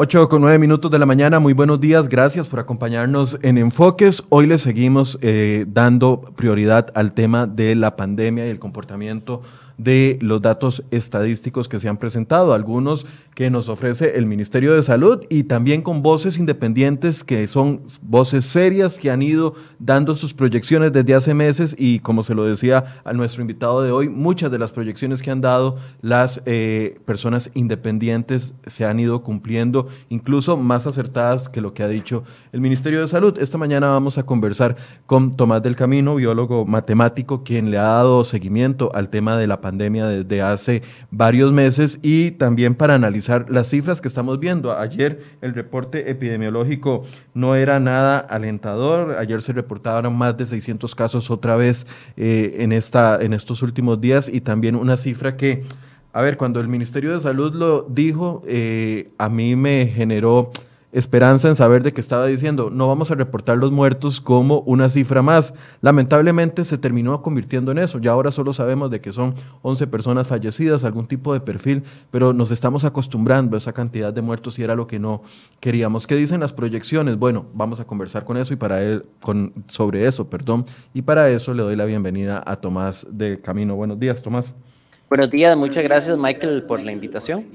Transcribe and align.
8 0.00 0.28
con 0.28 0.42
9 0.42 0.60
minutos 0.60 0.92
de 0.92 0.98
la 1.00 1.06
mañana, 1.06 1.40
muy 1.40 1.54
buenos 1.54 1.80
días, 1.80 2.08
gracias 2.08 2.46
por 2.46 2.60
acompañarnos 2.60 3.36
en 3.42 3.58
Enfoques. 3.58 4.22
Hoy 4.28 4.46
le 4.46 4.56
seguimos 4.58 5.18
eh, 5.22 5.64
dando 5.66 6.20
prioridad 6.36 6.92
al 6.94 7.14
tema 7.14 7.48
de 7.48 7.74
la 7.74 7.96
pandemia 7.96 8.46
y 8.46 8.50
el 8.50 8.60
comportamiento 8.60 9.42
de 9.78 10.18
los 10.20 10.42
datos 10.42 10.82
estadísticos 10.90 11.68
que 11.68 11.78
se 11.78 11.88
han 11.88 11.96
presentado, 11.96 12.52
algunos 12.52 13.06
que 13.34 13.48
nos 13.48 13.68
ofrece 13.68 14.18
el 14.18 14.26
Ministerio 14.26 14.74
de 14.74 14.82
Salud 14.82 15.22
y 15.30 15.44
también 15.44 15.82
con 15.82 16.02
voces 16.02 16.36
independientes 16.36 17.22
que 17.22 17.46
son 17.46 17.82
voces 18.02 18.44
serias 18.44 18.98
que 18.98 19.12
han 19.12 19.22
ido 19.22 19.54
dando 19.78 20.16
sus 20.16 20.34
proyecciones 20.34 20.92
desde 20.92 21.14
hace 21.14 21.32
meses 21.32 21.76
y 21.78 22.00
como 22.00 22.24
se 22.24 22.34
lo 22.34 22.44
decía 22.44 23.00
a 23.04 23.12
nuestro 23.12 23.40
invitado 23.40 23.82
de 23.82 23.92
hoy, 23.92 24.08
muchas 24.08 24.50
de 24.50 24.58
las 24.58 24.72
proyecciones 24.72 25.22
que 25.22 25.30
han 25.30 25.40
dado 25.40 25.76
las 26.02 26.42
eh, 26.44 26.98
personas 27.04 27.50
independientes 27.54 28.54
se 28.66 28.84
han 28.84 28.98
ido 28.98 29.22
cumpliendo, 29.22 29.86
incluso 30.08 30.56
más 30.56 30.88
acertadas 30.88 31.48
que 31.48 31.60
lo 31.60 31.72
que 31.72 31.84
ha 31.84 31.88
dicho 31.88 32.24
el 32.50 32.60
Ministerio 32.60 33.00
de 33.00 33.06
Salud. 33.06 33.38
Esta 33.38 33.58
mañana 33.58 33.86
vamos 33.88 34.18
a 34.18 34.24
conversar 34.24 34.74
con 35.06 35.36
Tomás 35.36 35.62
del 35.62 35.76
Camino, 35.76 36.16
biólogo 36.16 36.66
matemático, 36.66 37.44
quien 37.44 37.70
le 37.70 37.78
ha 37.78 37.82
dado 37.82 38.24
seguimiento 38.24 38.90
al 38.92 39.10
tema 39.10 39.36
de 39.36 39.46
la 39.46 39.60
pandemia 39.60 39.67
pandemia 39.68 40.06
desde 40.06 40.40
hace 40.40 40.82
varios 41.10 41.52
meses 41.52 41.98
y 42.02 42.30
también 42.30 42.74
para 42.74 42.94
analizar 42.94 43.50
las 43.50 43.68
cifras 43.68 44.00
que 44.00 44.08
estamos 44.08 44.40
viendo. 44.40 44.72
Ayer 44.72 45.20
el 45.42 45.52
reporte 45.52 46.10
epidemiológico 46.10 47.04
no 47.34 47.54
era 47.54 47.78
nada 47.78 48.18
alentador. 48.18 49.16
Ayer 49.18 49.42
se 49.42 49.52
reportaron 49.52 50.16
más 50.16 50.38
de 50.38 50.46
600 50.46 50.94
casos 50.94 51.30
otra 51.30 51.54
vez 51.56 51.86
eh, 52.16 52.56
en, 52.60 52.72
esta, 52.72 53.20
en 53.20 53.34
estos 53.34 53.62
últimos 53.62 54.00
días 54.00 54.30
y 54.32 54.40
también 54.40 54.74
una 54.74 54.96
cifra 54.96 55.36
que, 55.36 55.64
a 56.14 56.22
ver, 56.22 56.38
cuando 56.38 56.60
el 56.60 56.68
Ministerio 56.68 57.12
de 57.12 57.20
Salud 57.20 57.54
lo 57.54 57.82
dijo, 57.82 58.42
eh, 58.46 59.10
a 59.18 59.28
mí 59.28 59.54
me 59.54 59.86
generó 59.94 60.50
esperanza 60.92 61.48
en 61.48 61.56
saber 61.56 61.82
de 61.82 61.92
que 61.92 62.00
estaba 62.00 62.26
diciendo, 62.26 62.70
no 62.70 62.88
vamos 62.88 63.10
a 63.10 63.14
reportar 63.14 63.58
los 63.58 63.70
muertos 63.70 64.20
como 64.20 64.60
una 64.60 64.88
cifra 64.88 65.22
más. 65.22 65.54
Lamentablemente 65.80 66.64
se 66.64 66.78
terminó 66.78 67.20
convirtiendo 67.22 67.72
en 67.72 67.78
eso. 67.78 67.98
Ya 67.98 68.12
ahora 68.12 68.32
solo 68.32 68.52
sabemos 68.52 68.90
de 68.90 69.00
que 69.00 69.12
son 69.12 69.34
11 69.62 69.86
personas 69.88 70.26
fallecidas, 70.26 70.84
algún 70.84 71.06
tipo 71.06 71.32
de 71.32 71.40
perfil, 71.40 71.82
pero 72.10 72.32
nos 72.32 72.50
estamos 72.50 72.84
acostumbrando 72.84 73.56
a 73.56 73.58
esa 73.58 73.72
cantidad 73.72 74.12
de 74.12 74.22
muertos 74.22 74.58
y 74.58 74.62
era 74.62 74.74
lo 74.74 74.86
que 74.86 74.98
no 74.98 75.22
queríamos. 75.60 76.06
¿Qué 76.06 76.16
dicen 76.16 76.40
las 76.40 76.52
proyecciones? 76.52 77.18
Bueno, 77.18 77.46
vamos 77.52 77.80
a 77.80 77.84
conversar 77.84 78.24
con 78.24 78.36
eso 78.36 78.54
y 78.54 78.56
para 78.56 78.82
él, 78.82 79.06
con, 79.20 79.52
sobre 79.68 80.06
eso, 80.06 80.28
perdón. 80.28 80.64
Y 80.94 81.02
para 81.02 81.28
eso 81.28 81.52
le 81.52 81.62
doy 81.62 81.76
la 81.76 81.84
bienvenida 81.84 82.42
a 82.46 82.56
Tomás 82.56 83.06
de 83.10 83.40
Camino. 83.40 83.76
Buenos 83.76 83.98
días, 83.98 84.22
Tomás. 84.22 84.54
Buenos 85.08 85.30
días, 85.30 85.56
muchas 85.56 85.82
gracias 85.82 86.18
Michael 86.18 86.64
por 86.64 86.80
la 86.80 86.92
invitación. 86.92 87.46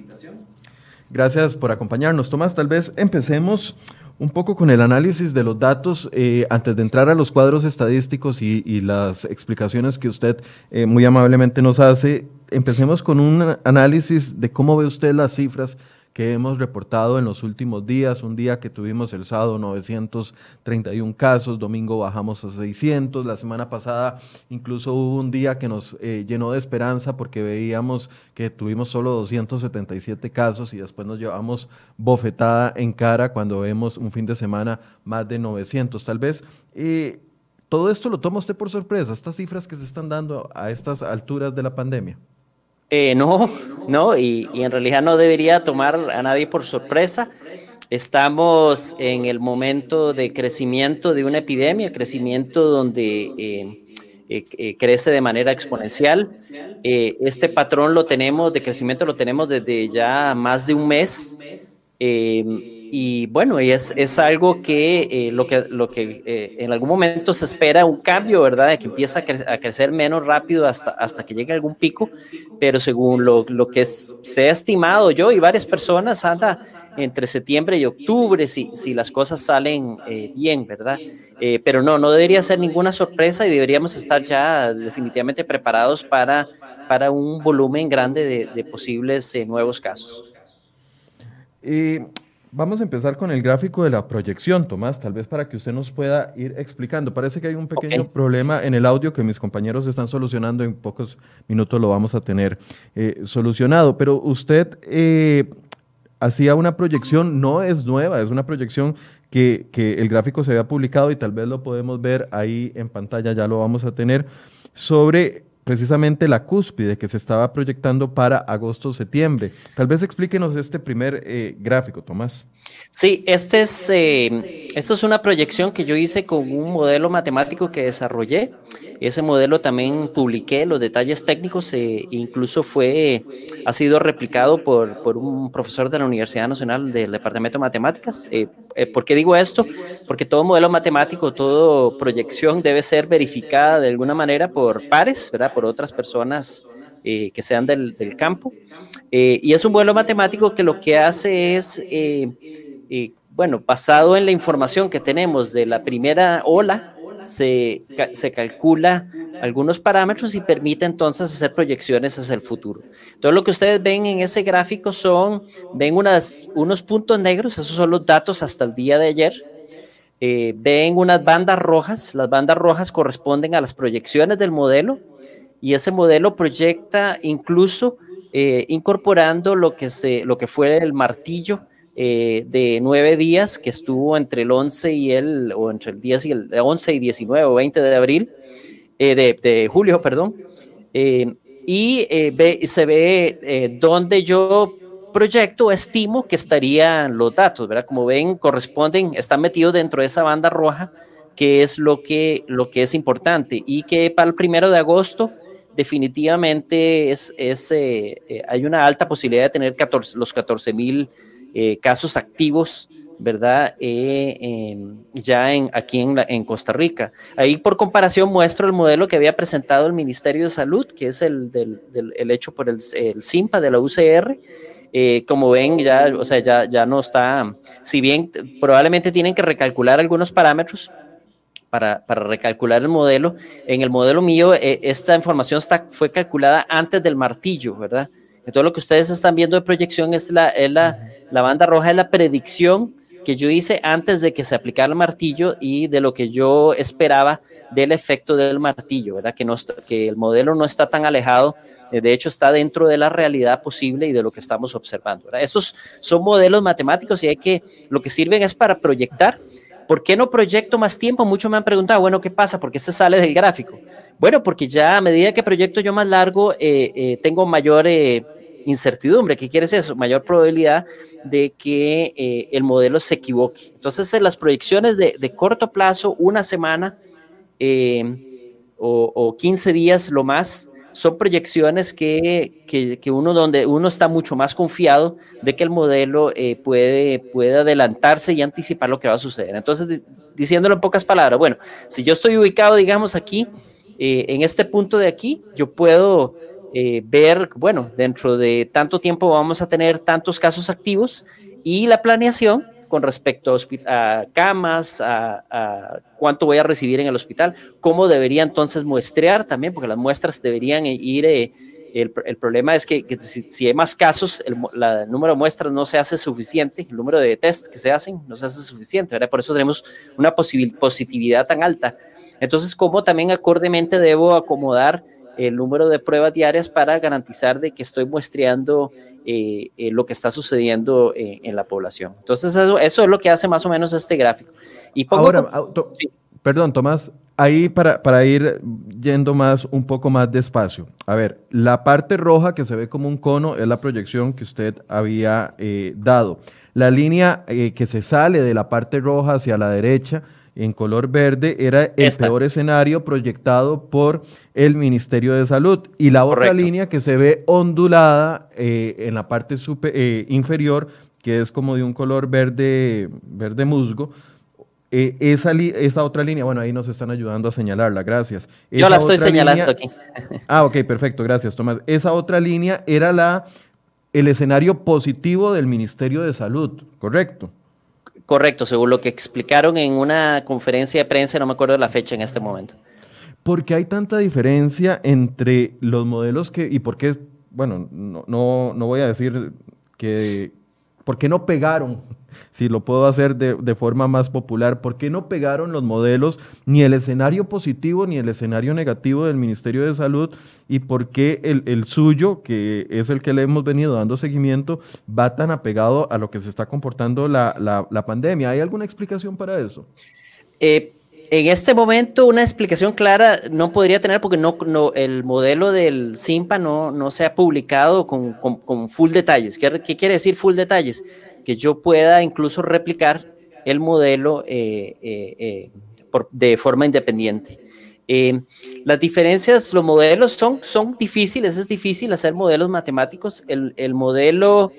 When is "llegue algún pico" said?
71.33-72.11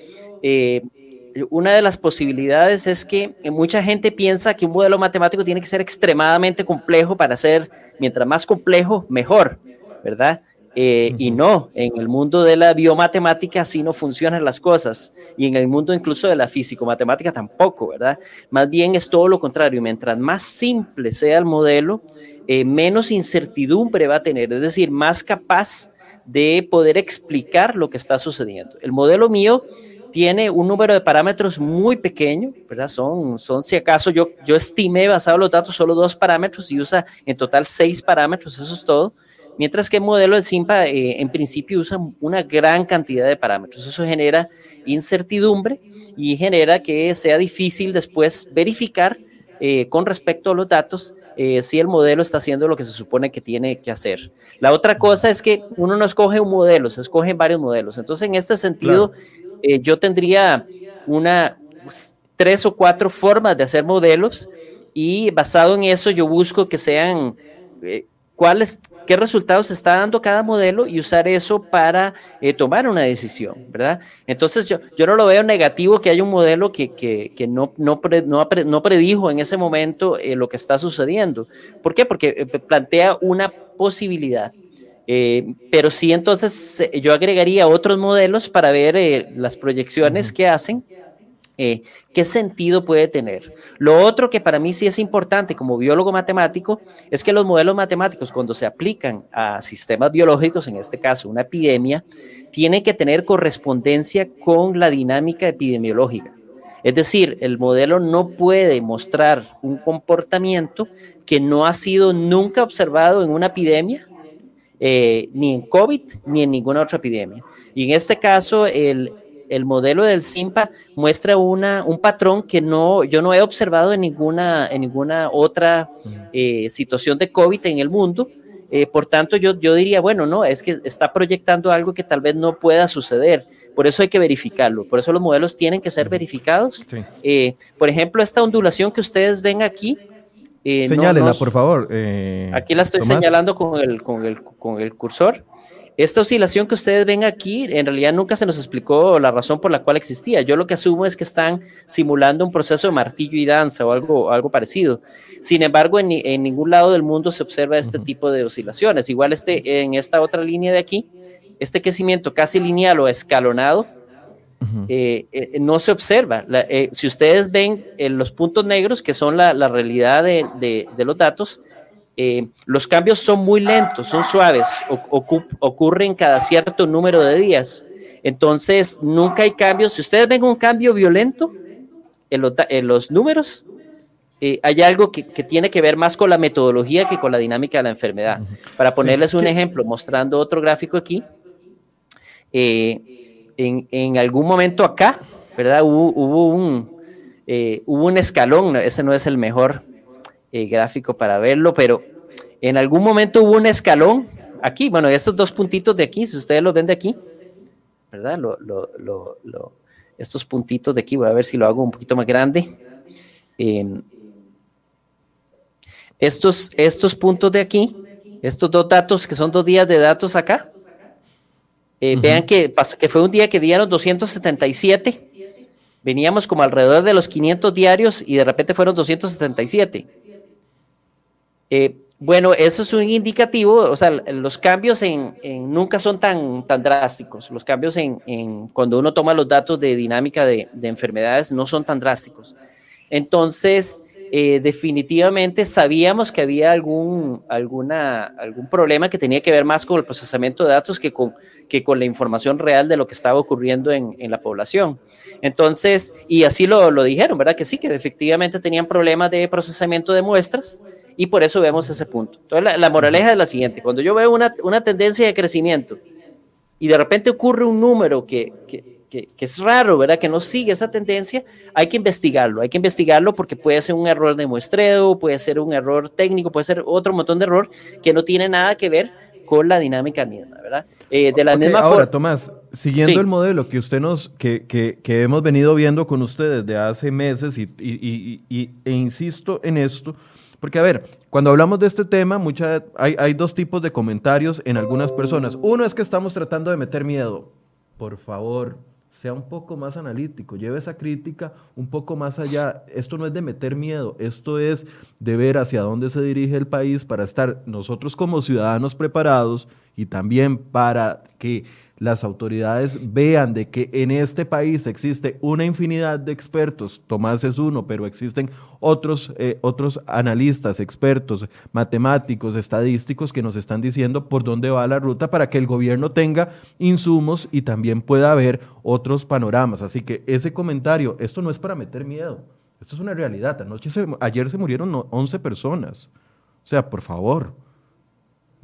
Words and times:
una 1.50 1.74
de 1.74 1.82
las 1.82 1.96
posibilidades 1.96 2.86
es 2.86 3.04
que 3.04 3.34
mucha 3.50 3.82
gente 3.82 4.12
piensa 4.12 4.54
que 4.54 4.66
un 4.66 4.72
modelo 4.72 4.98
matemático 4.98 5.44
tiene 5.44 5.60
que 5.60 5.66
ser 5.66 5.80
extremadamente 5.80 6.64
complejo 6.64 7.16
para 7.16 7.36
ser, 7.36 7.70
mientras 7.98 8.26
más 8.26 8.46
complejo, 8.46 9.06
mejor, 9.08 9.58
¿verdad? 10.02 10.42
Eh, 10.76 11.14
y 11.18 11.30
no, 11.30 11.70
en 11.74 11.96
el 11.98 12.08
mundo 12.08 12.42
de 12.42 12.56
la 12.56 12.74
biomatemática 12.74 13.60
así 13.60 13.82
no 13.82 13.92
funcionan 13.92 14.44
las 14.44 14.58
cosas. 14.58 15.12
Y 15.36 15.46
en 15.46 15.54
el 15.54 15.68
mundo 15.68 15.94
incluso 15.94 16.26
de 16.26 16.36
la 16.36 16.48
físico-matemática 16.48 17.32
tampoco, 17.32 17.88
¿verdad? 17.88 18.18
Más 18.50 18.68
bien 18.68 18.94
es 18.94 19.08
todo 19.08 19.28
lo 19.28 19.38
contrario. 19.38 19.80
Mientras 19.80 20.18
más 20.18 20.42
simple 20.42 21.12
sea 21.12 21.38
el 21.38 21.44
modelo, 21.44 22.02
eh, 22.48 22.64
menos 22.64 23.10
incertidumbre 23.10 24.06
va 24.08 24.16
a 24.16 24.22
tener, 24.22 24.52
es 24.52 24.60
decir, 24.60 24.90
más 24.90 25.22
capaz 25.22 25.90
de 26.26 26.66
poder 26.70 26.98
explicar 26.98 27.76
lo 27.76 27.90
que 27.90 27.96
está 27.96 28.18
sucediendo. 28.18 28.76
El 28.80 28.92
modelo 28.92 29.28
mío 29.28 29.64
tiene 30.14 30.48
un 30.48 30.68
número 30.68 30.94
de 30.94 31.00
parámetros 31.00 31.58
muy 31.58 31.96
pequeño, 31.96 32.54
¿verdad? 32.68 32.86
Son, 32.86 33.36
son 33.36 33.60
si 33.64 33.74
acaso 33.74 34.10
yo, 34.12 34.28
yo 34.46 34.54
estimé 34.54 35.08
basado 35.08 35.34
en 35.34 35.40
los 35.40 35.50
datos 35.50 35.74
solo 35.74 35.92
dos 35.92 36.14
parámetros 36.14 36.70
y 36.70 36.80
usa 36.80 37.04
en 37.26 37.36
total 37.36 37.66
seis 37.66 38.00
parámetros, 38.00 38.56
eso 38.60 38.72
es 38.72 38.84
todo 38.84 39.12
mientras 39.58 39.90
que 39.90 39.96
el 39.96 40.04
modelo 40.04 40.36
de 40.36 40.42
SIMPA 40.42 40.86
eh, 40.86 41.20
en 41.20 41.30
principio 41.30 41.80
usa 41.80 41.98
una 42.20 42.44
gran 42.44 42.84
cantidad 42.84 43.26
de 43.26 43.36
parámetros. 43.36 43.84
Eso 43.84 44.04
genera 44.04 44.48
incertidumbre 44.84 45.80
y 46.16 46.36
genera 46.36 46.80
que 46.80 47.12
sea 47.16 47.36
difícil 47.36 47.92
después 47.92 48.48
verificar 48.52 49.18
eh, 49.60 49.88
con 49.88 50.06
respecto 50.06 50.52
a 50.52 50.54
los 50.54 50.68
datos 50.68 51.14
eh, 51.36 51.62
si 51.62 51.80
el 51.80 51.88
modelo 51.88 52.22
está 52.22 52.38
haciendo 52.38 52.68
lo 52.68 52.76
que 52.76 52.84
se 52.84 52.92
supone 52.92 53.30
que 53.30 53.40
tiene 53.40 53.80
que 53.80 53.90
hacer. 53.90 54.20
La 54.60 54.72
otra 54.72 54.98
cosa 54.98 55.30
es 55.30 55.42
que 55.42 55.64
uno 55.76 55.96
no 55.96 56.04
escoge 56.04 56.40
un 56.40 56.50
modelo, 56.50 56.90
se 56.90 57.00
escogen 57.00 57.36
varios 57.36 57.60
modelos. 57.60 57.98
Entonces, 57.98 58.28
en 58.28 58.36
este 58.36 58.56
sentido, 58.56 59.12
yo 59.82 59.98
tendría 59.98 60.66
una 61.04 61.60
tres 62.36 62.66
o 62.66 62.74
cuatro 62.74 63.10
formas 63.10 63.56
de 63.56 63.64
hacer 63.64 63.84
modelos 63.84 64.48
y 64.92 65.30
basado 65.30 65.74
en 65.74 65.84
eso 65.84 66.10
yo 66.10 66.26
busco 66.28 66.68
que 66.68 66.78
sean 66.78 67.34
cuáles 68.34 68.80
qué 69.04 69.16
resultados 69.16 69.70
está 69.70 69.96
dando 69.96 70.20
cada 70.20 70.42
modelo 70.42 70.86
y 70.86 70.98
usar 70.98 71.28
eso 71.28 71.64
para 71.64 72.14
eh, 72.40 72.54
tomar 72.54 72.88
una 72.88 73.02
decisión, 73.02 73.56
¿verdad? 73.68 74.00
Entonces 74.26 74.68
yo, 74.68 74.78
yo 74.96 75.06
no 75.06 75.16
lo 75.16 75.26
veo 75.26 75.42
negativo 75.42 76.00
que 76.00 76.10
haya 76.10 76.22
un 76.22 76.30
modelo 76.30 76.72
que, 76.72 76.94
que, 76.94 77.46
no, 77.46 77.74
no, 77.76 78.00
no, 78.26 78.82
predijo 78.82 79.30
en 79.30 79.38
ese 79.40 79.56
momento 79.56 80.18
eh, 80.18 80.36
lo 80.36 80.48
que 80.48 80.56
está 80.56 80.78
sucediendo. 80.78 81.48
¿Por 81.82 81.94
qué? 81.94 82.06
Porque 82.06 82.34
eh, 82.36 82.46
plantea 82.46 83.18
una 83.20 83.54
posibilidad. 83.76 84.52
Pero 85.06 85.90
sí, 85.90 86.12
entonces 86.12 86.90
yo 87.00 87.12
agregaría 87.12 87.68
otros 87.68 87.98
modelos 87.98 88.48
para 88.48 88.70
ver 88.70 89.28
las 89.36 89.56
proyecciones 89.56 90.32
que 90.32 90.48
hacen 90.48 90.84
eh, 91.56 91.82
¿Qué 92.12 92.24
sentido 92.24 92.84
puede 92.84 93.06
tener? 93.06 93.54
Lo 93.78 94.00
otro 94.00 94.28
que 94.28 94.40
para 94.40 94.58
mí 94.58 94.72
sí 94.72 94.88
es 94.88 94.98
importante 94.98 95.54
como 95.54 95.78
biólogo 95.78 96.10
matemático 96.10 96.80
es 97.10 97.22
que 97.22 97.32
los 97.32 97.46
modelos 97.46 97.76
matemáticos 97.76 98.32
cuando 98.32 98.54
se 98.54 98.66
aplican 98.66 99.24
a 99.32 99.62
sistemas 99.62 100.10
biológicos, 100.10 100.66
en 100.66 100.76
este 100.76 100.98
caso 100.98 101.28
una 101.28 101.42
epidemia, 101.42 102.04
tienen 102.50 102.82
que 102.82 102.94
tener 102.94 103.24
correspondencia 103.24 104.28
con 104.40 104.78
la 104.80 104.90
dinámica 104.90 105.46
epidemiológica. 105.46 106.32
Es 106.82 106.94
decir, 106.94 107.38
el 107.40 107.56
modelo 107.56 108.00
no 108.00 108.30
puede 108.30 108.80
mostrar 108.80 109.44
un 109.62 109.78
comportamiento 109.78 110.88
que 111.24 111.40
no 111.40 111.66
ha 111.66 111.72
sido 111.72 112.12
nunca 112.12 112.62
observado 112.62 113.22
en 113.22 113.30
una 113.30 113.46
epidemia, 113.46 114.06
eh, 114.86 115.30
ni 115.32 115.54
en 115.54 115.62
COVID, 115.62 116.02
ni 116.26 116.42
en 116.42 116.50
ninguna 116.50 116.82
otra 116.82 116.98
epidemia. 116.98 117.42
Y 117.74 117.84
en 117.84 117.92
este 117.92 118.18
caso, 118.18 118.66
el, 118.66 119.10
el 119.48 119.64
modelo 119.64 120.04
del 120.04 120.22
SIMPA 120.22 120.70
muestra 120.94 121.38
una, 121.38 121.82
un 121.86 121.98
patrón 121.98 122.42
que 122.42 122.60
no, 122.60 123.02
yo 123.02 123.22
no 123.22 123.32
he 123.32 123.40
observado 123.40 123.94
en 123.94 124.02
ninguna, 124.02 124.68
en 124.70 124.82
ninguna 124.82 125.30
otra 125.32 125.88
eh, 126.34 126.68
situación 126.68 127.16
de 127.16 127.32
COVID 127.32 127.64
en 127.64 127.78
el 127.78 127.88
mundo. 127.88 128.28
Eh, 128.70 128.86
por 128.86 129.06
tanto, 129.06 129.38
yo, 129.38 129.58
yo 129.58 129.74
diría, 129.74 130.02
bueno, 130.02 130.26
no, 130.26 130.44
es 130.44 130.62
que 130.62 130.80
está 130.84 131.14
proyectando 131.14 131.72
algo 131.72 131.94
que 131.94 132.04
tal 132.04 132.20
vez 132.20 132.34
no 132.34 132.58
pueda 132.58 132.86
suceder. 132.86 133.46
Por 133.74 133.86
eso 133.86 134.02
hay 134.02 134.08
que 134.08 134.18
verificarlo. 134.18 134.84
Por 134.84 134.98
eso 134.98 135.14
los 135.14 135.22
modelos 135.22 135.56
tienen 135.56 135.80
que 135.80 135.90
ser 135.90 136.10
verificados. 136.10 136.86
Eh, 137.22 137.54
por 137.78 137.88
ejemplo, 137.88 138.22
esta 138.22 138.42
ondulación 138.42 138.92
que 138.92 139.00
ustedes 139.00 139.40
ven 139.40 139.62
aquí. 139.62 139.96
Señálenla, 140.64 141.34
por 141.34 141.50
favor. 141.50 141.88
aquí 142.54 142.74
la 142.74 142.82
estoy 142.82 143.02
señalando 143.02 143.54
con 143.54 143.80
el, 143.80 144.02
con, 144.02 144.24
el, 144.24 144.42
con 144.42 144.80
el 144.80 144.94
cursor. 144.94 145.44
Esta 145.96 146.22
oscilación 146.22 146.66
que 146.66 146.74
ustedes 146.74 147.06
ven 147.06 147.22
aquí, 147.22 147.68
en 147.70 147.86
realidad 147.86 148.12
nunca 148.12 148.34
se 148.34 148.44
nos 148.46 148.56
explicó 148.56 149.20
la 149.20 149.30
razón 149.30 149.60
por 149.60 149.70
la 149.70 149.84
cual 149.84 149.96
existía. 149.96 150.42
Yo 150.42 150.56
lo 150.56 150.66
que 150.66 150.74
asumo 150.74 151.06
es 151.06 151.16
que 151.16 151.22
están 151.22 151.60
simulando 151.86 152.44
un 152.44 152.50
proceso 152.50 152.88
de 152.88 152.92
martillo 152.92 153.38
y 153.38 153.46
danza 153.46 153.86
o 153.86 153.92
algo, 153.92 154.32
algo 154.32 154.50
parecido. 154.50 155.02
Sin 155.40 155.62
embargo, 155.62 156.00
en, 156.00 156.08
ningún 156.42 156.70
lado 156.70 156.90
del 156.90 157.04
mundo 157.04 157.30
se 157.30 157.44
observa 157.44 157.78
este 157.78 158.00
tipo 158.00 158.32
de 158.32 158.42
oscilaciones. 158.42 159.08
Igual 159.08 159.32
este, 159.32 159.82
en 159.82 159.94
esta 159.94 160.20
otra 160.20 160.42
línea 160.42 160.72
de 160.72 160.78
aquí, 160.78 161.06
este 161.60 161.80
crecimiento 161.80 162.34
casi 162.34 162.58
lineal 162.58 162.98
o 162.98 163.06
escalonado, 163.06 163.86
eh, 164.88 165.26
eh, 165.32 165.58
no 165.60 165.78
se 165.78 165.92
observa. 165.92 166.44
Eh, 166.68 166.88
si 166.92 167.06
ustedes 167.06 167.50
ven 167.50 167.84
los 167.98 168.30
puntos 168.32 168.64
negros, 168.64 169.02
que 169.02 169.14
son 169.14 169.36
la, 169.36 169.68
realidad 169.68 170.24
de, 170.24 170.86
de 170.96 171.04
los 171.04 171.16
datos, 171.16 171.60
los 172.66 172.86
cambios 172.86 173.18
son 173.18 173.40
muy 173.40 173.60
lentos, 173.60 174.08
son 174.08 174.22
suaves, 174.22 174.66
ocurren 174.88 176.14
cada 176.14 176.40
cierto 176.40 176.86
número 176.86 177.22
de 177.22 177.36
días. 177.36 177.84
Entonces, 178.22 178.98
nunca 179.02 179.42
hay 179.42 179.52
cambios. 179.52 179.92
Si 179.92 180.00
ustedes 180.00 180.26
ven 180.26 180.42
un 180.42 180.56
cambio 180.56 180.94
violento 180.94 181.52
en, 182.30 182.86
los 182.86 183.10
números, 183.10 183.66
eh, 184.40 184.58
hay 184.62 184.80
algo 184.82 185.12
que, 185.12 185.22
tiene 185.22 185.70
que 185.70 185.80
ver 185.80 185.96
más 185.96 186.16
con 186.16 186.30
la 186.30 186.38
metodología 186.38 187.06
que 187.06 187.18
con 187.18 187.32
la 187.32 187.38
dinámica 187.38 187.78
de 187.78 187.84
la 187.84 187.90
enfermedad. 187.90 188.40
Para 188.76 188.94
ponerles 188.94 189.34
un 189.34 189.46
ejemplo, 189.46 189.84
mostrando 189.84 190.38
otro 190.38 190.60
gráfico 190.60 190.96
aquí, 190.96 191.22
eh, 192.52 193.33
en, 193.56 194.18
algún 194.18 194.46
momento 194.46 194.84
acá, 194.84 195.18
¿verdad? 195.56 195.82
Hubo, 195.82 196.48
un, 196.48 196.90
hubo 197.86 198.06
un 198.06 198.18
escalón, 198.18 198.76
ese 198.76 199.02
no 199.02 199.12
es 199.12 199.26
el 199.26 199.38
mejor 199.38 199.82
eh, 200.52 200.66
gráfico 200.66 201.16
para 201.16 201.38
verlo, 201.38 201.72
pero 201.72 202.02
en 202.60 202.76
algún 202.76 203.02
momento 203.02 203.42
hubo 203.42 203.56
un 203.56 203.66
escalón 203.66 204.28
aquí, 204.62 204.88
bueno, 204.88 205.08
estos 205.08 205.34
dos 205.34 205.52
puntitos 205.52 205.96
de 205.96 206.04
aquí, 206.04 206.26
si 206.26 206.36
ustedes 206.36 206.62
los 206.62 206.72
ven 206.72 206.86
de 206.86 206.92
aquí, 206.92 207.16
¿verdad? 208.10 208.38
estos 210.16 210.44
puntitos 210.44 210.94
de 210.94 211.00
aquí, 211.00 211.16
voy 211.16 211.28
a 211.28 211.32
ver 211.32 211.44
si 211.44 211.56
lo 211.56 211.66
hago 211.66 211.82
un 211.82 211.90
poquito 211.90 212.14
más 212.14 212.24
grande. 212.24 212.68
estos, 216.18 216.70
estos 216.76 217.14
puntos 217.14 217.50
de 217.50 217.60
aquí, 217.60 217.96
estos 218.40 218.70
dos 218.70 218.88
datos, 218.88 219.26
que 219.26 219.34
son 219.34 219.50
dos 219.50 219.64
días 219.64 219.88
de 219.88 219.98
datos 219.98 220.36
acá, 220.36 220.70
eh, 222.06 222.16
vean 222.20 222.42
que, 222.42 222.74
que 222.98 223.08
fue 223.08 223.22
un 223.22 223.30
día 223.30 223.48
que 223.48 223.58
dieron 223.58 223.88
277, 223.88 225.26
veníamos 226.02 226.46
como 226.46 226.62
alrededor 226.62 227.02
de 227.02 227.14
los 227.14 227.28
500 227.28 227.72
diarios 227.72 228.22
y 228.26 228.36
de 228.36 228.44
repente 228.44 228.74
fueron 228.74 228.94
277. 228.94 230.06
Eh, 231.70 231.96
bueno, 232.18 232.52
eso 232.52 232.82
es 232.82 232.92
un 232.92 233.08
indicativo, 233.08 233.90
o 233.90 233.96
sea, 233.96 234.10
los 234.10 234.58
cambios 234.58 235.00
en, 235.00 235.34
nunca 235.72 235.98
son 235.98 236.20
tan, 236.20 236.66
tan 236.66 236.82
drásticos. 236.82 237.50
Los 237.50 237.64
cambios 237.64 237.96
en, 237.96 238.68
cuando 238.68 238.98
uno 238.98 239.14
toma 239.14 239.32
los 239.32 239.48
datos 239.48 239.80
de 239.80 239.96
dinámica 239.96 240.44
de, 240.44 240.68
enfermedades 240.82 241.52
no 241.52 241.64
son 241.64 241.84
tan 241.84 242.00
drásticos. 242.00 242.54
Entonces, 243.08 244.02
eh, 244.36 244.58
definitivamente 244.58 245.64
sabíamos 245.64 246.32
que 246.32 246.40
había 246.40 246.72
algún, 246.72 247.44
alguna, 247.48 248.24
algún 248.36 248.68
problema 248.68 249.08
que 249.08 249.16
tenía 249.16 249.40
que 249.40 249.52
ver 249.52 249.64
más 249.64 249.86
con 249.86 249.96
el 249.96 250.04
procesamiento 250.04 250.64
de 250.64 250.70
datos 250.70 250.98
que 250.98 251.12
con, 251.12 251.36
que 251.68 251.84
con 251.84 252.00
la 252.00 252.04
información 252.04 252.58
real 252.58 252.88
de 252.88 252.96
lo 252.96 253.06
que 253.06 253.14
estaba 253.14 253.38
ocurriendo 253.38 253.92
en, 253.92 254.16
la 254.28 254.42
población. 254.42 254.98
Entonces, 255.40 256.12
y 256.26 256.42
así 256.42 256.66
lo, 256.66 256.90
lo 256.90 257.04
dijeron, 257.04 257.38
¿verdad? 257.38 257.54
Que 257.54 257.64
sí, 257.64 257.78
que 257.78 257.86
efectivamente 257.94 258.58
tenían 258.58 258.86
problemas 258.86 259.30
de 259.30 259.46
procesamiento 259.46 260.12
de 260.12 260.22
muestras 260.22 260.82
y 261.16 261.28
por 261.28 261.44
eso 261.44 261.60
vemos 261.60 261.88
ese 261.88 262.04
punto. 262.04 262.40
Entonces, 262.42 262.76
la, 262.76 262.90
moraleja 262.90 263.30
es 263.30 263.38
la 263.38 263.46
siguiente, 263.46 263.82
cuando 263.82 264.02
yo 264.02 264.16
veo 264.16 264.32
una, 264.32 264.52
una, 264.64 264.82
tendencia 264.82 265.26
de 265.26 265.34
crecimiento 265.34 265.96
y 266.80 266.88
de 266.88 266.98
repente 266.98 267.30
ocurre 267.30 267.64
un 267.64 267.80
número 267.80 268.26
que, 268.26 268.52
que, 269.36 269.44
es 269.44 269.58
raro, 269.58 269.98
¿verdad? 269.98 270.18
Que 270.18 270.28
no 270.28 270.40
sigue 270.40 270.72
esa 270.72 270.90
tendencia, 270.90 271.44
hay 271.72 271.88
que 271.88 271.96
investigarlo, 271.96 272.62
hay 272.62 272.68
que 272.68 272.78
investigarlo 272.78 273.34
porque 273.34 273.56
puede 273.56 273.80
ser 273.82 273.94
un 273.94 274.06
error 274.06 274.34
de 274.34 274.46
muestreo, 274.46 275.18
puede 275.18 275.38
ser 275.38 275.60
un 275.60 275.72
error 275.72 276.10
técnico, 276.10 276.50
puede 276.50 276.64
ser 276.64 276.82
otro 276.84 277.12
montón 277.12 277.38
de 277.38 277.44
error 277.44 277.70
que 278.02 278.12
no 278.12 278.24
tiene 278.24 278.48
nada 278.48 278.74
que 278.76 278.88
ver 278.88 279.12
con 279.46 279.68
la 279.68 279.78
dinámica 279.78 280.24
misma, 280.24 280.56
¿verdad? 280.62 280.86
Eh, 281.10 281.32
de 281.32 281.44
la 281.44 281.56
misma 281.56 281.80
ahora, 281.80 282.10
Tomás, 282.10 282.50
siguiendo 282.72 283.20
el 283.20 283.26
modelo 283.26 283.68
que 283.68 283.78
usted 283.78 284.00
nos, 284.00 284.30
que, 284.30 284.66
que, 284.66 284.98
que, 285.02 285.22
hemos 285.22 285.42
venido 285.42 285.74
viendo 285.74 286.06
con 286.06 286.22
usted 286.22 286.62
desde 286.62 286.78
hace 286.78 287.10
meses 287.10 287.58
y, 287.58 287.68
y, 287.78 288.42
y, 288.48 288.70
e 288.84 288.90
insisto 288.90 289.60
en 289.62 289.76
esto, 289.76 290.16
porque, 290.60 290.78
a 290.78 290.82
ver, 290.82 291.04
cuando 291.28 291.50
hablamos 291.50 291.78
de 291.78 291.86
este 291.86 292.06
tema, 292.06 292.38
mucha, 292.38 292.82
hay, 292.96 293.14
hay 293.18 293.34
dos 293.34 293.54
tipos 293.54 293.82
de 293.82 293.92
comentarios 293.92 294.62
en 294.64 294.78
algunas 294.78 295.12
personas. 295.12 295.58
Uno 295.60 295.84
es 295.84 295.94
que 295.94 296.00
estamos 296.00 296.32
tratando 296.32 296.70
de 296.70 296.78
meter 296.78 297.04
miedo. 297.04 297.52
Por 297.98 298.16
favor, 298.16 298.78
sea 299.14 299.32
un 299.32 299.48
poco 299.48 299.76
más 299.76 299.96
analítico, 299.96 300.56
lleve 300.56 300.76
esa 300.76 300.96
crítica 300.96 301.52
un 301.76 301.88
poco 301.88 302.16
más 302.16 302.40
allá. 302.40 302.84
Esto 302.88 303.16
no 303.16 303.26
es 303.26 303.32
de 303.32 303.42
meter 303.42 303.76
miedo, 303.76 304.16
esto 304.18 304.58
es 304.58 304.86
de 305.20 305.36
ver 305.36 305.56
hacia 305.56 305.82
dónde 305.82 306.10
se 306.10 306.20
dirige 306.20 306.56
el 306.56 306.66
país 306.66 307.04
para 307.04 307.22
estar 307.22 307.62
nosotros 307.64 308.16
como 308.16 308.42
ciudadanos 308.42 308.96
preparados 308.96 309.68
y 309.96 310.06
también 310.06 310.58
para 310.58 311.24
que 311.38 311.64
las 311.98 312.24
autoridades 312.24 312.98
vean 313.12 313.54
de 313.54 313.68
que 313.68 313.88
en 313.92 314.10
este 314.10 314.44
país 314.44 314.86
existe 314.86 315.38
una 315.40 315.64
infinidad 315.64 316.18
de 316.18 316.32
expertos, 316.32 317.00
Tomás 317.06 317.44
es 317.44 317.58
uno, 317.58 317.86
pero 317.86 318.04
existen 318.04 318.50
otros, 318.80 319.32
eh, 319.38 319.58
otros 319.60 320.00
analistas, 320.06 320.80
expertos, 320.80 321.48
matemáticos, 321.72 322.56
estadísticos 322.56 323.32
que 323.32 323.42
nos 323.42 323.54
están 323.56 323.80
diciendo 323.80 324.28
por 324.28 324.42
dónde 324.42 324.70
va 324.70 324.86
la 324.86 324.98
ruta 324.98 325.30
para 325.30 325.48
que 325.48 325.58
el 325.58 325.66
gobierno 325.66 326.10
tenga 326.10 326.50
insumos 326.78 327.48
y 327.52 327.62
también 327.62 328.02
pueda 328.02 328.34
ver 328.34 328.60
otros 328.82 329.24
panoramas. 329.24 329.80
Así 329.80 330.02
que 330.02 330.24
ese 330.26 330.52
comentario, 330.52 331.16
esto 331.20 331.42
no 331.42 331.50
es 331.50 331.58
para 331.58 331.76
meter 331.76 332.04
miedo, 332.04 332.40
esto 332.80 332.96
es 332.96 333.00
una 333.00 333.14
realidad. 333.14 333.62
Anoche 333.62 333.88
ayer 334.20 334.50
se 334.50 334.58
murieron 334.58 335.06
11 335.10 335.38
personas. 335.38 336.10
O 336.64 336.66
sea, 336.66 336.90
por 336.90 337.02
favor 337.02 337.63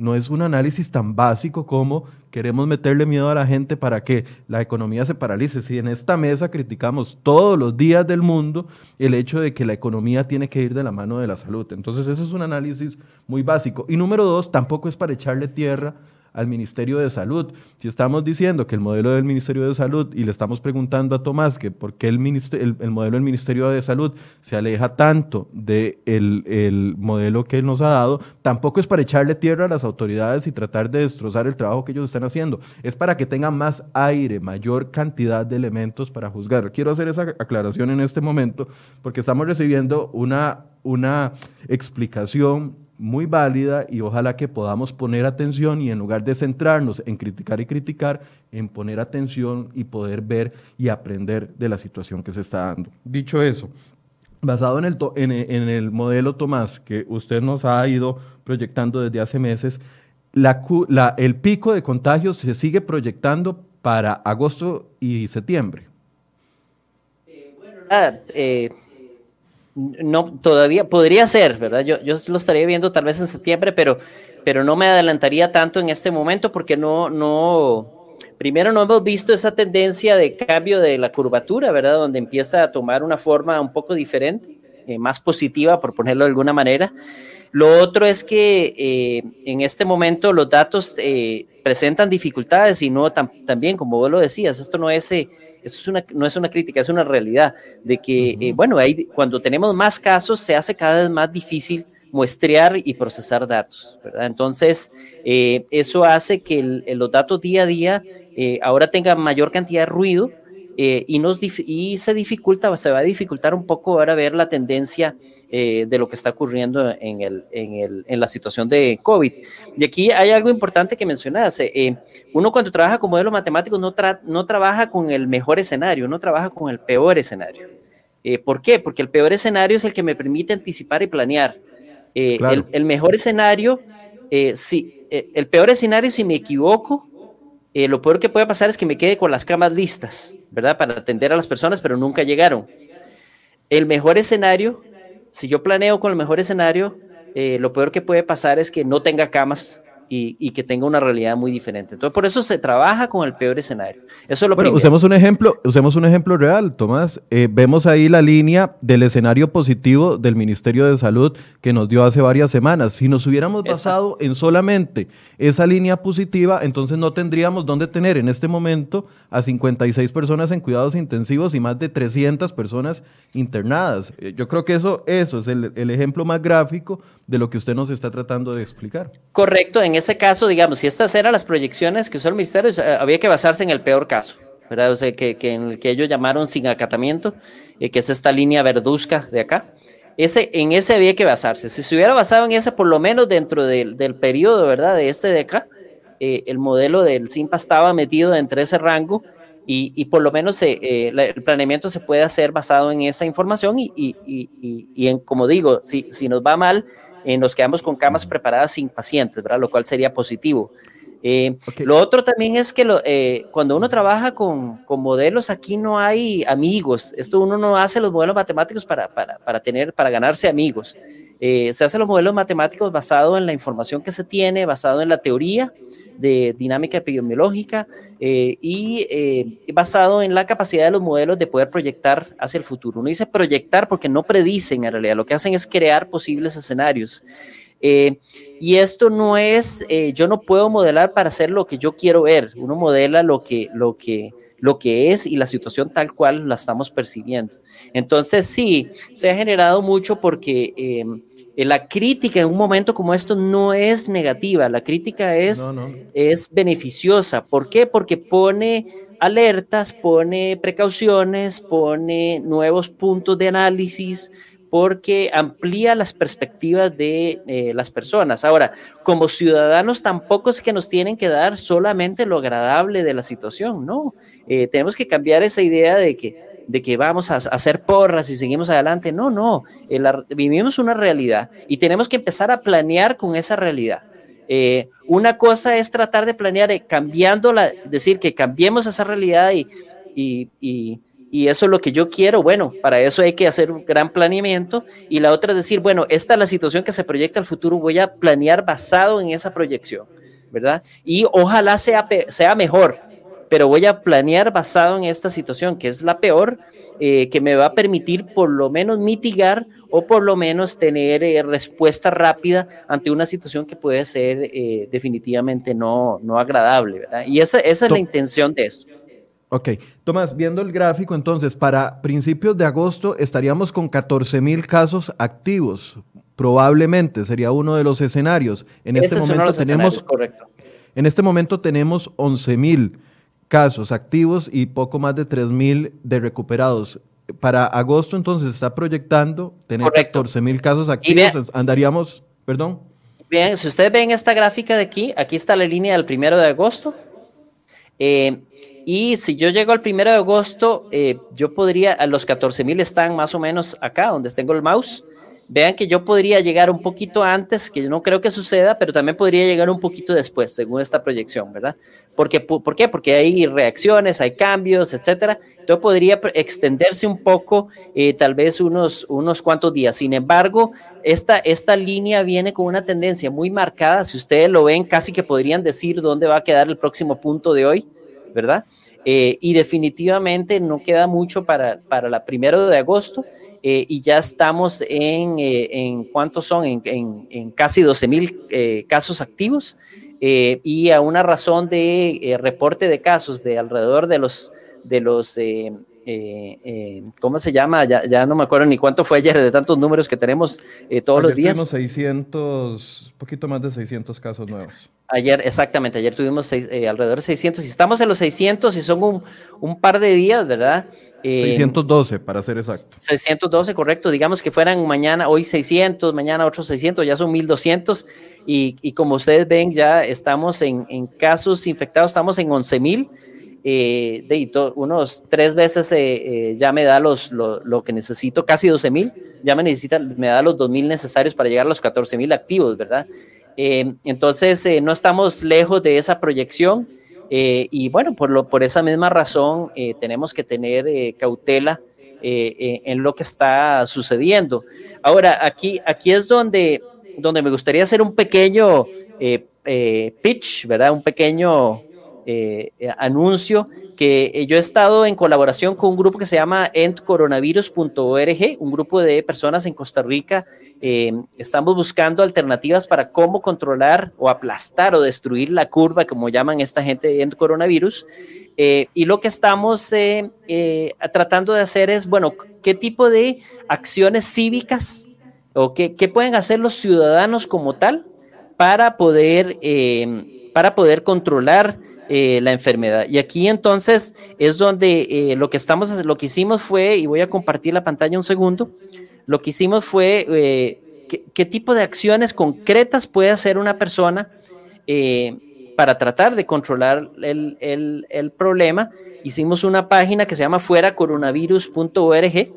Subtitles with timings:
[0.00, 4.24] no es un análisis tan básico como queremos meterle miedo a la gente para que
[4.48, 5.60] la economía se paralice.
[5.60, 8.66] Si en esta mesa criticamos todos los días del mundo
[8.98, 11.66] el hecho de que la economía tiene que ir de la mano de la salud.
[11.72, 13.84] Entonces, eso es un análisis muy básico.
[13.88, 15.94] Y número dos, tampoco es para echarle tierra
[16.32, 17.52] al Ministerio de Salud.
[17.78, 21.22] Si estamos diciendo que el modelo del Ministerio de Salud y le estamos preguntando a
[21.22, 26.94] Tomás que por qué el, modelo del Ministerio de Salud se aleja tanto del el
[26.98, 30.52] modelo que él nos ha dado, tampoco es para echarle tierra a las autoridades y
[30.52, 32.60] tratar de destrozar el trabajo que ellos están haciendo.
[32.82, 36.72] Es para que tengan más aire, mayor cantidad de elementos para juzgar.
[36.72, 38.68] Quiero hacer esa aclaración en este momento
[39.02, 41.32] porque estamos recibiendo una
[41.68, 47.16] explicación muy válida y ojalá que podamos poner atención y en lugar de centrarnos en
[47.16, 48.20] criticar y criticar,
[48.52, 52.90] en poner atención y poder ver y aprender de la situación que se está dando.
[53.02, 53.70] Dicho eso,
[54.42, 59.38] basado en el, en, el modelo Tomás que usted nos ha ido proyectando desde hace
[59.38, 59.80] meses,
[60.34, 65.86] la, el pico de contagios se sigue proyectando para agosto y septiembre.
[67.26, 68.70] Bueno, nada, eh,
[70.02, 71.80] no, todavía podría ser, ¿verdad?
[71.80, 73.98] Yo, yo lo estaría viendo tal vez en septiembre, pero,
[74.44, 79.32] pero no me adelantaría tanto en este momento porque no, no, primero no hemos visto
[79.32, 81.94] esa tendencia de cambio de la curvatura, ¿verdad?
[81.94, 86.30] Donde empieza a tomar una forma un poco diferente, eh, más positiva, por ponerlo de
[86.30, 86.92] alguna manera.
[87.52, 93.10] Lo otro es que eh, en este momento los datos eh, presentan dificultades y no
[93.12, 95.10] también, como vos lo decías, esto no es,
[95.62, 99.74] es una, no es una crítica, es una realidad de que, bueno, hay, cuando tenemos
[99.74, 104.26] más casos se hace cada vez más difícil muestrear y procesar datos, ¿verdad?
[104.26, 104.90] Entonces,
[105.24, 108.02] eso hace que los datos día a día
[108.62, 110.30] ahora tengan mayor cantidad de ruido
[110.82, 114.48] eh, y, nos y se dificulta, se va a dificultar un poco ahora ver la
[114.48, 115.14] tendencia
[115.50, 119.30] eh, de lo que está ocurriendo en, el, en, el, en, la situación de COVID.
[119.76, 121.60] Y aquí hay algo importante que mencionas.
[121.60, 121.98] Eh,
[122.32, 126.48] uno cuando trabaja con modelos matemáticos no, no trabaja con el mejor escenario, no trabaja
[126.48, 127.68] con el peor escenario.
[128.42, 128.78] ¿Por qué?
[128.78, 131.58] Porque el peor escenario es el que me permite anticipar y planear.
[132.14, 133.82] El, el, mejor escenario,
[134.54, 137.09] si, el peor escenario, si me equivoco,
[137.74, 140.78] eh, lo peor que puede pasar es que me quede con las camas listas, ¿verdad?
[140.78, 142.70] Para atender a las personas, pero nunca llegaron.
[143.68, 144.86] El mejor escenario,
[145.30, 147.00] si yo planeo con el mejor escenario,
[147.34, 150.98] eh, lo peor que puede pasar es que no tenga camas y, que tenga una
[150.98, 151.94] realidad muy diferente.
[151.94, 154.02] Entonces, por eso se trabaja con el peor escenario.
[154.26, 157.20] Eso es lo bueno, usemos un ejemplo, usemos un ejemplo real, Tomás.
[157.30, 162.02] Eh, vemos ahí la línea del escenario positivo del Ministerio de Salud que nos dio
[162.02, 162.94] hace varias semanas.
[162.94, 165.06] Si nos hubiéramos basado en solamente
[165.38, 170.58] esa línea positiva, entonces no tendríamos dónde tener en este momento a 56 personas en
[170.58, 174.12] cuidados intensivos y más de 300 personas internadas.
[174.18, 177.58] Eh, yo creo que eso, eso es el, el ejemplo más gráfico de lo que
[177.58, 179.12] usted nos está tratando de explicar.
[179.30, 182.96] Correcto, en ese caso, digamos, si estas eran las proyecciones que usó el ministerio, eh,
[182.98, 184.36] había que basarse en el peor caso,
[184.68, 184.90] ¿verdad?
[184.90, 187.34] O sea, que, en el que ellos llamaron sin acatamiento,
[187.78, 189.72] eh, que es esta línea verduzca de acá.
[190.16, 191.70] Ese, en ese había que basarse.
[191.70, 194.96] Si se hubiera basado en ese, por lo menos dentro del, del periodo, ¿verdad?
[194.96, 195.68] De este de acá,
[196.18, 199.22] eh, el modelo del SIMPA estaba metido entre ese rango
[199.66, 203.92] y, y por lo menos el planeamiento se puede hacer basado en esa información y,
[203.96, 206.84] y, y en, como digo, si, si nos va mal,
[207.24, 209.60] eh, nos quedamos con camas preparadas sin pacientes, ¿verdad?
[209.60, 210.72] Lo cual sería positivo.
[211.22, 215.98] Eh, lo otro también es que eh, cuando uno trabaja con, con, modelos, aquí no
[215.98, 217.12] hay amigos.
[217.16, 220.96] Esto uno no hace los modelos matemáticos para, para, para tener, para ganarse amigos.
[221.40, 225.18] Se hacen los modelos matemáticos basado en la información que se tiene, basado en la
[225.18, 225.72] teoría
[226.20, 227.88] de dinámica epidemiológica
[228.20, 232.64] eh, y eh, basado en la capacidad de los modelos de poder proyectar hacia el
[232.64, 233.00] futuro.
[233.00, 237.24] Uno dice proyectar porque no predicen en realidad, lo que hacen es crear posibles escenarios.
[237.80, 238.18] Eh,
[238.60, 242.52] y esto no es, yo no puedo modelar para hacer lo que yo quiero ver,
[242.56, 246.56] uno modela lo que, lo que, lo que es y la situación tal cual la
[246.56, 247.54] estamos percibiendo.
[247.94, 251.04] Entonces, sí, se ha generado mucho porque eh,
[251.64, 255.72] la crítica en un momento como esto no es negativa, la crítica es,
[256.14, 257.44] es beneficiosa.
[257.44, 257.86] ¿Por qué?
[257.86, 258.86] Porque pone
[259.20, 264.32] alertas, pone precauciones, pone nuevos puntos de análisis,
[264.70, 268.44] porque amplía las perspectivas de eh, las personas.
[268.44, 273.22] Ahora, como ciudadanos tampoco es que nos tienen que dar solamente lo agradable de la
[273.22, 274.14] situación, no.
[274.48, 278.36] Eh, tenemos que cambiar esa idea de que de que vamos a, hacer porras y
[278.36, 279.10] seguimos adelante.
[279.10, 279.64] No, no,
[280.28, 284.04] vivimos una realidad y tenemos que empezar a planear con esa realidad.
[284.52, 289.52] Eh, una cosa es tratar de planear eh, cambiando la, decir que cambiemos esa realidad
[289.52, 289.66] y,
[290.14, 292.42] y, y, eso es lo que yo quiero.
[292.42, 294.84] Bueno, para eso hay que hacer un gran planeamiento.
[295.08, 297.78] Y la otra es decir, bueno, esta es la situación que se proyecta al futuro,
[297.78, 300.06] voy a planear basado en esa proyección,
[300.50, 300.82] ¿verdad?
[301.04, 303.00] Y ojalá sea, sea mejor,
[303.50, 306.58] pero voy a planear basado en esta situación, que es la peor,
[307.00, 311.24] eh, que me va a permitir por lo menos mitigar o por lo menos tener
[311.24, 317.24] eh, respuesta rápida ante una situación que puede ser eh, definitivamente no, no agradable, ¿verdad?
[317.26, 318.99] Y esa, esa es la intención de esto.
[319.52, 319.70] Ok,
[320.04, 325.98] Tomás, viendo el gráfico, entonces, para principios de agosto estaríamos con 14 mil casos activos,
[326.36, 328.64] probablemente sería uno de los escenarios.
[328.84, 330.48] En este momento tenemos, correcto.
[330.94, 332.98] En este momento tenemos 11 mil
[333.48, 337.00] casos activos y poco más de 3 mil de recuperados.
[337.40, 341.50] Para agosto, entonces, está proyectando tener 14 mil casos activos.
[341.52, 342.78] andaríamos, perdón.
[343.28, 346.46] Bien, si ustedes ven esta gráfica de aquí, aquí está la línea del primero de
[346.46, 346.94] agosto.
[347.98, 348.38] Eh,
[348.84, 352.80] y si yo llego al primero de agosto, eh, yo podría, a los 14 mil
[352.80, 355.04] están más o menos acá, donde tengo el mouse.
[355.52, 358.92] Vean que yo podría llegar un poquito antes, que yo no creo que suceda, pero
[358.92, 361.74] también podría llegar un poquito después, según esta proyección, ¿verdad?
[362.14, 362.88] Porque, ¿Por qué?
[362.88, 365.40] Porque hay reacciones, hay cambios, etcétera.
[365.58, 367.66] Entonces podría extenderse un poco,
[367.96, 369.96] eh, tal vez unos, unos cuantos días.
[369.96, 370.70] Sin embargo,
[371.02, 374.04] esta, esta línea viene con una tendencia muy marcada.
[374.04, 377.52] Si ustedes lo ven, casi que podrían decir dónde va a quedar el próximo punto
[377.54, 377.86] de hoy
[378.32, 378.64] ¿verdad?
[379.04, 383.26] Eh, y definitivamente no queda mucho para, para la primero de agosto
[383.62, 386.64] eh, y ya estamos en, eh, en ¿cuántos son?
[386.64, 388.38] En, en, casi 12 mil
[388.86, 389.76] casos activos
[390.20, 395.38] y a una razón de reporte de casos de alrededor de los, de los
[397.20, 397.84] ¿cómo se llama?
[397.84, 400.58] Ya, ya, no me acuerdo ni cuánto fue ayer de tantos números que tenemos
[401.04, 401.54] todos los días.
[401.54, 404.90] Tuvimos 600, poquito más de 600 casos nuevos.
[405.12, 407.64] Ayer, exactamente, ayer tuvimos eh, alrededor de 600.
[407.64, 409.22] Y estamos en los 600 y son un,
[409.60, 410.86] un par de días, ¿verdad?
[411.24, 412.94] 612, eh, para ser exacto.
[412.96, 414.10] 612, correcto.
[414.12, 418.06] Digamos que fueran mañana, hoy 600, mañana otros 600, ya son 1200.
[418.46, 423.10] Y, y como ustedes ven, ya estamos en, en casos infectados, estamos en 11 mil.
[423.62, 425.94] Eh, de unos tres veces
[426.58, 430.28] ya me da los, lo, lo, que necesito, casi 12 mil, ya me necesita, me
[430.28, 433.06] da los 2 mil necesarios para llegar a los 14 mil activos, ¿verdad?
[433.62, 436.88] Eh, entonces, eh, no estamos lejos de esa proyección
[437.28, 439.70] eh, y bueno, por, lo, por esa misma razón
[440.00, 441.80] tenemos que tener cautela
[442.22, 444.64] en lo que está sucediendo.
[445.02, 446.82] Ahora, aquí, aquí es donde,
[447.18, 448.86] donde me gustaría hacer un pequeño
[450.22, 450.92] pitch, ¿verdad?
[450.92, 451.82] Un pequeño
[452.98, 458.70] anuncio que yo he estado en colaboración con un grupo que se llama endcoronavirus.org, un
[458.72, 460.46] grupo de personas en Costa Rica
[460.82, 466.60] eh, estamos buscando alternativas para cómo controlar o aplastar o destruir la curva, como llaman
[466.60, 468.06] esta gente en coronavirus.
[468.56, 474.24] Eh, y lo que estamos eh, tratando de hacer es, bueno, ¿qué tipo de acciones
[474.24, 475.06] cívicas
[475.52, 478.06] o qué, qué pueden hacer los ciudadanos como tal
[478.56, 479.58] para poder,
[480.52, 481.78] para poder controlar
[482.10, 483.06] la enfermedad.
[483.08, 487.30] Y aquí entonces es donde lo que estamos, lo que hicimos fue, y voy a
[487.30, 488.70] compartir la pantalla un segundo,
[489.30, 490.80] lo que hicimos fue eh,
[491.32, 494.28] qué, tipo de acciones concretas puede hacer una persona
[494.88, 498.90] eh, para tratar de controlar el, problema.
[499.22, 502.52] Hicimos una página que se llama fueracoronavirus.org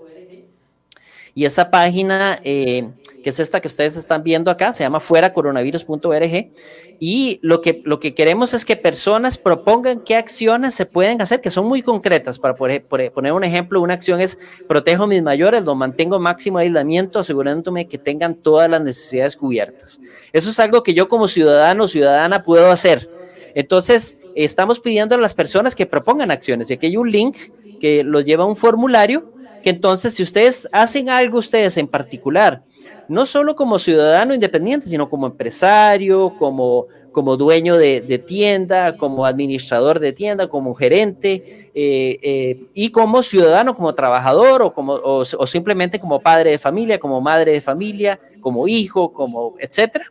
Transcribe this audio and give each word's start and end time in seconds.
y 1.36 1.46
esa 1.46 1.70
página 1.70 2.40
eh, 2.44 2.90
que 3.24 3.30
es 3.30 3.40
esta 3.40 3.62
que 3.62 3.68
ustedes 3.68 3.96
están 3.96 4.22
viendo 4.22 4.52
acá, 4.52 4.74
se 4.74 4.84
llama 4.84 5.00
fueracoronavirus.org, 5.00 6.52
y 7.00 7.40
lo 7.42 7.62
que, 7.62 7.82
lo 7.86 8.00
que 8.00 8.14
queremos 8.14 8.54
es 8.54 8.66
que 8.66 8.76
personas 8.76 9.38
propongan 9.38 10.02
qué 10.02 10.16
acciones 10.16 10.76
se 10.76 10.86
pueden 10.86 11.22
hacer, 11.22 11.42
que 11.42 11.50
son 11.50 11.66
muy 11.66 11.82
concretas. 11.82 12.38
Para 12.38 12.56
poner 12.56 13.34
un 13.34 13.44
ejemplo, 13.44 13.82
una 13.82 13.96
acción 13.96 14.22
es 14.22 14.38
protejo 14.68 15.06
a 15.06 15.08
mis 15.08 15.24
mayores, 15.24 15.64
lo 15.64 15.74
mantengo 15.74 16.20
máximo 16.20 16.60
aislamiento, 16.60 17.20
asegurándome 17.20 17.88
que 17.88 17.98
tengan 17.98 18.36
todas 18.36 18.70
las 18.70 18.82
necesidades 18.82 19.36
cubiertas. 19.36 20.02
Eso 20.32 20.50
es 20.50 20.60
algo 20.60 20.84
que 20.84 20.94
yo 20.94 21.08
como 21.08 21.28
ciudadano 21.28 21.86
o 21.86 21.88
ciudadana 21.88 22.44
puedo 22.44 22.70
hacer. 22.70 23.10
Entonces, 23.56 24.18
estamos 24.36 24.80
pidiendo 24.80 25.16
a 25.16 25.18
las 25.18 25.34
personas 25.34 25.76
que 25.76 25.86
propongan 25.86 26.30
acciones, 26.30 26.70
y 26.70 26.74
aquí 26.74 26.88
hay 26.88 26.98
un 26.98 27.10
link 27.10 27.38
que 27.80 28.04
los 28.04 28.26
lleva 28.26 28.44
a 28.44 28.48
un 28.48 28.56
formulario, 28.56 29.32
que 29.64 29.70
entonces 29.70 30.14
si 30.14 30.22
ustedes 30.22 30.68
hacen 30.72 31.10
algo 31.10 31.40
ustedes 31.40 31.78
en 31.78 31.88
particular, 31.88 32.62
no 33.08 33.26
solo 33.26 33.56
como 33.56 33.80
ciudadano 33.80 34.34
independiente, 34.34 34.88
sino 34.88 35.10
como 35.10 35.26
empresario, 35.26 36.36
como, 36.38 36.88
como 37.12 37.38
dueño 37.38 37.78
de, 37.78 38.02
tienda, 38.28 38.98
como 38.98 39.26
administrador 39.26 40.00
de 40.00 40.12
tienda, 40.12 40.48
como 40.48 40.74
gerente, 40.76 41.72
eh, 41.74 42.20
eh, 42.22 42.66
y 42.74 42.90
como 42.90 43.24
ciudadano, 43.24 43.76
como 43.76 43.96
trabajador 43.96 44.62
o, 44.62 44.74
como, 44.74 44.94
o, 44.94 45.26
simplemente 45.48 46.00
como 46.00 46.20
padre 46.20 46.52
de 46.52 46.58
familia, 46.60 47.00
como 47.00 47.22
madre 47.22 47.54
de 47.54 47.62
familia, 47.62 48.20
como 48.42 48.68
hijo, 48.68 49.14
como 49.14 49.56
etcétera. 49.60 50.06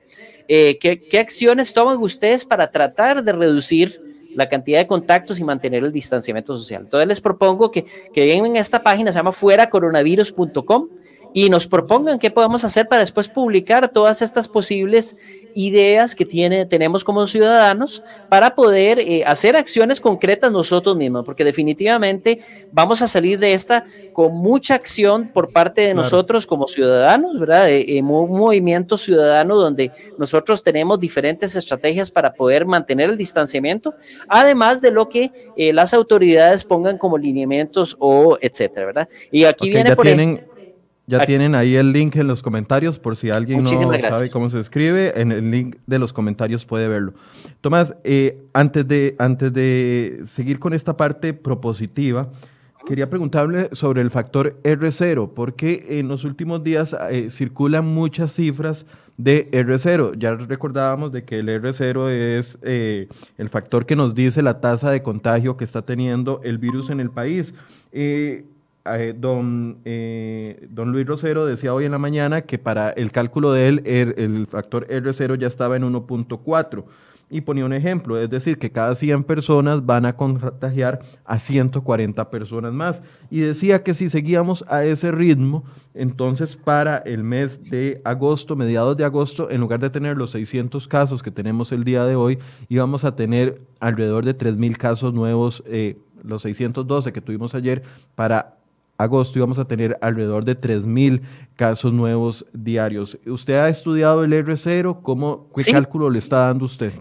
Eh, 0.49 0.79
¿qué, 0.79 1.19
acciones 1.19 1.73
toman 1.73 1.99
ustedes 1.99 2.45
para 2.45 2.71
tratar 2.71 3.23
de 3.23 3.33
reducir 3.33 4.12
la 4.35 4.49
cantidad 4.49 4.79
de 4.79 4.87
contactos 4.87 5.39
y 5.39 5.45
mantener 5.45 5.85
el 5.85 5.93
distanciamiento 5.93 6.57
social? 6.57 6.83
Entonces 6.83 7.09
les 7.09 7.21
propongo 7.21 7.71
que, 7.71 7.85
que 8.13 8.33
en 8.33 8.57
esta 8.57 8.83
página, 8.83 9.13
se 9.13 9.19
llama 9.19 9.33
fueracoronavirus.com 9.33 10.89
y 11.35 11.49
nos 11.51 11.67
propongan 11.67 12.19
qué 12.19 12.31
podemos 12.31 12.65
hacer 12.65 12.89
para 12.89 13.01
después 13.01 13.29
publicar 13.29 13.89
todas 13.89 14.23
estas 14.23 14.49
posibles 14.49 15.17
ideas 15.55 16.15
que 16.15 16.25
tiene, 16.25 16.67
tenemos 16.67 17.05
como 17.05 17.27
ciudadanos 17.27 18.03
para 18.29 18.55
poder 18.55 18.99
eh, 18.99 19.25
hacer 19.27 19.57
acciones 19.57 20.01
concretas 20.01 20.53
nosotros 20.53 20.97
mismos, 20.97 21.25
porque 21.25 21.45
definitivamente 21.45 22.41
vamos 22.71 23.03
a 23.03 23.09
salir 23.09 23.39
de 23.39 23.55
esta 23.55 23.85
con 24.13 24.35
mucha 24.35 24.75
acción 24.75 25.31
por 25.33 25.53
parte 25.53 25.83
de 25.83 25.95
nosotros 25.95 26.47
como 26.47 26.67
ciudadanos, 26.67 27.39
¿verdad? 27.39 27.71
Eh, 27.71 27.99
eh, 27.99 28.03
un 28.03 28.39
movimiento 28.39 28.97
ciudadano 28.97 29.57
donde 29.57 29.91
nosotros 30.19 30.63
tenemos 30.63 31.01
diferentes 31.01 31.55
estrategias 31.55 32.11
para 32.11 32.33
poder 32.33 32.67
mantener 32.67 33.11
el 33.11 33.17
distanciamiento, 33.17 33.95
además 34.29 34.81
de 34.81 34.91
lo 34.91 35.09
que 35.09 35.31
las 35.57 35.95
autoridades 35.95 36.65
pongan 36.65 36.99
como 36.99 37.19
lineamientos 37.19 37.97
o 37.99 38.37
etcétera, 38.41 38.87
¿verdad? 38.87 39.09
Y 39.31 39.45
aquí 39.45 39.71
viene 39.71 39.95
por 39.95 40.07
tienen 40.07 40.52
Ya 41.07 41.27
tienen 41.27 41.55
ahí 41.55 41.75
el 41.75 41.93
link 41.93 42.17
en 42.17 42.29
los 42.29 42.43
comentarios 42.43 42.99
por 42.99 43.17
si 43.17 43.31
alguien 43.31 43.65
no 43.65 43.69
sabe 44.01 44.31
cómo 44.31 44.49
se 44.49 44.61
escribe. 44.61 45.21
En 45.21 45.33
el 45.33 45.51
link 45.51 45.77
de 45.87 45.99
los 45.99 46.13
comentarios 46.13 46.65
puede 46.65 46.87
verlo. 46.89 47.15
Tomás, 47.61 47.95
eh, 48.05 48.45
antes, 48.53 48.87
de, 48.87 49.17
antes 49.19 49.53
de 49.53 50.21
seguir 50.25 50.59
con 50.59 50.73
esta 50.73 50.97
parte 50.97 51.35
propositiva, 51.35 52.31
quería 52.87 53.11
preguntarle 53.11 53.69
sobre 53.73 54.01
el 54.01 54.11
factor 54.11 54.61
R0, 54.63 55.33
porque 55.35 55.99
en 55.99 56.09
los 56.09 56.25
últimos 56.25 56.63
días 56.63 56.97
eh, 57.11 57.31
circulan 57.31 57.87
muchas 57.87 58.33
cifras 58.33 58.87
de 59.17 59.51
R0. 59.51 60.19
Ya 60.19 60.35
recordábamos 60.35 61.13
de 61.13 61.25
que 61.25 61.39
el 61.39 61.49
R0 61.49 62.11
es 62.11 62.59
eh, 62.63 63.09
el 63.39 63.49
factor 63.49 63.87
que 63.87 63.97
nos 63.97 64.15
dice 64.15 64.43
la 64.43 64.61
tasa 64.61 64.91
de 64.91 65.03
contagio 65.03 65.57
que 65.57 65.65
está 65.65 65.83
teniendo 65.83 66.41
el 66.45 66.59
virus 66.59 66.91
en 66.91 67.01
el 67.01 67.11
país. 67.11 67.55
Eh, 67.93 68.45
don, 69.17 69.79
don 70.71 70.93
Luis 70.93 71.07
Rosero 71.07 71.47
decía 71.47 71.73
hoy 71.73 71.85
en 71.85 71.93
la 71.93 71.99
mañana 71.99 72.43
que 72.43 72.59
para 72.59 72.91
el 72.91 73.13
cálculo 73.13 73.53
de 73.53 73.69
él 73.69 73.83
el, 73.85 74.15
el 74.17 74.47
factor 74.47 74.87
R0 74.89 75.39
ya 75.39 75.47
estaba 75.47 75.77
en 75.77 75.85
1.4 75.85 76.85
y 77.33 77.41
ponía 77.41 77.65
un 77.65 77.73
ejemplo, 77.73 78.19
es 78.19 78.29
decir, 78.29 78.59
que 78.59 78.71
cada 78.71 78.95
100 78.95 79.25
personas 79.25 79.87
van 79.87 80.05
a 80.05 80.15
contagiar 80.15 81.01
a 81.25 81.39
140 81.39 82.29
personas 82.31 82.75
más. 82.75 83.03
Y 83.31 83.41
decía 83.41 83.83
que 83.83 83.95
si 83.95 84.11
seguíamos 84.11 84.67
a 84.69 84.85
ese 84.85 85.11
ritmo, 85.11 85.65
entonces 85.95 86.57
para 86.57 86.99
el 86.99 87.25
mes 87.25 87.71
de 87.71 88.03
agosto, 88.05 88.55
mediados 88.55 88.99
de 88.99 89.07
agosto, 89.07 89.51
en 89.51 89.63
lugar 89.63 89.81
de 89.81 89.89
tener 89.89 90.19
los 90.19 90.33
600 90.33 90.87
casos 90.87 91.23
que 91.23 91.31
tenemos 91.31 91.73
el 91.73 91.85
día 91.85 92.05
de 92.05 92.17
hoy, 92.17 92.39
íbamos 92.69 93.07
a 93.07 93.17
tener 93.17 93.63
alrededor 93.81 94.27
de 94.27 94.37
3.000 94.37 94.77
casos 94.77 95.15
nuevos, 95.15 95.65
eh, 95.67 95.97
los 96.23 96.43
612 96.43 97.15
que 97.15 97.23
tuvimos 97.23 97.55
ayer, 97.55 97.83
para 98.15 98.59
agosto 99.03 99.39
íbamos 99.39 99.59
a 99.59 99.65
tener 99.65 99.99
alrededor 100.01 100.45
de 100.45 100.59
3.000 100.59 101.21
casos 101.57 101.93
nuevos 101.93 102.47
diarios. 102.53 103.19
¿Usted 103.27 103.55
ha 103.55 103.69
estudiado 103.69 104.25
el 104.25 104.33
R0? 104.33 105.03
¿Cómo, 105.03 105.49
¿Qué 105.55 105.73
cálculo 105.73 106.11
le 106.11 106.19
está 106.19 106.47
dando 106.47 106.65
usted? 106.65 106.93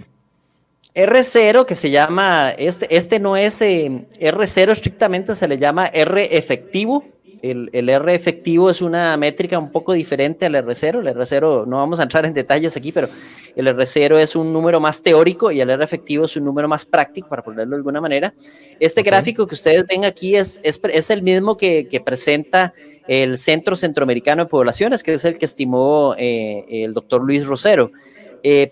R0, 0.94 1.66
que 1.66 1.76
se 1.76 1.90
llama, 1.90 2.52
este, 2.52 2.96
este 2.96 3.20
no 3.20 3.38
es 3.38 3.62
eh, 3.62 4.08
R0 4.20 4.72
estrictamente, 4.72 5.36
se 5.36 5.48
le 5.48 5.58
llama 5.58 5.88
R 5.88 6.38
efectivo. 6.38 7.06
El, 7.42 7.90
R 7.90 8.14
efectivo 8.14 8.70
es 8.70 8.82
una 8.82 9.18
métrica 9.18 9.58
un 9.58 9.72
poco 9.72 9.94
diferente 9.94 10.46
al 10.46 10.54
R0. 10.54 11.00
El 11.00 11.16
R0, 11.16 11.66
no 11.66 11.78
vamos 11.78 12.00
a 12.00 12.04
entrar 12.04 12.26
en 12.26 12.34
detalles 12.34 12.78
aquí, 12.78 12.92
pero 12.92 13.10
el 13.56 13.68
R0 13.68 14.18
es 14.20 14.36
un 14.36 14.54
número 14.54 14.80
más 14.80 15.02
teórico 15.02 15.52
y 15.52 15.60
el 15.60 15.70
R 15.70 15.84
efectivo 15.84 16.26
es 16.26 16.38
un 16.38 16.46
número 16.46 16.68
más 16.68 16.86
práctico, 16.86 17.30
para 17.30 17.42
ponerlo 17.42 17.72
de 17.72 17.80
alguna 17.80 18.00
manera. 18.00 18.34
Este 18.80 19.02
gráfico 19.02 19.48
que 19.48 19.56
ustedes 19.56 19.86
ven 19.88 20.06
aquí 20.06 20.36
es, 20.36 20.60
es, 20.64 21.10
el 21.10 21.24
mismo 21.24 21.58
que, 21.58 22.02
presenta 22.06 22.74
el 23.08 23.38
Centro 23.38 23.76
Centroamericano 23.76 24.44
de 24.44 24.50
Poblaciones, 24.50 25.02
que 25.02 25.14
es 25.14 25.26
el 25.26 25.38
que 25.38 25.46
estimó 25.46 26.16
eh, 26.18 26.66
el 26.70 26.94
doctor 26.94 27.24
Luis 27.24 27.46
Rosero. 27.46 27.92
Eh, 28.44 28.72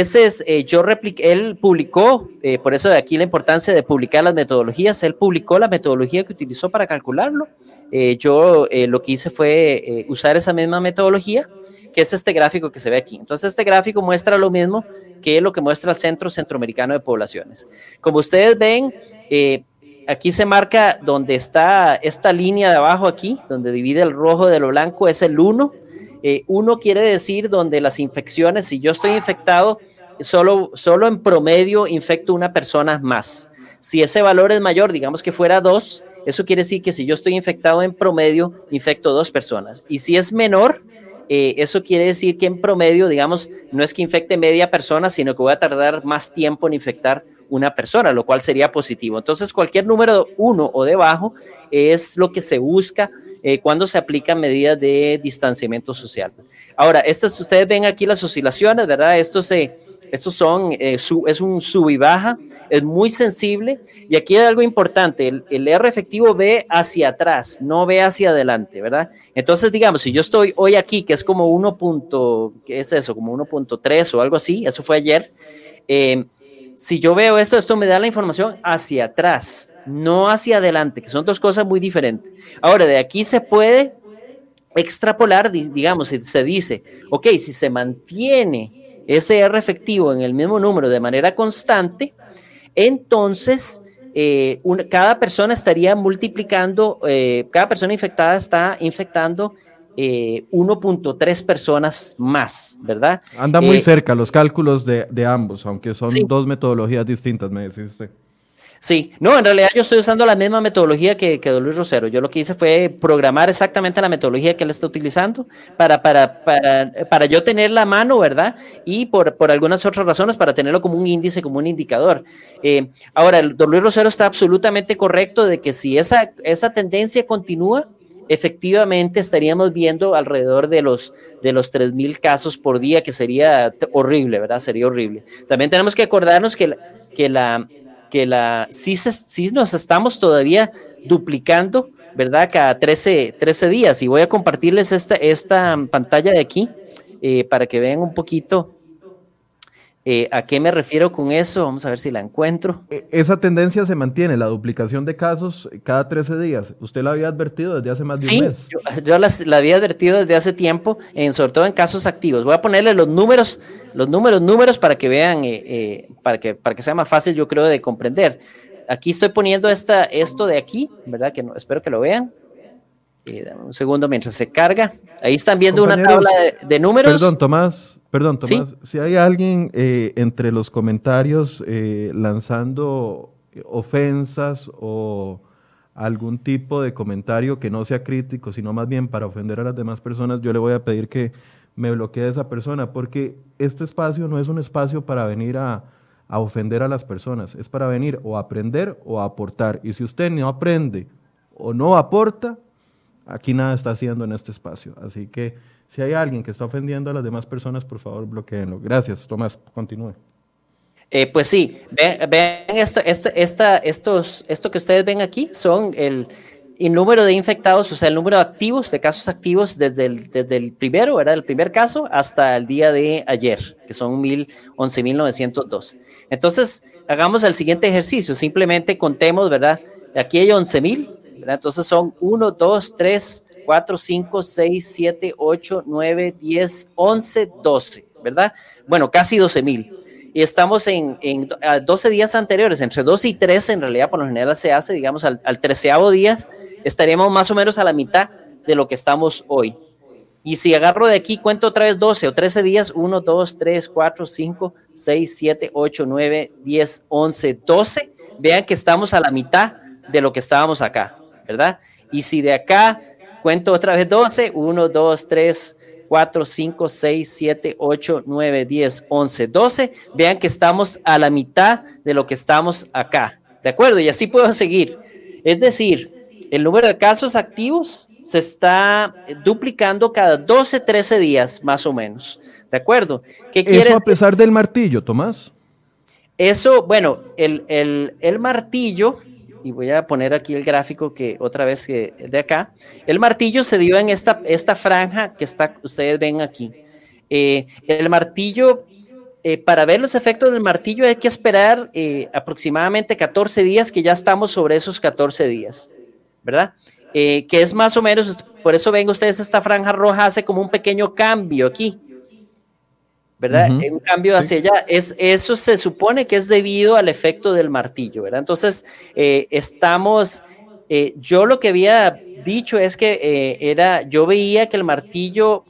ese 0.00 0.24
es, 0.24 0.42
eh, 0.46 0.64
yo 0.64 0.82
repliqué, 0.82 1.32
él 1.32 1.58
publicó, 1.60 2.30
eh, 2.42 2.58
por 2.58 2.72
eso 2.72 2.88
de 2.88 2.96
aquí 2.96 3.18
la 3.18 3.24
importancia 3.24 3.74
de 3.74 3.82
publicar 3.82 4.24
las 4.24 4.32
metodologías, 4.32 5.02
él 5.02 5.14
publicó 5.14 5.58
la 5.58 5.68
metodología 5.68 6.24
que 6.24 6.32
utilizó 6.32 6.70
para 6.70 6.86
calcularlo. 6.86 7.46
Eh, 7.90 8.16
yo 8.16 8.66
lo 8.70 9.02
que 9.02 9.12
hice 9.12 9.28
fue 9.28 10.06
usar 10.08 10.38
esa 10.38 10.54
misma 10.54 10.80
metodología, 10.80 11.46
que 11.92 12.00
es 12.00 12.14
este 12.14 12.32
gráfico 12.32 12.72
que 12.72 12.80
se 12.80 12.88
ve 12.88 12.96
aquí. 12.96 13.16
Entonces, 13.16 13.50
este 13.50 13.64
gráfico 13.64 14.00
muestra 14.00 14.38
lo 14.38 14.50
mismo 14.50 14.82
que 15.20 15.42
lo 15.42 15.52
que 15.52 15.60
muestra 15.60 15.92
el 15.92 15.98
Centro 15.98 16.30
Centroamericano 16.30 16.94
de 16.94 17.00
Poblaciones. 17.00 17.68
Como 18.00 18.20
ustedes 18.20 18.56
ven, 18.56 18.94
aquí 20.08 20.32
se 20.32 20.46
marca 20.46 20.98
donde 21.02 21.34
está 21.34 21.96
esta 21.96 22.32
línea 22.32 22.70
de 22.70 22.76
abajo 22.76 23.06
aquí, 23.06 23.38
donde 23.46 23.70
divide 23.70 24.00
el 24.00 24.12
rojo 24.12 24.46
de 24.46 24.58
lo 24.58 24.68
blanco, 24.68 25.06
es 25.06 25.20
el 25.20 25.38
1 25.38 25.81
eh, 26.22 26.44
uno 26.46 26.78
quiere 26.78 27.00
decir 27.00 27.48
donde 27.48 27.80
las 27.80 27.98
infecciones, 27.98 28.66
si 28.66 28.78
yo 28.80 28.92
estoy 28.92 29.12
infectado, 29.12 29.78
solo, 30.20 30.70
solo 30.74 31.06
en 31.08 31.20
promedio 31.20 31.86
infecto 31.86 32.34
una 32.34 32.52
persona 32.52 32.98
más. 33.02 33.48
Si 33.80 34.02
ese 34.02 34.22
valor 34.22 34.52
es 34.52 34.60
mayor, 34.60 34.92
digamos 34.92 35.22
que 35.22 35.32
fuera 35.32 35.60
dos, 35.60 36.04
eso 36.24 36.44
quiere 36.44 36.62
decir 36.62 36.82
que 36.82 36.92
si 36.92 37.04
yo 37.04 37.14
estoy 37.14 37.34
infectado 37.34 37.82
en 37.82 37.92
promedio, 37.92 38.52
infecto 38.70 39.12
dos 39.12 39.30
personas. 39.30 39.84
Y 39.88 39.98
si 39.98 40.16
es 40.16 40.32
menor, 40.32 40.82
eh, 41.28 41.54
eso 41.58 41.82
quiere 41.82 42.04
decir 42.04 42.38
que 42.38 42.46
en 42.46 42.60
promedio, 42.60 43.08
digamos, 43.08 43.48
no 43.72 43.82
es 43.82 43.92
que 43.92 44.02
infecte 44.02 44.36
media 44.36 44.70
persona, 44.70 45.10
sino 45.10 45.34
que 45.34 45.42
voy 45.42 45.52
a 45.52 45.58
tardar 45.58 46.04
más 46.04 46.32
tiempo 46.32 46.68
en 46.68 46.74
infectar 46.74 47.24
una 47.48 47.74
persona, 47.74 48.12
lo 48.12 48.24
cual 48.24 48.40
sería 48.40 48.70
positivo. 48.70 49.18
Entonces, 49.18 49.52
cualquier 49.52 49.86
número 49.86 50.28
uno 50.36 50.70
o 50.72 50.84
debajo 50.84 51.34
es 51.70 52.16
lo 52.16 52.30
que 52.30 52.40
se 52.40 52.58
busca 52.58 53.10
eh, 53.44 53.58
cuando 53.58 53.88
se 53.88 53.98
aplican 53.98 54.38
medidas 54.38 54.78
de 54.78 55.18
distanciamiento 55.20 55.92
social. 55.92 56.32
Ahora, 56.76 57.00
estas, 57.00 57.38
ustedes 57.40 57.66
ven 57.66 57.84
aquí 57.84 58.06
las 58.06 58.22
oscilaciones, 58.22 58.86
¿verdad? 58.86 59.18
Estos, 59.18 59.50
eh, 59.50 59.74
estos 60.12 60.34
son, 60.34 60.72
eh, 60.74 60.94
es 61.26 61.40
un 61.40 61.60
sub 61.60 61.90
y 61.90 61.96
baja, 61.96 62.38
es 62.70 62.84
muy 62.84 63.10
sensible. 63.10 63.80
Y 64.08 64.14
aquí 64.14 64.36
hay 64.36 64.46
algo 64.46 64.62
importante, 64.62 65.26
el, 65.26 65.44
el, 65.50 65.66
R 65.66 65.88
efectivo 65.88 66.32
ve 66.36 66.66
hacia 66.68 67.08
atrás, 67.08 67.60
no 67.60 67.84
ve 67.84 68.00
hacia 68.00 68.30
adelante, 68.30 68.80
¿verdad? 68.80 69.10
Entonces, 69.34 69.72
digamos, 69.72 70.02
si 70.02 70.12
yo 70.12 70.20
estoy 70.20 70.52
hoy 70.54 70.76
aquí, 70.76 71.02
que 71.02 71.14
es 71.14 71.24
como 71.24 71.48
1. 71.48 72.52
¿qué 72.64 72.78
es 72.78 72.92
eso? 72.92 73.12
Como 73.12 73.36
1.3 73.36 74.14
o 74.14 74.20
algo 74.20 74.36
así, 74.36 74.64
eso 74.64 74.84
fue 74.84 74.98
ayer. 74.98 75.32
si 76.76 77.00
yo 77.00 77.16
veo 77.16 77.38
esto, 77.38 77.58
esto 77.58 77.76
me 77.76 77.86
da 77.86 77.98
la 77.98 78.06
información 78.06 78.56
hacia 78.62 79.06
atrás, 79.06 79.71
no 79.84 80.28
hacia 80.28 80.58
adelante, 80.58 81.02
que 81.02 81.10
son 81.10 81.24
dos 81.24 81.40
cosas 81.40 81.66
muy 81.66 81.80
diferentes. 81.80 82.32
Ahora, 82.60 82.86
de 82.86 82.98
aquí 82.98 83.24
se 83.24 83.40
puede 83.40 83.94
extrapolar, 84.74 85.50
digamos, 85.50 86.08
si 86.08 86.22
se 86.22 86.44
dice, 86.44 86.84
ok, 87.10 87.26
si 87.38 87.52
se 87.52 87.70
mantiene 87.70 88.72
ese 89.06 89.38
R 89.40 89.58
efectivo 89.58 90.12
en 90.12 90.22
el 90.22 90.34
mismo 90.34 90.58
número 90.58 90.88
de 90.88 91.00
manera 91.00 91.34
constante, 91.34 92.14
entonces 92.74 93.82
eh, 94.12 94.62
cada 94.90 95.18
persona 95.18 95.54
estaría 95.54 95.94
multiplicando, 95.94 97.00
eh, 97.06 97.48
cada 97.50 97.68
persona 97.68 97.92
infectada 97.92 98.36
está 98.36 98.76
infectando 98.80 99.54
1.3 99.94 101.40
eh, 101.42 101.44
personas 101.44 102.14
más, 102.16 102.78
¿verdad? 102.80 103.20
Anda 103.36 103.60
muy 103.60 103.78
cerca 103.80 104.14
los 104.14 104.30
cálculos 104.32 104.86
de, 104.86 105.26
ambos, 105.26 105.66
aunque 105.66 105.92
son 105.92 106.10
dos 106.26 106.46
metodologías 106.46 107.04
distintas, 107.04 107.50
me 107.50 107.62
decís 107.62 107.92
usted. 107.92 108.10
Sí, 108.82 109.12
no, 109.20 109.38
en 109.38 109.44
realidad 109.44 109.68
yo 109.72 109.82
estoy 109.82 109.98
usando 109.98 110.26
la 110.26 110.34
misma 110.34 110.60
metodología 110.60 111.16
que, 111.16 111.38
que 111.38 111.52
Luis 111.60 111.76
Rosero. 111.76 112.08
Yo 112.08 112.20
lo 112.20 112.28
que 112.28 112.40
hice 112.40 112.54
fue 112.54 112.92
programar 113.00 113.48
exactamente 113.48 114.00
la 114.00 114.08
metodología 114.08 114.56
que 114.56 114.64
él 114.64 114.70
está 114.70 114.88
utilizando 114.88 115.46
para, 115.76 116.02
para, 116.02 116.42
para, 116.42 116.92
para 117.08 117.26
yo 117.26 117.44
tener 117.44 117.70
la 117.70 117.86
mano, 117.86 118.18
¿verdad? 118.18 118.56
Y 118.84 119.06
por, 119.06 119.36
por, 119.36 119.52
algunas 119.52 119.86
otras 119.86 120.04
razones, 120.04 120.36
para 120.36 120.52
tenerlo 120.52 120.80
como 120.80 120.98
un 120.98 121.06
índice, 121.06 121.40
como 121.42 121.58
un 121.58 121.68
indicador. 121.68 122.24
Eh, 122.60 122.88
ahora, 123.14 123.40
Don 123.40 123.70
Luis 123.70 123.84
Rosero 123.84 124.08
está 124.08 124.26
absolutamente 124.26 124.96
correcto 124.96 125.46
de 125.46 125.60
que 125.60 125.72
si 125.72 125.96
esa, 125.96 126.32
esa 126.42 126.72
tendencia 126.72 127.24
continúa, 127.24 127.88
efectivamente 128.28 129.20
estaríamos 129.20 129.72
viendo 129.72 130.16
alrededor 130.16 130.66
de 130.66 130.82
los, 130.82 131.14
de 131.40 131.52
los 131.52 131.72
3.000 131.72 132.18
casos 132.18 132.58
por 132.58 132.80
día, 132.80 133.04
que 133.04 133.12
sería 133.12 133.72
horrible, 133.92 134.40
¿verdad? 134.40 134.58
Sería 134.58 134.88
horrible. 134.88 135.22
También 135.46 135.70
tenemos 135.70 135.94
que 135.94 136.02
acordarnos 136.02 136.56
que, 136.56 136.76
que 137.14 137.28
la 137.28 137.68
que 138.12 138.26
la, 138.26 138.68
sí, 138.70 138.94
sí 138.94 139.50
nos 139.52 139.72
estamos 139.72 140.20
todavía 140.20 140.70
duplicando, 141.06 141.88
¿verdad? 142.14 142.50
Cada 142.52 142.78
13, 142.78 143.36
13 143.40 143.70
días. 143.70 144.02
Y 144.02 144.06
voy 144.06 144.20
a 144.20 144.28
compartirles 144.28 144.92
esta, 144.92 145.14
esta 145.14 145.78
pantalla 145.90 146.30
de 146.30 146.38
aquí 146.38 146.68
eh, 147.22 147.44
para 147.44 147.66
que 147.66 147.80
vean 147.80 148.00
un 148.00 148.12
poquito 148.12 148.74
eh, 150.04 150.28
¿A 150.32 150.42
qué 150.46 150.58
me 150.58 150.72
refiero 150.72 151.12
con 151.12 151.30
eso? 151.30 151.64
Vamos 151.64 151.86
a 151.86 151.88
ver 151.90 151.98
si 151.98 152.10
la 152.10 152.18
encuentro. 152.18 152.82
E, 152.90 153.06
esa 153.12 153.38
tendencia 153.38 153.86
se 153.86 153.94
mantiene, 153.94 154.36
la 154.36 154.46
duplicación 154.46 155.04
de 155.04 155.14
casos 155.14 155.70
cada 155.84 156.08
13 156.08 156.40
días. 156.40 156.74
¿Usted 156.80 157.02
la 157.02 157.12
había 157.12 157.28
advertido 157.28 157.76
desde 157.76 157.90
hace 157.90 158.02
más 158.02 158.20
de 158.20 158.38
un 158.38 158.46
mes? 158.46 158.68
Yo, 158.68 158.80
yo 159.04 159.18
la, 159.18 159.28
había 159.56 159.76
advertido 159.76 160.18
desde 160.18 160.34
hace 160.34 160.52
tiempo, 160.52 160.98
en, 161.14 161.32
sobre 161.32 161.52
todo 161.52 161.66
en 161.66 161.72
casos 161.72 162.06
activos. 162.06 162.44
Voy 162.44 162.54
a 162.54 162.60
ponerle 162.60 162.94
los 162.94 163.06
números, 163.06 163.60
los 163.94 164.08
números, 164.08 164.42
números 164.42 164.76
para 164.76 164.98
que 164.98 165.08
vean, 165.08 165.44
eh, 165.44 165.62
eh, 165.64 166.08
para, 166.24 166.40
que, 166.40 166.56
para 166.56 166.74
que 166.74 166.82
sea 166.82 166.96
más 166.96 167.08
fácil, 167.08 167.34
yo 167.36 167.46
creo, 167.46 167.64
de 167.64 167.80
comprender. 167.80 168.40
Aquí 168.88 169.10
estoy 169.10 169.28
poniendo 169.28 169.68
esta, 169.68 170.02
esto 170.02 170.46
de 170.46 170.58
aquí, 170.58 170.90
¿verdad? 171.06 171.32
Que 171.32 171.44
no, 171.44 171.54
espero 171.54 171.80
que 171.80 171.90
lo 171.90 172.00
vean. 172.00 172.32
Un 173.64 173.72
segundo 173.72 174.08
mientras 174.08 174.34
se 174.34 174.50
carga. 174.50 174.92
Ahí 175.22 175.34
están 175.34 175.58
viendo 175.58 175.84
una 175.84 176.02
tabla 176.02 176.30
de 176.62 176.80
números. 176.80 177.12
Perdón, 177.12 177.38
Tomás. 177.38 177.98
Perdón, 178.10 178.38
Tomás, 178.38 178.76
si 178.82 178.98
hay 178.98 179.16
alguien 179.16 179.70
eh, 179.72 180.12
entre 180.16 180.52
los 180.52 180.68
comentarios 180.68 181.64
eh, 181.66 182.10
lanzando 182.14 183.32
ofensas 183.64 184.70
o 184.74 185.40
algún 185.94 186.38
tipo 186.38 186.82
de 186.82 186.92
comentario 186.92 187.58
que 187.58 187.70
no 187.70 187.84
sea 187.84 188.02
crítico, 188.02 188.52
sino 188.52 188.72
más 188.72 188.88
bien 188.88 189.08
para 189.08 189.26
ofender 189.26 189.60
a 189.60 189.64
las 189.64 189.76
demás 189.76 190.00
personas, 190.00 190.40
yo 190.40 190.52
le 190.52 190.58
voy 190.58 190.72
a 190.74 190.84
pedir 190.84 191.08
que 191.08 191.32
me 191.74 191.90
bloquee 191.90 192.24
a 192.24 192.28
esa 192.28 192.48
persona, 192.48 192.92
porque 192.92 193.36
este 193.58 193.84
espacio 193.84 194.28
no 194.28 194.38
es 194.38 194.48
un 194.48 194.58
espacio 194.58 195.06
para 195.06 195.24
venir 195.26 195.56
a, 195.56 195.84
a 196.28 196.38
ofender 196.38 196.82
a 196.82 196.88
las 196.88 197.04
personas, 197.04 197.54
es 197.54 197.68
para 197.68 197.86
venir 197.86 198.20
o 198.24 198.36
a 198.36 198.40
aprender 198.40 199.00
o 199.04 199.20
a 199.20 199.24
aportar. 199.24 199.80
Y 199.82 199.92
si 199.94 200.04
usted 200.04 200.30
no 200.30 200.48
aprende 200.48 201.06
o 201.54 201.72
no 201.72 201.96
aporta, 201.96 202.58
Aquí 203.26 203.54
nada 203.54 203.74
está 203.74 203.90
haciendo 203.90 204.24
en 204.24 204.32
este 204.32 204.50
espacio. 204.50 204.94
Así 205.02 205.26
que 205.26 205.54
si 205.86 206.02
hay 206.02 206.12
alguien 206.12 206.42
que 206.42 206.50
está 206.50 206.64
ofendiendo 206.64 207.10
a 207.10 207.14
las 207.14 207.24
demás 207.24 207.46
personas, 207.46 207.84
por 207.84 207.98
favor, 207.98 208.26
bloqueenlo. 208.26 208.80
Gracias, 208.80 209.26
Tomás. 209.26 209.58
Continúe. 209.74 210.14
Eh, 211.14 211.26
pues 211.26 211.46
sí, 211.46 211.76
vean, 211.90 212.78
esto, 212.78 213.00
esto, 213.04 213.28
esta, 213.34 213.76
estos, 213.76 214.46
esto 214.48 214.70
que 214.70 214.78
ustedes 214.78 215.04
ven 215.04 215.20
aquí 215.20 215.50
son 215.52 215.92
el, 215.94 216.26
número 216.78 217.26
de 217.26 217.34
infectados, 217.34 217.92
o 217.92 217.96
sea, 217.96 218.08
el 218.08 218.14
número 218.14 218.38
de 218.38 218.42
activos, 218.42 218.90
de 218.90 218.98
casos 218.98 219.28
activos 219.28 219.76
desde 219.76 220.06
el, 220.06 220.30
desde 220.30 220.56
el 220.56 220.72
primero, 220.72 221.20
era 221.20 221.34
el 221.34 221.44
primer 221.44 221.70
caso, 221.70 222.08
hasta 222.10 222.56
el 222.56 222.66
día 222.66 222.92
de 222.92 223.24
ayer, 223.26 223.76
que 223.86 223.92
son 223.92 224.22
11.902. 224.22 225.98
Entonces, 226.30 226.82
hagamos 227.06 227.44
el 227.44 227.54
siguiente 227.54 227.86
ejercicio, 227.86 228.34
simplemente 228.34 228.96
contemos, 228.96 229.50
¿verdad? 229.50 229.80
Aquí 230.16 230.38
hay 230.38 230.48
11.000, 230.48 231.10
¿verdad? 231.42 231.56
Entonces 231.56 231.84
son 231.84 232.14
1, 232.20 232.52
2, 232.52 232.96
3, 232.96 233.44
4, 233.66 233.98
5, 233.98 234.42
6, 234.44 234.92
7, 234.94 235.34
8, 235.36 235.82
9, 235.84 236.34
10, 236.40 236.90
11, 236.94 237.50
12, 237.64 238.06
¿verdad? 238.22 238.52
Bueno, 238.86 239.10
casi 239.10 239.38
12.000 239.38 239.98
y 240.32 240.40
estamos 240.40 240.86
en, 240.86 241.18
en 241.20 241.48
12 241.84 242.10
días 242.10 242.36
anteriores, 242.36 242.80
entre 242.80 243.02
2 243.02 243.24
y 243.24 243.34
13 243.34 243.72
en 243.72 243.80
realidad 243.80 244.08
por 244.08 244.20
lo 244.20 244.26
general 244.26 244.56
se 244.56 244.72
hace, 244.72 244.92
digamos 244.92 245.24
al, 245.24 245.40
al 245.42 245.58
13 245.58 245.90
día, 246.12 246.38
estaríamos 246.84 247.28
más 247.30 247.50
o 247.50 247.56
menos 247.56 247.76
a 247.76 247.84
la 247.84 247.92
mitad 247.92 248.30
de 248.64 248.76
lo 248.76 248.86
que 248.86 248.94
estamos 248.94 249.44
hoy. 249.48 249.76
Y 250.44 250.56
si 250.56 250.74
agarro 250.74 251.08
de 251.08 251.16
aquí, 251.16 251.38
cuento 251.38 251.66
otra 251.66 251.86
vez 251.86 251.98
12 251.98 252.28
o 252.28 252.34
13 252.34 252.62
días, 252.62 252.92
1, 252.94 253.20
2, 253.20 253.58
3, 253.58 253.88
4, 253.88 254.26
5, 254.26 254.74
6, 254.94 255.36
7, 255.36 255.70
8, 255.74 256.06
9, 256.06 256.52
10, 256.64 257.04
11, 257.08 257.60
12, 257.66 258.12
vean 258.38 258.64
que 258.64 258.74
estamos 258.74 259.12
a 259.14 259.20
la 259.20 259.30
mitad 259.32 259.74
de 260.08 260.20
lo 260.20 260.32
que 260.32 260.40
estábamos 260.40 260.82
acá, 260.82 261.16
¿verdad? 261.46 261.80
Y 262.10 262.22
si 262.22 262.42
de 262.42 262.52
acá 262.54 263.00
cuento 263.42 263.72
otra 263.72 263.96
vez 263.96 264.08
12, 264.08 264.52
1, 264.54 264.88
2, 264.88 265.28
3, 265.28 265.76
4, 266.12 266.44
5, 266.44 266.88
6, 266.88 267.34
7, 267.36 267.76
8, 267.78 268.22
9, 268.26 268.64
10, 268.66 269.06
11, 269.08 269.46
12. 269.46 269.92
Vean 270.14 270.38
que 270.38 270.46
estamos 270.46 271.00
a 271.04 271.18
la 271.18 271.30
mitad 271.30 271.84
de 272.04 272.12
lo 272.12 272.26
que 272.26 272.34
estamos 272.34 272.86
acá. 272.92 273.40
¿De 273.62 273.70
acuerdo? 273.70 273.98
Y 273.98 274.10
así 274.10 274.26
puedo 274.26 274.52
seguir. 274.52 274.98
Es 275.42 275.58
decir, 275.58 276.12
el 276.50 276.62
número 276.62 276.86
de 276.86 276.98
casos 276.98 277.34
activos 277.34 278.10
se 278.20 278.38
está 278.38 279.14
duplicando 279.42 280.12
cada 280.12 280.36
12, 280.36 280.80
13 280.80 281.18
días, 281.18 281.64
más 281.64 281.86
o 281.86 281.94
menos. 281.94 282.38
¿De 282.70 282.76
acuerdo? 282.76 283.22
¿Qué 283.50 283.64
Eso 283.66 283.96
a 283.96 284.00
pesar 284.00 284.36
del 284.36 284.50
martillo, 284.50 285.02
Tomás. 285.02 285.50
Eso, 286.36 286.82
bueno, 286.82 287.20
el, 287.36 287.64
el, 287.68 288.16
el 288.20 288.38
martillo 288.38 289.18
y 289.64 289.72
voy 289.72 289.90
a 289.90 290.06
poner 290.06 290.34
aquí 290.34 290.54
el 290.54 290.64
gráfico 290.64 291.14
que 291.14 291.36
otra 291.40 291.64
vez 291.64 291.86
que 291.86 292.14
de 292.18 292.38
acá. 292.38 292.72
El 293.06 293.18
martillo 293.18 293.64
se 293.64 293.78
dio 293.78 293.98
en 293.98 294.08
esta, 294.08 294.40
esta 294.44 294.74
franja 294.74 295.34
que 295.34 295.44
está, 295.44 295.74
ustedes 295.82 296.18
ven 296.18 296.40
aquí. 296.40 296.72
Eh, 297.30 297.66
el 297.86 298.08
martillo, 298.10 298.84
eh, 299.42 299.58
para 299.58 299.84
ver 299.84 300.00
los 300.00 300.14
efectos 300.14 300.52
del 300.52 300.62
martillo 300.62 301.06
hay 301.06 301.16
que 301.16 301.28
esperar 301.28 301.90
eh, 301.94 302.28
aproximadamente 302.32 303.16
14 303.16 303.62
días, 303.62 303.90
que 303.90 304.02
ya 304.02 304.12
estamos 304.12 304.50
sobre 304.50 304.76
esos 304.76 305.00
14 305.00 305.48
días, 305.48 305.90
¿verdad? 306.42 306.74
que 307.12 307.46
es 307.50 307.74
más 307.74 307.94
o 307.98 308.00
menos, 308.00 308.42
por 308.62 308.74
eso 308.74 308.90
ven 308.90 309.10
ustedes 309.10 309.38
esta 309.38 309.60
franja 309.60 309.92
roja 309.92 310.24
hace 310.24 310.46
como 310.46 310.62
un 310.62 310.70
pequeño 310.70 311.14
cambio 311.14 311.66
aquí. 311.66 312.00
¿Verdad? 313.42 313.74
Un 313.90 313.98
cambio 313.98 314.36
hacia 314.36 314.58
allá. 314.58 314.70
Es, 314.86 315.14
eso 315.18 315.56
se 315.56 315.76
supone 315.76 316.26
que 316.28 316.36
es 316.36 316.46
debido 316.48 316.96
al 316.96 317.08
efecto 317.08 317.52
del 317.52 317.70
martillo, 317.70 318.22
¿verdad? 318.22 318.38
Entonces, 318.40 318.84
eh, 319.16 319.48
estamos, 319.50 320.44
eh, 320.88 321.14
yo 321.16 321.44
lo 321.46 321.58
que 321.58 321.68
había 321.68 322.22
dicho 322.34 322.78
es 322.78 322.96
que 322.96 323.18
eh, 323.20 323.58
era, 323.70 324.02
yo 324.02 324.26
veía 324.26 324.68
que 324.68 324.76
el 324.76 324.84
martillo, 324.84 325.66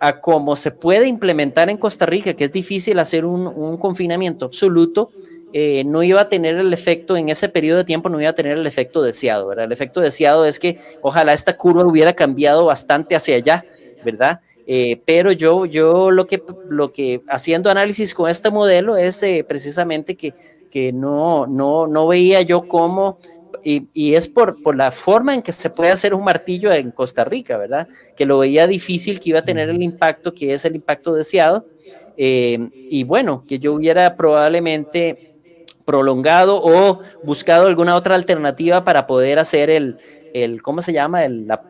a 0.00 0.20
como 0.20 0.56
se 0.56 0.72
puede 0.72 1.06
implementar 1.06 1.70
en 1.70 1.78
Costa 1.78 2.04
Rica, 2.06 2.34
que 2.34 2.46
es 2.46 2.52
difícil 2.52 2.98
hacer 2.98 3.24
un, 3.24 3.46
un 3.46 3.78
confinamiento 3.78 4.44
absoluto, 4.46 5.12
no 5.86 6.02
iba 6.02 6.20
a 6.22 6.28
tener 6.28 6.56
el 6.58 6.72
efecto, 6.72 7.16
en 7.16 7.28
ese 7.28 7.48
periodo 7.48 7.78
de 7.78 7.84
tiempo 7.84 8.08
no 8.08 8.20
iba 8.20 8.30
a 8.30 8.34
tener 8.34 8.58
el 8.58 8.66
efecto 8.66 9.02
deseado, 9.02 9.46
¿verdad? 9.48 9.66
El 9.66 9.72
efecto 9.72 10.00
deseado 10.00 10.44
es 10.46 10.58
que 10.58 10.80
ojalá 11.00 11.32
esta 11.32 11.56
curva 11.56 11.86
hubiera 11.86 12.12
cambiado 12.14 12.64
bastante 12.66 13.14
hacia 13.16 13.36
allá, 13.36 13.68
¿verdad? 14.00 14.40
Eh, 14.70 15.00
pero 15.06 15.32
yo, 15.32 15.64
yo 15.64 16.10
lo, 16.10 16.26
que, 16.26 16.42
lo 16.68 16.92
que 16.92 17.22
haciendo 17.26 17.70
análisis 17.70 18.12
con 18.12 18.28
este 18.28 18.50
modelo 18.50 18.98
es 18.98 19.22
eh, 19.22 19.42
precisamente 19.48 20.14
que, 20.14 20.34
que 20.70 20.92
no, 20.92 21.46
no, 21.46 21.86
no 21.86 22.06
veía 22.06 22.42
yo 22.42 22.68
cómo, 22.68 23.18
y, 23.64 23.88
y, 23.94 24.14
es 24.14 24.28
por, 24.28 24.62
por 24.62 24.76
la 24.76 24.90
forma 24.90 25.34
en 25.34 25.40
que 25.40 25.52
se 25.52 25.70
puede 25.70 25.90
hacer 25.90 26.12
un 26.12 26.22
martillo 26.22 26.70
en 26.70 26.90
Costa 26.90 27.24
Rica, 27.24 27.56
¿verdad? 27.56 27.88
Que 28.14 28.26
lo 28.26 28.38
veía 28.38 28.66
difícil 28.66 29.20
que 29.20 29.30
iba 29.30 29.38
a 29.38 29.44
tener 29.44 29.70
el 29.70 29.82
impacto 29.82 30.34
que 30.34 30.52
es 30.52 30.66
el 30.66 30.76
impacto 30.76 31.14
deseado. 31.14 31.64
Eh, 32.18 32.68
y 32.90 33.04
bueno, 33.04 33.44
que 33.48 33.58
yo 33.58 33.72
hubiera 33.72 34.16
probablemente 34.16 35.36
prolongado 35.86 36.60
o 36.62 37.00
buscado 37.22 37.66
alguna 37.66 37.96
otra 37.96 38.14
alternativa 38.14 38.84
para 38.84 39.06
poder 39.06 39.38
hacer 39.38 39.70
el, 39.70 39.96
el 40.32 40.62
¿cómo 40.62 40.80
se 40.82 40.92
llama? 40.92 41.22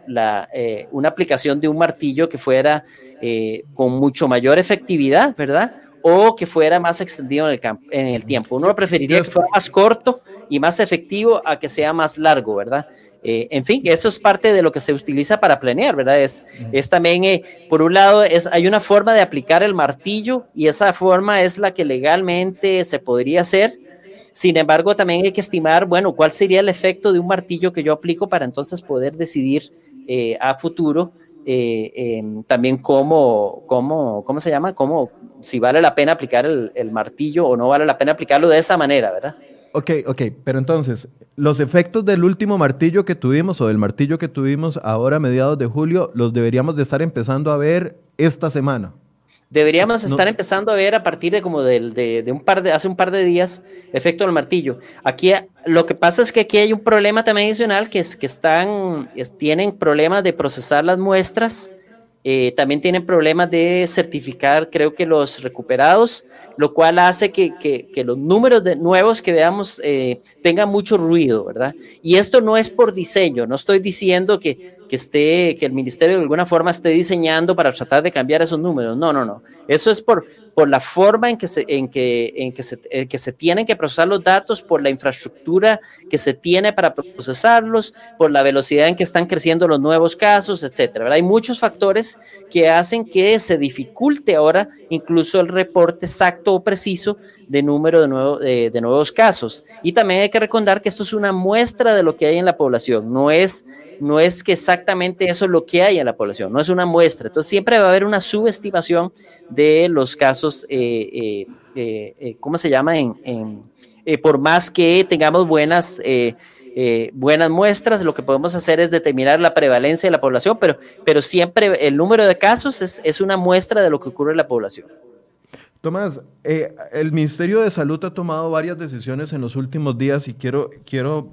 la, 0.07 0.49
eh, 0.53 0.87
una 0.90 1.09
aplicación 1.09 1.61
de 1.61 1.68
un 1.68 1.79
martillo 1.79 2.29
que 2.29 2.38
fuera 2.38 2.85
eh, 3.21 3.64
con 3.75 3.92
mucho 3.92 4.29
mayor 4.29 4.59
efectividad, 4.59 5.37
¿verdad? 5.37 5.75
O 6.03 6.37
que 6.37 6.47
fuera 6.47 6.79
más 6.79 7.01
extendido 7.01 7.51
en 7.51 7.55
el, 7.62 7.79
en 7.90 8.07
el 8.09 8.25
tiempo. 8.25 8.57
Uno 8.57 8.75
preferiría 8.75 9.21
que 9.21 9.31
fuera 9.31 9.49
más 9.53 9.68
corto 9.71 10.21
y 10.49 10.61
más 10.61 10.81
efectivo 10.81 11.42
a 11.44 11.59
que 11.59 11.68
sea 11.68 11.92
más 11.92 12.18
largo, 12.18 12.55
¿verdad? 12.55 12.87
Eh, 13.23 13.49
en 13.51 13.64
fin, 13.64 13.83
eso 13.85 14.09
es 14.09 14.21
parte 14.21 14.53
de 14.53 14.62
lo 14.62 14.71
que 14.71 14.81
se 14.81 14.92
utiliza 14.92 15.40
para 15.40 15.59
planear, 15.59 15.97
¿verdad? 15.97 16.21
Es, 16.21 16.44
es 16.71 16.88
también, 16.88 17.42
por 17.68 17.83
un 17.83 17.94
lado, 17.94 18.23
es, 18.23 18.47
hay 18.47 18.66
una 18.66 18.81
forma 18.81 19.12
de 19.12 19.21
aplicar 19.21 19.62
el 19.62 19.75
martillo 19.75 20.47
y 20.55 20.68
esa 20.68 20.92
forma 20.92 21.42
es 21.42 21.59
la 21.59 21.75
que 21.75 21.85
legalmente 21.85 22.85
se 22.85 23.01
podría 23.01 23.40
hacer 23.40 23.79
sin 24.38 24.57
embargo, 24.57 24.94
también 24.94 25.24
hay 25.24 25.33
que 25.33 25.40
estimar, 25.40 25.85
bueno, 25.85 26.12
cuál 26.12 26.31
sería 26.31 26.61
el 26.61 26.68
efecto 26.68 27.12
de 27.12 27.18
un 27.18 27.27
martillo 27.27 27.72
que 27.72 27.83
yo 27.83 27.92
aplico 27.92 28.29
para 28.29 28.44
entonces 28.44 28.81
poder 28.81 29.16
decidir 29.16 29.72
eh, 30.07 30.38
a 30.40 30.57
futuro 30.57 31.11
eh, 31.44 31.90
em, 31.96 32.44
también 32.44 32.79
cómo, 32.79 33.64
cómo, 33.66 34.22
¿cómo 34.24 34.38
se 34.38 34.51
llama? 34.51 34.77
Cómo, 34.77 35.11
si 35.40 35.59
vale 35.59 35.83
la 35.83 35.92
pena 35.92 36.12
aplicar 36.12 36.46
el, 36.46 36.92
martillo 36.92 37.48
o 37.48 37.57
no 37.57 37.66
vale 37.66 37.85
la 37.85 37.98
pena 37.98 38.12
aplicarlo 38.12 38.48
de 38.48 38.59
esa 38.59 38.77
manera, 38.77 39.11
¿verdad? 39.11 39.35
Ok, 39.72 39.90
ok, 40.07 40.22
pero 40.44 40.61
entonces, 40.61 41.09
los 41.35 41.59
efectos 41.59 42.05
del 42.05 42.22
último 42.22 42.59
martillo 42.59 43.05
que 43.05 43.16
tuvimos 43.16 43.61
o 43.61 43.66
del 43.66 43.79
martillo 43.79 44.18
que 44.18 44.29
tuvimos 44.29 44.79
ahora 44.85 45.16
a 45.16 45.20
mediados 45.20 45.59
de 45.59 45.66
julio, 45.66 46.12
los 46.14 46.33
deberíamos 46.33 46.77
de 46.77 46.85
estar 46.85 47.03
empezando 47.03 47.51
a 47.51 47.57
ver 47.57 47.98
esta 48.18 48.51
semana. 48.51 48.94
Deberíamos 49.50 50.04
estar 50.04 50.28
empezando 50.28 50.70
a 50.70 50.74
ver 50.74 50.94
a 50.94 51.02
partir 51.02 51.32
de 51.32 51.40
como 51.40 51.62
de, 51.62 52.22
de, 52.22 52.32
un 52.32 52.40
par 52.40 52.62
de, 52.62 52.70
hace 52.70 52.87
un 52.87 52.96
par 52.96 53.11
de 53.11 53.24
días, 53.24 53.62
efecto 53.94 54.24
del 54.24 54.32
martillo. 54.32 54.78
Aquí 55.02 55.32
lo 55.64 55.87
que 55.87 55.94
pasa 55.94 56.20
es 56.20 56.32
que 56.32 56.40
aquí 56.40 56.58
hay 56.58 56.72
un 56.74 56.80
problema 56.80 57.24
también 57.24 57.46
adicional, 57.48 57.88
que 57.88 57.99
es 57.99 58.14
que 58.14 58.26
están, 58.26 59.09
tienen 59.38 59.72
problemas 59.72 60.22
de 60.22 60.34
procesar 60.34 60.84
las 60.84 60.99
muestras, 60.99 61.70
eh, 62.24 62.53
también 62.59 62.82
tienen 62.82 63.07
problemas 63.07 63.51
de 63.51 63.86
certificar, 63.88 64.68
creo 64.68 64.94
que 64.94 65.07
los 65.07 65.42
recuperados, 65.42 66.26
lo 66.59 66.74
cual 66.74 66.98
hace 66.98 67.30
que, 67.30 67.54
que, 67.56 68.04
los 68.04 68.18
números 68.18 68.64
de 68.64 68.74
nuevos 68.74 69.22
que 69.22 69.32
veamos 69.32 69.80
eh, 69.84 70.20
tengan 70.42 70.68
mucho 70.68 70.96
ruido, 70.96 71.44
¿verdad? 71.44 71.72
Y 72.02 72.16
esto 72.16 72.40
no 72.40 72.56
es 72.56 72.68
por 72.68 72.92
diseño, 72.92 73.46
no 73.46 73.54
estoy 73.54 73.78
diciendo 73.78 74.40
que, 74.40 74.76
que 74.88 74.96
esté, 74.96 75.56
que 75.56 75.66
el 75.66 75.72
ministerio 75.72 76.16
de 76.16 76.22
alguna 76.22 76.46
forma 76.46 76.72
esté 76.72 76.88
diseñando 76.88 77.54
para 77.54 77.72
tratar 77.72 78.02
de 78.02 78.11
cambiar 78.11 78.42
esos 78.42 78.59
números. 78.59 78.96
No, 78.96 79.12
no, 79.12 79.24
no. 79.24 79.42
Eso 79.68 79.90
es 79.90 80.02
por, 80.02 80.24
por 80.54 80.68
la 80.68 80.80
forma 80.80 81.30
en 81.30 81.38
que, 81.38 81.46
se, 81.46 81.64
en, 81.68 81.86
que, 81.88 82.32
en, 82.36 82.52
que 82.52 82.64
se, 82.64 82.78
que 82.78 83.18
se 83.18 83.32
tienen 83.32 83.64
que 83.64 83.76
procesar 83.76 84.09
los 84.09 84.24
datos, 84.24 84.61
por 84.61 84.82
la 84.82 84.90
infraestructura 84.90 85.80
que 86.11 86.18
se 86.18 86.34
tiene 86.34 86.72
para 86.72 86.92
procesarlos, 86.94 87.94
por 88.16 88.32
la 88.32 88.42
velocidad 88.42 88.88
en 88.88 88.96
que 88.96 89.04
están 89.04 89.26
creciendo 89.26 89.68
los 89.68 89.78
nuevos 89.78 90.16
casos, 90.16 90.64
etcétera. 90.64 91.12
Hay 91.12 91.22
muchos 91.22 91.61
factores 91.61 92.18
que 92.50 92.68
hacen 92.68 93.04
que 93.04 93.38
se 93.38 93.59
dificulte 93.59 94.34
ahora 94.34 94.68
incluso 94.90 95.38
el 95.38 95.48
reporte 95.48 96.06
exacto 96.06 96.47
o 96.53 96.62
preciso 96.62 97.16
de 97.46 97.62
número 97.62 98.01
de, 98.01 98.09
nuevo, 98.09 98.38
de, 98.38 98.70
de 98.70 98.80
nuevos 98.80 99.12
casos. 99.12 99.64
Y 99.82 99.92
también 99.92 100.22
hay 100.22 100.28
que 100.28 100.40
recordar 100.40 100.82
que 100.82 100.88
esto 100.88 101.03
es 101.03 101.12
una 101.12 101.32
muestra 101.32 101.94
de 101.94 102.03
lo 102.03 102.16
que 102.16 102.26
hay 102.26 102.38
en 102.38 102.44
la 102.44 102.57
población, 102.57 103.12
no 103.12 103.30
es 103.30 103.64
no 104.01 104.20
es 104.20 104.42
que 104.42 104.53
exactamente 104.53 105.26
eso 105.28 105.44
es 105.44 105.51
lo 105.51 105.64
que 105.64 105.82
hay 105.82 105.99
en 105.99 106.07
la 106.07 106.16
población, 106.16 106.53
no 106.53 106.61
es 106.61 106.68
una 106.68 106.86
muestra. 106.86 107.28
Entonces 107.28 107.49
siempre 107.49 107.78
va 107.78 107.86
a 107.86 107.88
haber 107.88 108.05
una 108.05 108.20
subestimación 108.20 109.12
de 109.49 109.88
los 109.88 110.16
casos, 110.16 110.66
eh, 110.68 111.46
eh, 111.74 112.14
eh, 112.18 112.36
¿cómo 112.40 112.59
se 112.59 112.70
llama? 112.70 112.99
En, 112.99 113.62
por 114.22 114.38
más 114.38 114.70
que 114.70 115.05
tengamos 115.07 115.46
buenas, 115.46 116.01
buenas 117.12 117.51
muestras, 117.51 118.03
lo 118.03 118.14
que 118.14 118.22
podemos 118.22 118.55
hacer 118.55 118.80
es 118.80 118.90
determinar 118.90 119.38
la 119.38 119.53
prevalencia 119.53 120.07
de 120.07 120.12
la 120.12 120.20
población, 120.20 120.57
pero, 120.59 120.78
pero 121.05 121.20
siempre 121.20 121.86
el 121.86 121.94
número 121.94 122.26
de 122.26 122.38
casos 122.38 122.80
es 122.80 123.20
una 123.20 123.36
muestra 123.36 123.82
de 123.82 123.90
lo 123.90 124.01
que 124.01 124.09
ocurre 124.09 124.30
en 124.30 124.38
la 124.38 124.49
población. 124.49 124.86
Tomás, 125.81 126.20
el 126.43 127.12
Ministerio 127.12 127.61
de 127.61 127.70
Salud 127.70 128.05
ha 128.05 128.12
tomado 128.12 128.51
varias 128.51 128.79
decisiones 128.79 129.33
en 129.33 129.41
los 129.41 129.55
últimos 129.55 129.97
días 129.97 130.26
y 130.26 130.35
quiero, 130.35 130.70
quiero 130.85 131.31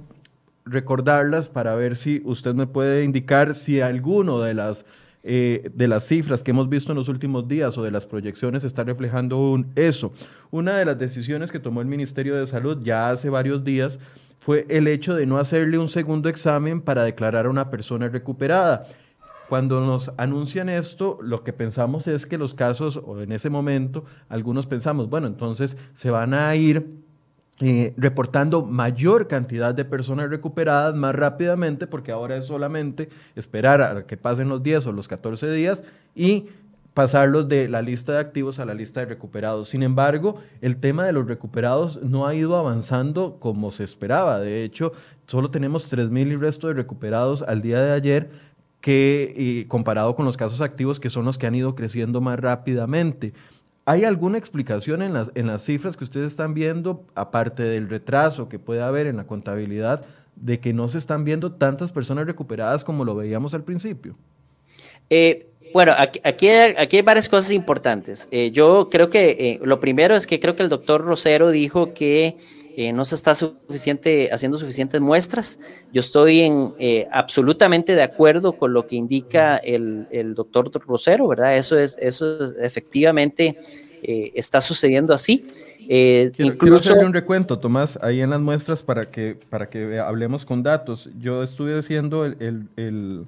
recordarlas 0.64 1.48
para 1.48 1.74
ver 1.74 1.96
si 1.96 2.22
usted 2.24 2.54
me 2.54 2.68
puede 2.68 3.02
indicar 3.02 3.56
si 3.56 3.80
alguno 3.80 4.40
de 4.40 4.54
las, 4.54 4.84
eh, 5.24 5.70
de 5.74 5.88
las 5.88 6.06
cifras 6.06 6.44
que 6.44 6.52
hemos 6.52 6.68
visto 6.68 6.92
en 6.92 6.98
los 6.98 7.08
últimos 7.08 7.48
días 7.48 7.76
o 7.76 7.82
de 7.82 7.90
las 7.90 8.06
proyecciones 8.06 8.62
está 8.62 8.84
reflejando 8.84 9.36
un, 9.38 9.72
eso. 9.74 10.12
Una 10.52 10.78
de 10.78 10.84
las 10.84 10.98
decisiones 10.98 11.50
que 11.50 11.58
tomó 11.58 11.80
el 11.80 11.88
Ministerio 11.88 12.36
de 12.36 12.46
Salud 12.46 12.78
ya 12.84 13.10
hace 13.10 13.28
varios 13.28 13.64
días 13.64 13.98
fue 14.38 14.64
el 14.68 14.86
hecho 14.86 15.16
de 15.16 15.26
no 15.26 15.38
hacerle 15.38 15.76
un 15.76 15.88
segundo 15.88 16.28
examen 16.28 16.80
para 16.80 17.02
declarar 17.02 17.46
a 17.46 17.50
una 17.50 17.68
persona 17.68 18.08
recuperada. 18.08 18.86
Cuando 19.48 19.80
nos 19.80 20.12
anuncian 20.16 20.68
esto, 20.68 21.18
lo 21.22 21.44
que 21.44 21.52
pensamos 21.52 22.06
es 22.06 22.26
que 22.26 22.38
los 22.38 22.54
casos, 22.54 23.00
o 23.04 23.20
en 23.20 23.32
ese 23.32 23.50
momento, 23.50 24.04
algunos 24.28 24.66
pensamos, 24.66 25.08
bueno, 25.08 25.26
entonces 25.26 25.76
se 25.94 26.10
van 26.10 26.34
a 26.34 26.54
ir 26.56 27.04
eh, 27.60 27.94
reportando 27.96 28.62
mayor 28.62 29.28
cantidad 29.28 29.74
de 29.74 29.86
personas 29.86 30.28
recuperadas 30.28 30.94
más 30.94 31.14
rápidamente, 31.14 31.86
porque 31.86 32.12
ahora 32.12 32.36
es 32.36 32.46
solamente 32.46 33.08
esperar 33.34 33.80
a 33.80 34.06
que 34.06 34.16
pasen 34.16 34.48
los 34.48 34.62
10 34.62 34.88
o 34.88 34.92
los 34.92 35.08
14 35.08 35.50
días 35.50 35.82
y 36.14 36.48
pasarlos 36.96 37.46
de 37.46 37.68
la 37.68 37.82
lista 37.82 38.12
de 38.12 38.20
activos 38.20 38.58
a 38.58 38.64
la 38.64 38.72
lista 38.72 39.00
de 39.00 39.06
recuperados. 39.06 39.68
Sin 39.68 39.82
embargo, 39.82 40.36
el 40.62 40.78
tema 40.78 41.04
de 41.04 41.12
los 41.12 41.28
recuperados 41.28 42.02
no 42.02 42.26
ha 42.26 42.34
ido 42.34 42.56
avanzando 42.56 43.36
como 43.38 43.70
se 43.70 43.84
esperaba. 43.84 44.38
De 44.40 44.64
hecho, 44.64 44.92
solo 45.26 45.50
tenemos 45.50 45.92
3.000 45.92 46.32
y 46.32 46.36
resto 46.36 46.68
de 46.68 46.72
recuperados 46.72 47.42
al 47.42 47.60
día 47.60 47.82
de 47.82 47.92
ayer, 47.92 48.30
que 48.86 49.66
comparado 49.66 50.14
con 50.14 50.24
los 50.24 50.36
casos 50.36 50.60
activos, 50.60 51.00
que 51.00 51.10
son 51.10 51.24
los 51.24 51.38
que 51.38 51.48
han 51.48 51.56
ido 51.56 51.74
creciendo 51.74 52.20
más 52.20 52.38
rápidamente. 52.38 53.32
¿Hay 53.84 54.04
alguna 54.04 54.38
explicación 54.38 55.02
en 55.02 55.12
las, 55.12 55.32
en 55.34 55.48
las 55.48 55.64
cifras 55.64 55.96
que 55.96 56.04
ustedes 56.04 56.28
están 56.28 56.54
viendo, 56.54 57.04
aparte 57.16 57.64
del 57.64 57.88
retraso 57.88 58.48
que 58.48 58.60
puede 58.60 58.82
haber 58.82 59.08
en 59.08 59.16
la 59.16 59.26
contabilidad, 59.26 60.06
de 60.36 60.60
que 60.60 60.72
no 60.72 60.86
se 60.86 60.98
están 60.98 61.24
viendo 61.24 61.50
tantas 61.50 61.90
personas 61.90 62.26
recuperadas 62.26 62.84
como 62.84 63.04
lo 63.04 63.16
veíamos 63.16 63.54
al 63.54 63.64
principio? 63.64 64.14
Eh, 65.10 65.48
bueno, 65.74 65.92
aquí, 65.98 66.20
aquí, 66.22 66.46
hay 66.46 67.02
varias 67.02 67.28
cosas 67.28 67.50
importantes. 67.50 68.28
Eh, 68.30 68.52
yo 68.52 68.88
creo 68.88 69.10
que 69.10 69.30
eh, 69.30 69.60
lo 69.64 69.80
primero 69.80 70.14
es 70.14 70.28
que 70.28 70.38
creo 70.38 70.54
que 70.54 70.62
el 70.62 70.68
doctor 70.68 71.04
Rosero 71.04 71.50
dijo 71.50 71.92
que 71.92 72.36
no 72.92 73.04
se 73.04 73.14
está 73.14 73.34
suficiente, 73.34 74.28
haciendo 74.32 74.58
suficientes 74.58 75.00
muestras. 75.00 75.58
Yo 75.92 76.00
estoy 76.00 76.40
en, 76.40 76.74
absolutamente 77.10 77.94
de 77.94 78.02
acuerdo 78.02 78.52
con 78.52 78.72
lo 78.72 78.86
que 78.86 78.96
indica 78.96 79.56
el, 79.56 80.06
el 80.10 80.34
doctor 80.34 80.70
Rosero, 80.86 81.26
¿verdad? 81.28 81.56
Eso 81.56 81.78
es, 81.78 81.96
eso 82.00 82.44
es 82.44 82.54
efectivamente 82.60 83.58
está 84.02 84.60
sucediendo 84.60 85.14
así. 85.14 85.46
Eh, 85.88 86.32
quiero, 86.34 86.52
incluso... 86.52 86.90
hacerle 86.90 87.06
un 87.06 87.12
recuento, 87.12 87.58
Tomás, 87.58 87.98
ahí 88.02 88.20
en 88.20 88.30
las 88.30 88.40
muestras 88.40 88.82
para 88.82 89.04
que, 89.04 89.38
para 89.48 89.68
que 89.68 89.98
hablemos 90.00 90.44
con 90.44 90.62
datos. 90.62 91.08
Yo 91.18 91.42
estuve 91.42 91.78
haciendo 91.78 92.24
el, 92.24 92.68
el 92.76 93.26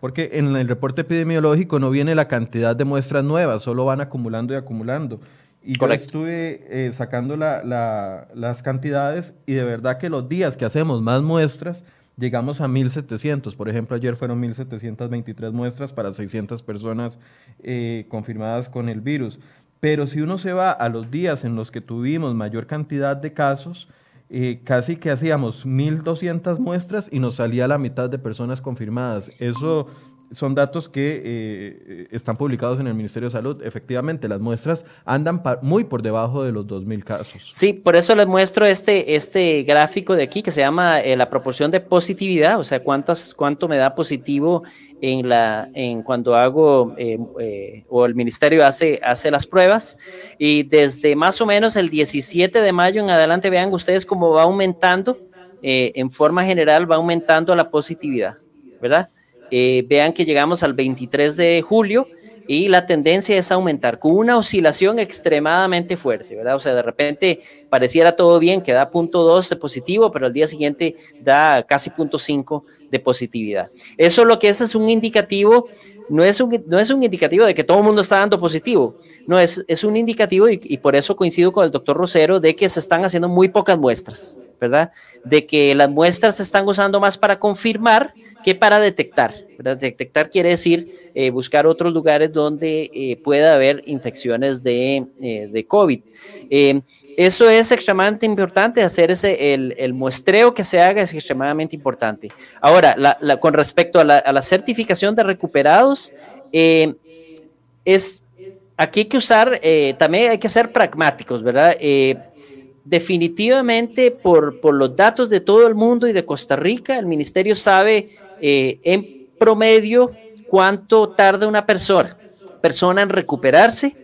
porque 0.00 0.30
en 0.32 0.56
el 0.56 0.66
reporte 0.66 1.02
epidemiológico 1.02 1.78
no 1.78 1.90
viene 1.90 2.16
la 2.16 2.26
cantidad 2.26 2.74
de 2.74 2.84
muestras 2.84 3.22
nuevas, 3.22 3.62
solo 3.62 3.84
van 3.84 4.00
acumulando 4.00 4.52
y 4.52 4.56
acumulando. 4.56 5.20
Y 5.64 5.78
yo 5.78 5.86
estuve 5.88 6.64
eh, 6.68 6.92
sacando 6.92 7.36
las 7.36 8.62
cantidades 8.62 9.34
y 9.46 9.54
de 9.54 9.64
verdad 9.64 9.98
que 9.98 10.10
los 10.10 10.28
días 10.28 10.56
que 10.56 10.64
hacemos 10.64 11.02
más 11.02 11.22
muestras, 11.22 11.84
llegamos 12.16 12.60
a 12.60 12.66
1.700. 12.66 13.54
Por 13.54 13.68
ejemplo, 13.68 13.96
ayer 13.96 14.16
fueron 14.16 14.42
1.723 14.42 15.52
muestras 15.52 15.92
para 15.92 16.12
600 16.12 16.62
personas 16.62 17.18
eh, 17.62 18.06
confirmadas 18.08 18.68
con 18.68 18.88
el 18.88 19.00
virus. 19.00 19.38
Pero 19.78 20.06
si 20.06 20.20
uno 20.20 20.38
se 20.38 20.52
va 20.52 20.70
a 20.70 20.88
los 20.88 21.10
días 21.10 21.44
en 21.44 21.56
los 21.56 21.70
que 21.70 21.80
tuvimos 21.80 22.34
mayor 22.34 22.66
cantidad 22.66 23.16
de 23.16 23.32
casos, 23.32 23.88
eh, 24.30 24.60
casi 24.64 24.96
que 24.96 25.10
hacíamos 25.10 25.66
1.200 25.66 26.58
muestras 26.58 27.08
y 27.12 27.18
nos 27.18 27.34
salía 27.34 27.68
la 27.68 27.78
mitad 27.78 28.08
de 28.08 28.18
personas 28.18 28.60
confirmadas. 28.60 29.30
Eso 29.40 29.88
son 30.34 30.54
datos 30.54 30.88
que 30.88 31.22
eh, 31.24 32.08
están 32.10 32.36
publicados 32.36 32.80
en 32.80 32.86
el 32.86 32.94
Ministerio 32.94 33.28
de 33.28 33.32
Salud. 33.32 33.62
Efectivamente, 33.62 34.28
las 34.28 34.40
muestras 34.40 34.84
andan 35.04 35.42
muy 35.62 35.84
por 35.84 36.02
debajo 36.02 36.42
de 36.42 36.52
los 36.52 36.66
2.000 36.66 37.04
casos. 37.04 37.48
Sí, 37.50 37.72
por 37.72 37.96
eso 37.96 38.14
les 38.14 38.26
muestro 38.26 38.66
este, 38.66 39.14
este 39.14 39.62
gráfico 39.62 40.14
de 40.14 40.24
aquí 40.24 40.42
que 40.42 40.50
se 40.50 40.60
llama 40.60 41.00
eh, 41.00 41.16
la 41.16 41.28
proporción 41.28 41.70
de 41.70 41.80
positividad, 41.80 42.58
o 42.58 42.64
sea, 42.64 42.80
cuántas, 42.82 43.34
cuánto 43.34 43.68
me 43.68 43.76
da 43.76 43.94
positivo 43.94 44.62
en, 45.00 45.28
la, 45.28 45.68
en 45.74 46.02
cuando 46.02 46.34
hago 46.34 46.94
eh, 46.96 47.84
o 47.88 48.06
el 48.06 48.14
ministerio 48.14 48.64
hace, 48.64 49.00
hace 49.02 49.30
las 49.30 49.46
pruebas. 49.46 49.98
Y 50.38 50.62
desde 50.64 51.16
más 51.16 51.40
o 51.40 51.46
menos 51.46 51.76
el 51.76 51.88
17 51.88 52.60
de 52.60 52.72
mayo 52.72 53.02
en 53.02 53.10
adelante, 53.10 53.50
vean 53.50 53.72
ustedes 53.72 54.06
cómo 54.06 54.30
va 54.30 54.42
aumentando, 54.42 55.18
en 55.64 56.10
forma 56.10 56.44
general 56.44 56.90
va 56.90 56.96
aumentando 56.96 57.54
la 57.54 57.70
positividad, 57.70 58.38
¿verdad? 58.80 59.10
Eh, 59.54 59.84
vean 59.86 60.14
que 60.14 60.24
llegamos 60.24 60.62
al 60.62 60.72
23 60.72 61.36
de 61.36 61.60
julio 61.60 62.08
y 62.46 62.68
la 62.68 62.86
tendencia 62.86 63.36
es 63.36 63.52
aumentar 63.52 63.98
con 63.98 64.12
una 64.12 64.38
oscilación 64.38 64.98
extremadamente 64.98 65.98
fuerte, 65.98 66.34
¿verdad? 66.34 66.56
O 66.56 66.58
sea, 66.58 66.74
de 66.74 66.80
repente 66.80 67.40
pareciera 67.68 68.16
todo 68.16 68.38
bien, 68.38 68.62
que 68.62 68.72
da 68.72 68.90
punto 68.90 69.22
2 69.22 69.50
de 69.50 69.56
positivo, 69.56 70.10
pero 70.10 70.26
al 70.26 70.32
día 70.32 70.46
siguiente 70.46 70.96
da 71.20 71.62
casi 71.64 71.90
punto 71.90 72.18
5 72.18 72.64
de 72.90 72.98
positividad. 72.98 73.70
Eso 73.98 74.24
lo 74.24 74.38
que 74.38 74.48
es 74.48 74.62
es 74.62 74.74
un 74.74 74.88
indicativo, 74.88 75.68
no 76.08 76.24
es 76.24 76.40
un, 76.40 76.64
no 76.66 76.78
es 76.78 76.88
un 76.88 77.02
indicativo 77.02 77.44
de 77.44 77.54
que 77.54 77.62
todo 77.62 77.76
el 77.78 77.84
mundo 77.84 78.00
está 78.00 78.20
dando 78.20 78.40
positivo, 78.40 78.96
no, 79.26 79.38
es, 79.38 79.62
es 79.68 79.84
un 79.84 79.98
indicativo 79.98 80.48
y, 80.48 80.58
y 80.64 80.78
por 80.78 80.96
eso 80.96 81.14
coincido 81.14 81.52
con 81.52 81.66
el 81.66 81.70
doctor 81.70 81.98
Rosero 81.98 82.40
de 82.40 82.56
que 82.56 82.70
se 82.70 82.80
están 82.80 83.04
haciendo 83.04 83.28
muy 83.28 83.48
pocas 83.48 83.76
muestras, 83.76 84.40
¿verdad? 84.58 84.92
De 85.26 85.44
que 85.44 85.74
las 85.74 85.90
muestras 85.90 86.36
se 86.36 86.42
están 86.42 86.66
usando 86.66 87.00
más 87.00 87.18
para 87.18 87.38
confirmar 87.38 88.14
que 88.42 88.54
para 88.54 88.80
detectar. 88.80 89.34
Detectar 89.58 90.28
quiere 90.28 90.50
decir 90.50 91.10
eh, 91.14 91.30
buscar 91.30 91.66
otros 91.66 91.92
lugares 91.92 92.32
donde 92.32 92.90
eh, 92.92 93.16
pueda 93.22 93.54
haber 93.54 93.82
infecciones 93.86 94.62
de, 94.62 95.06
eh, 95.20 95.48
de 95.50 95.66
COVID. 95.66 96.00
eso 97.16 97.48
es 97.48 97.70
extremadamente 97.70 98.26
importante, 98.26 98.82
hacer 98.82 99.10
ese, 99.10 99.54
el, 99.54 99.74
el, 99.78 99.92
muestreo 99.92 100.52
que 100.52 100.64
se 100.64 100.80
haga 100.80 101.02
es 101.02 101.14
extremadamente 101.14 101.76
importante. 101.76 102.28
Ahora, 102.60 102.96
con 103.40 103.54
respecto 103.54 104.00
a 104.00 104.04
la, 104.04 104.18
a 104.18 104.32
la, 104.32 104.42
certificación 104.42 105.14
de 105.14 105.22
recuperados, 105.22 106.12
es, 107.84 108.24
aquí 108.76 109.00
hay 109.00 109.06
que 109.06 109.16
usar, 109.16 109.60
también 109.96 110.32
hay 110.32 110.38
que 110.38 110.48
ser 110.48 110.72
pragmáticos, 110.72 111.42
¿verdad? 111.42 111.76
definitivamente 112.84 114.10
por, 114.10 114.60
por, 114.60 114.74
los 114.74 114.96
datos 114.96 115.30
de 115.30 115.40
todo 115.40 115.66
el 115.66 115.74
mundo 115.74 116.08
y 116.08 116.12
de 116.12 116.24
Costa 116.24 116.56
Rica, 116.56 116.98
el 116.98 117.06
ministerio 117.06 117.54
sabe 117.54 118.10
eh, 118.42 118.80
en 118.82 119.28
promedio 119.38 120.10
cuánto 120.48 121.10
tarda 121.10 121.46
una 121.46 121.64
persona, 121.64 122.16
en 123.00 123.08
recuperarse, 123.08 123.96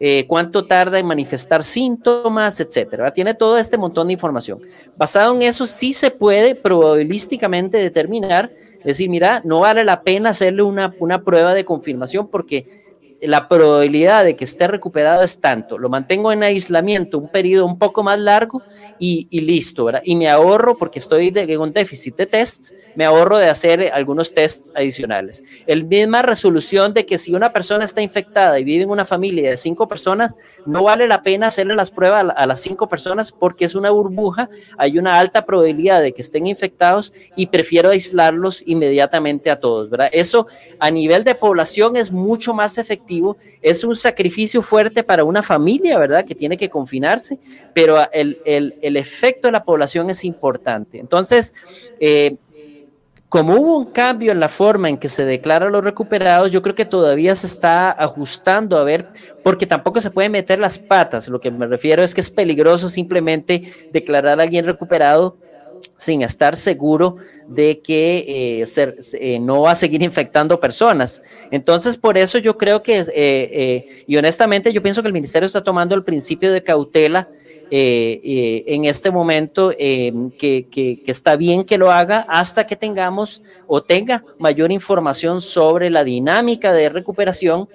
eh, 0.00 0.26
cuánto 0.26 0.66
tarda 0.66 0.98
en 0.98 1.06
manifestar 1.06 1.62
síntomas, 1.62 2.60
etcétera. 2.60 3.12
Tiene 3.12 3.34
todo 3.34 3.58
este 3.58 3.76
montón 3.76 4.06
de 4.06 4.14
información. 4.14 4.60
Basado 4.96 5.34
en 5.34 5.42
eso, 5.42 5.66
sí 5.66 5.92
se 5.92 6.10
puede 6.10 6.54
probabilísticamente 6.54 7.78
determinar, 7.78 8.50
decir, 8.82 9.10
mira, 9.10 9.42
no 9.44 9.60
vale 9.60 9.84
la 9.84 10.02
pena 10.02 10.30
hacerle 10.30 10.62
una, 10.62 10.94
una 10.98 11.22
prueba 11.22 11.52
de 11.52 11.64
confirmación 11.64 12.26
porque 12.28 12.87
la 13.20 13.48
probabilidad 13.48 14.24
de 14.24 14.36
que 14.36 14.44
esté 14.44 14.68
recuperado 14.68 15.22
es 15.22 15.40
tanto. 15.40 15.78
Lo 15.78 15.88
mantengo 15.88 16.30
en 16.30 16.42
aislamiento 16.42 17.18
un 17.18 17.28
periodo 17.28 17.66
un 17.66 17.78
poco 17.78 18.02
más 18.02 18.18
largo 18.18 18.62
y, 18.98 19.26
listo, 19.40 19.84
¿verdad? 19.84 20.02
Y 20.04 20.14
me 20.14 20.28
ahorro, 20.28 20.76
porque 20.78 20.98
estoy 20.98 21.30
de, 21.30 21.42
en 21.42 21.60
un 21.60 21.72
déficit 21.72 22.16
de 22.16 22.26
tests, 22.26 22.74
me 22.94 23.04
ahorro 23.04 23.38
de 23.38 23.48
hacer 23.48 23.90
algunos 23.92 24.32
tests 24.34 24.72
adicionales. 24.74 25.42
El 25.66 25.84
misma 25.84 26.22
resolución 26.22 26.94
de 26.94 27.06
que 27.06 27.18
si 27.18 27.34
una 27.34 27.52
persona 27.52 27.84
está 27.84 28.02
infectada 28.02 28.58
y 28.58 28.64
vive 28.64 28.84
en 28.84 28.90
una 28.90 29.04
familia 29.04 29.50
de 29.50 29.56
cinco 29.56 29.88
personas, 29.88 30.36
no 30.64 30.84
vale 30.84 31.08
la 31.08 31.22
pena 31.22 31.48
hacerle 31.48 31.74
las 31.74 31.90
pruebas 31.90 32.26
a 32.36 32.46
las 32.46 32.60
cinco 32.60 32.88
personas 32.88 33.32
porque 33.32 33.64
es 33.64 33.74
una 33.74 33.90
burbuja, 33.90 34.48
hay 34.76 34.98
una 34.98 35.18
alta 35.18 35.44
probabilidad 35.44 36.02
de 36.02 36.12
que 36.12 36.22
estén 36.22 36.46
infectados 36.46 37.12
y 37.34 37.46
prefiero 37.46 37.90
aislarlos 37.90 38.62
inmediatamente 38.66 39.50
a 39.50 39.58
todos, 39.58 39.90
¿verdad? 39.90 40.10
Eso 40.12 40.46
a 40.78 40.90
nivel 40.90 41.24
de 41.24 41.34
población 41.34 41.96
es 41.96 42.12
mucho 42.12 42.54
más 42.54 42.78
efectivo 42.78 43.07
es 43.62 43.84
un 43.84 43.96
sacrificio 43.96 44.62
fuerte 44.62 45.02
para 45.02 45.24
una 45.24 45.42
familia, 45.42 45.98
¿verdad? 45.98 46.24
Que 46.24 46.34
tiene 46.34 46.56
que 46.56 46.68
confinarse, 46.68 47.38
pero 47.74 48.10
el, 48.12 48.38
el, 48.44 48.96
efecto 48.96 49.48
de 49.48 49.52
la 49.52 49.64
población 49.64 50.10
es 50.10 50.24
importante. 50.24 50.98
Entonces, 50.98 51.54
eh, 52.00 52.36
como 53.28 53.56
hubo 53.56 53.78
un 53.78 53.92
cambio 53.92 54.32
en 54.32 54.40
la 54.40 54.48
forma 54.48 54.88
en 54.88 54.96
que 54.96 55.10
se 55.10 55.24
declaran 55.24 55.72
los 55.72 55.84
recuperados, 55.84 56.50
yo 56.50 56.62
creo 56.62 56.74
que 56.74 56.86
todavía 56.86 57.34
se 57.34 57.46
está 57.46 57.90
ajustando 57.90 58.78
a 58.78 58.84
ver, 58.84 59.08
porque 59.42 59.66
tampoco 59.66 60.00
se 60.00 60.10
puede 60.10 60.30
meter 60.30 60.58
las 60.58 60.78
patas. 60.78 61.28
Lo 61.28 61.40
que 61.40 61.50
me 61.50 61.66
refiero 61.66 62.02
es 62.02 62.14
que 62.14 62.22
es 62.22 62.30
peligroso 62.30 62.88
simplemente 62.88 63.70
declarar 63.92 64.40
a 64.40 64.42
alguien 64.42 64.64
recuperado 64.64 65.36
sin 65.96 66.22
estar 66.22 66.56
seguro 66.56 67.16
de 67.46 67.80
que 67.80 68.60
eh, 68.60 68.64
eh, 69.14 69.38
no 69.38 69.62
va 69.62 69.72
a 69.72 69.74
seguir 69.74 70.02
infectando 70.02 70.60
personas. 70.60 71.22
Entonces, 71.50 71.96
por 71.96 72.16
eso 72.18 72.38
yo 72.38 72.56
creo 72.56 72.82
que, 72.82 73.04
eh, 73.14 74.04
y 74.06 74.16
honestamente 74.16 74.72
yo 74.72 74.82
pienso 74.82 75.02
que 75.02 75.08
el 75.08 75.14
ministerio 75.14 75.46
está 75.46 75.62
tomando 75.62 75.94
el 75.94 76.04
principio 76.04 76.52
de 76.52 76.62
cautela 76.62 77.28
eh, 77.70 78.20
eh, 78.24 78.64
en 78.68 78.86
este 78.86 79.10
momento 79.10 79.72
eh, 79.78 80.12
que, 80.38 80.68
que, 80.70 81.02
está 81.06 81.36
bien 81.36 81.64
que 81.64 81.76
lo 81.76 81.90
haga 81.90 82.20
hasta 82.28 82.66
que 82.66 82.76
tengamos 82.76 83.42
o 83.66 83.82
tenga 83.82 84.24
mayor 84.38 84.72
información 84.72 85.40
sobre 85.40 85.90
la 85.90 86.02
dinámica 86.02 86.72
de 86.72 86.88
recuperación 86.88 87.68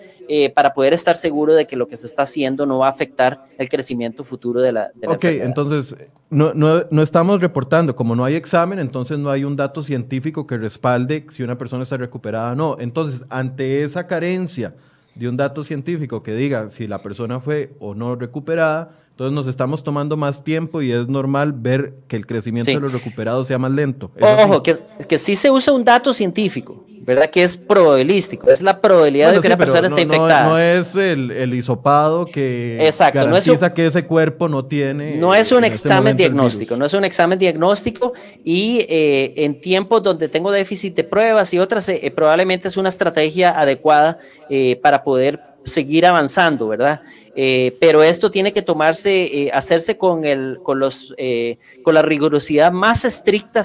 para 0.56 0.74
poder 0.74 0.94
estar 0.94 1.16
seguro 1.16 1.54
de 1.54 1.68
que 1.68 1.76
lo 1.76 1.88
que 1.88 1.98
se 1.98 2.08
está 2.08 2.24
haciendo 2.24 2.66
no 2.66 2.80
va 2.80 2.88
a 2.88 2.90
afectar 2.90 3.46
el 3.58 3.68
crecimiento 3.68 4.24
futuro 4.24 4.62
de 4.62 4.72
la, 4.72 4.90
de 4.96 5.08
Ok, 5.08 5.26
entonces 5.26 5.96
no, 6.30 6.54
no, 6.54 6.86
no, 6.90 7.02
estamos 7.04 7.42
reportando, 7.42 7.96
como 7.96 8.16
no 8.16 8.24
hay 8.24 8.36
examen, 8.36 8.80
entonces 8.80 9.20
no 9.20 9.30
hay 9.30 9.44
un 9.44 9.56
dato 9.58 9.84
científico 9.84 10.48
que 10.48 10.58
respalde 10.58 11.26
si 11.30 11.44
una 11.44 11.58
persona 11.58 11.84
está 11.84 11.98
recuperada 11.98 12.54
o 12.54 12.56
no. 12.56 12.78
Entonces, 12.80 13.26
ante 13.30 13.84
esa 13.84 14.08
carencia 14.08 14.74
de 15.14 15.30
un 15.30 15.38
dato 15.38 15.64
científico 15.64 16.24
que 16.24 16.34
diga 16.34 16.70
si 16.70 16.88
la 16.88 17.02
persona 17.02 17.40
fue 17.40 17.74
o 17.80 17.94
no 17.94 18.16
recuperada, 18.16 18.92
entonces 19.14 19.36
nos 19.36 19.46
estamos 19.46 19.84
tomando 19.84 20.18
más 20.18 20.44
tiempo 20.44 20.82
y 20.82 20.92
es 20.92 21.08
normal 21.08 21.54
ver 21.54 21.94
que 22.08 22.16
el 22.16 22.26
crecimiento 22.26 22.72
de 22.72 22.80
los 22.80 22.94
recuperados 22.94 23.48
sea 23.48 23.60
más 23.60 23.72
lento. 23.72 24.10
Ojo, 24.20 24.64
que, 24.64 24.76
que 25.08 25.20
sí 25.20 25.36
se 25.36 25.52
usa 25.52 25.72
un 25.72 25.84
dato 25.84 26.12
científico, 26.14 26.84
¿verdad? 27.00 27.30
Que 27.30 27.44
es 27.44 27.56
probabilístico, 27.56 28.50
es 28.50 28.64
la 28.64 28.82
probabilidad 28.82 29.32
de 29.32 29.40
que 29.40 29.46
una 29.46 29.58
persona 29.58 29.86
esté 29.86 30.02
infectada. 30.02 30.50
No 30.50 30.58
es 30.58 30.96
el, 30.96 31.30
el 31.30 31.54
hisopado 31.54 32.26
que 32.26 32.84
Exacto, 32.84 33.20
garantiza 33.20 33.72
que 33.72 33.86
ese 33.86 34.04
cuerpo 34.04 34.50
no 34.50 34.66
tiene. 34.66 35.16
No 35.18 35.36
es 35.36 35.52
un 35.52 35.64
este 35.64 35.78
examen 35.78 36.18
diagnóstico, 36.18 36.76
no 36.76 36.86
es 36.86 36.94
un 36.96 37.04
examen 37.04 37.38
diagnóstico 37.38 38.14
y 38.44 38.84
eh, 38.90 39.36
en 39.38 39.62
tiempos 39.62 40.02
donde 40.02 40.28
tengo 40.28 40.52
déficit 40.52 40.96
de 40.96 41.04
pruebas 41.04 41.54
y 41.54 41.60
otras, 41.60 41.88
eh, 41.88 42.12
probablemente 42.16 42.68
es 42.68 42.78
una 42.78 42.90
estrategia 42.90 43.60
adecuada 43.60 44.18
eh, 44.50 44.80
para 44.82 45.04
poder 45.04 45.53
seguir 45.64 46.06
avanzando, 46.06 46.68
¿verdad? 46.68 47.02
Eh, 47.36 47.76
pero 47.80 48.04
esto 48.04 48.30
tiene 48.30 48.54
que 48.54 48.62
tomarse, 48.62 49.24
eh, 49.24 49.52
hacerse 49.52 49.98
con, 49.98 50.26
el, 50.26 50.60
con, 50.62 50.80
los, 50.80 51.14
eh, 51.18 51.58
con 51.84 51.96
la 51.96 52.02
rigurosidad 52.02 52.72
más 52.72 53.06
estricta 53.06 53.64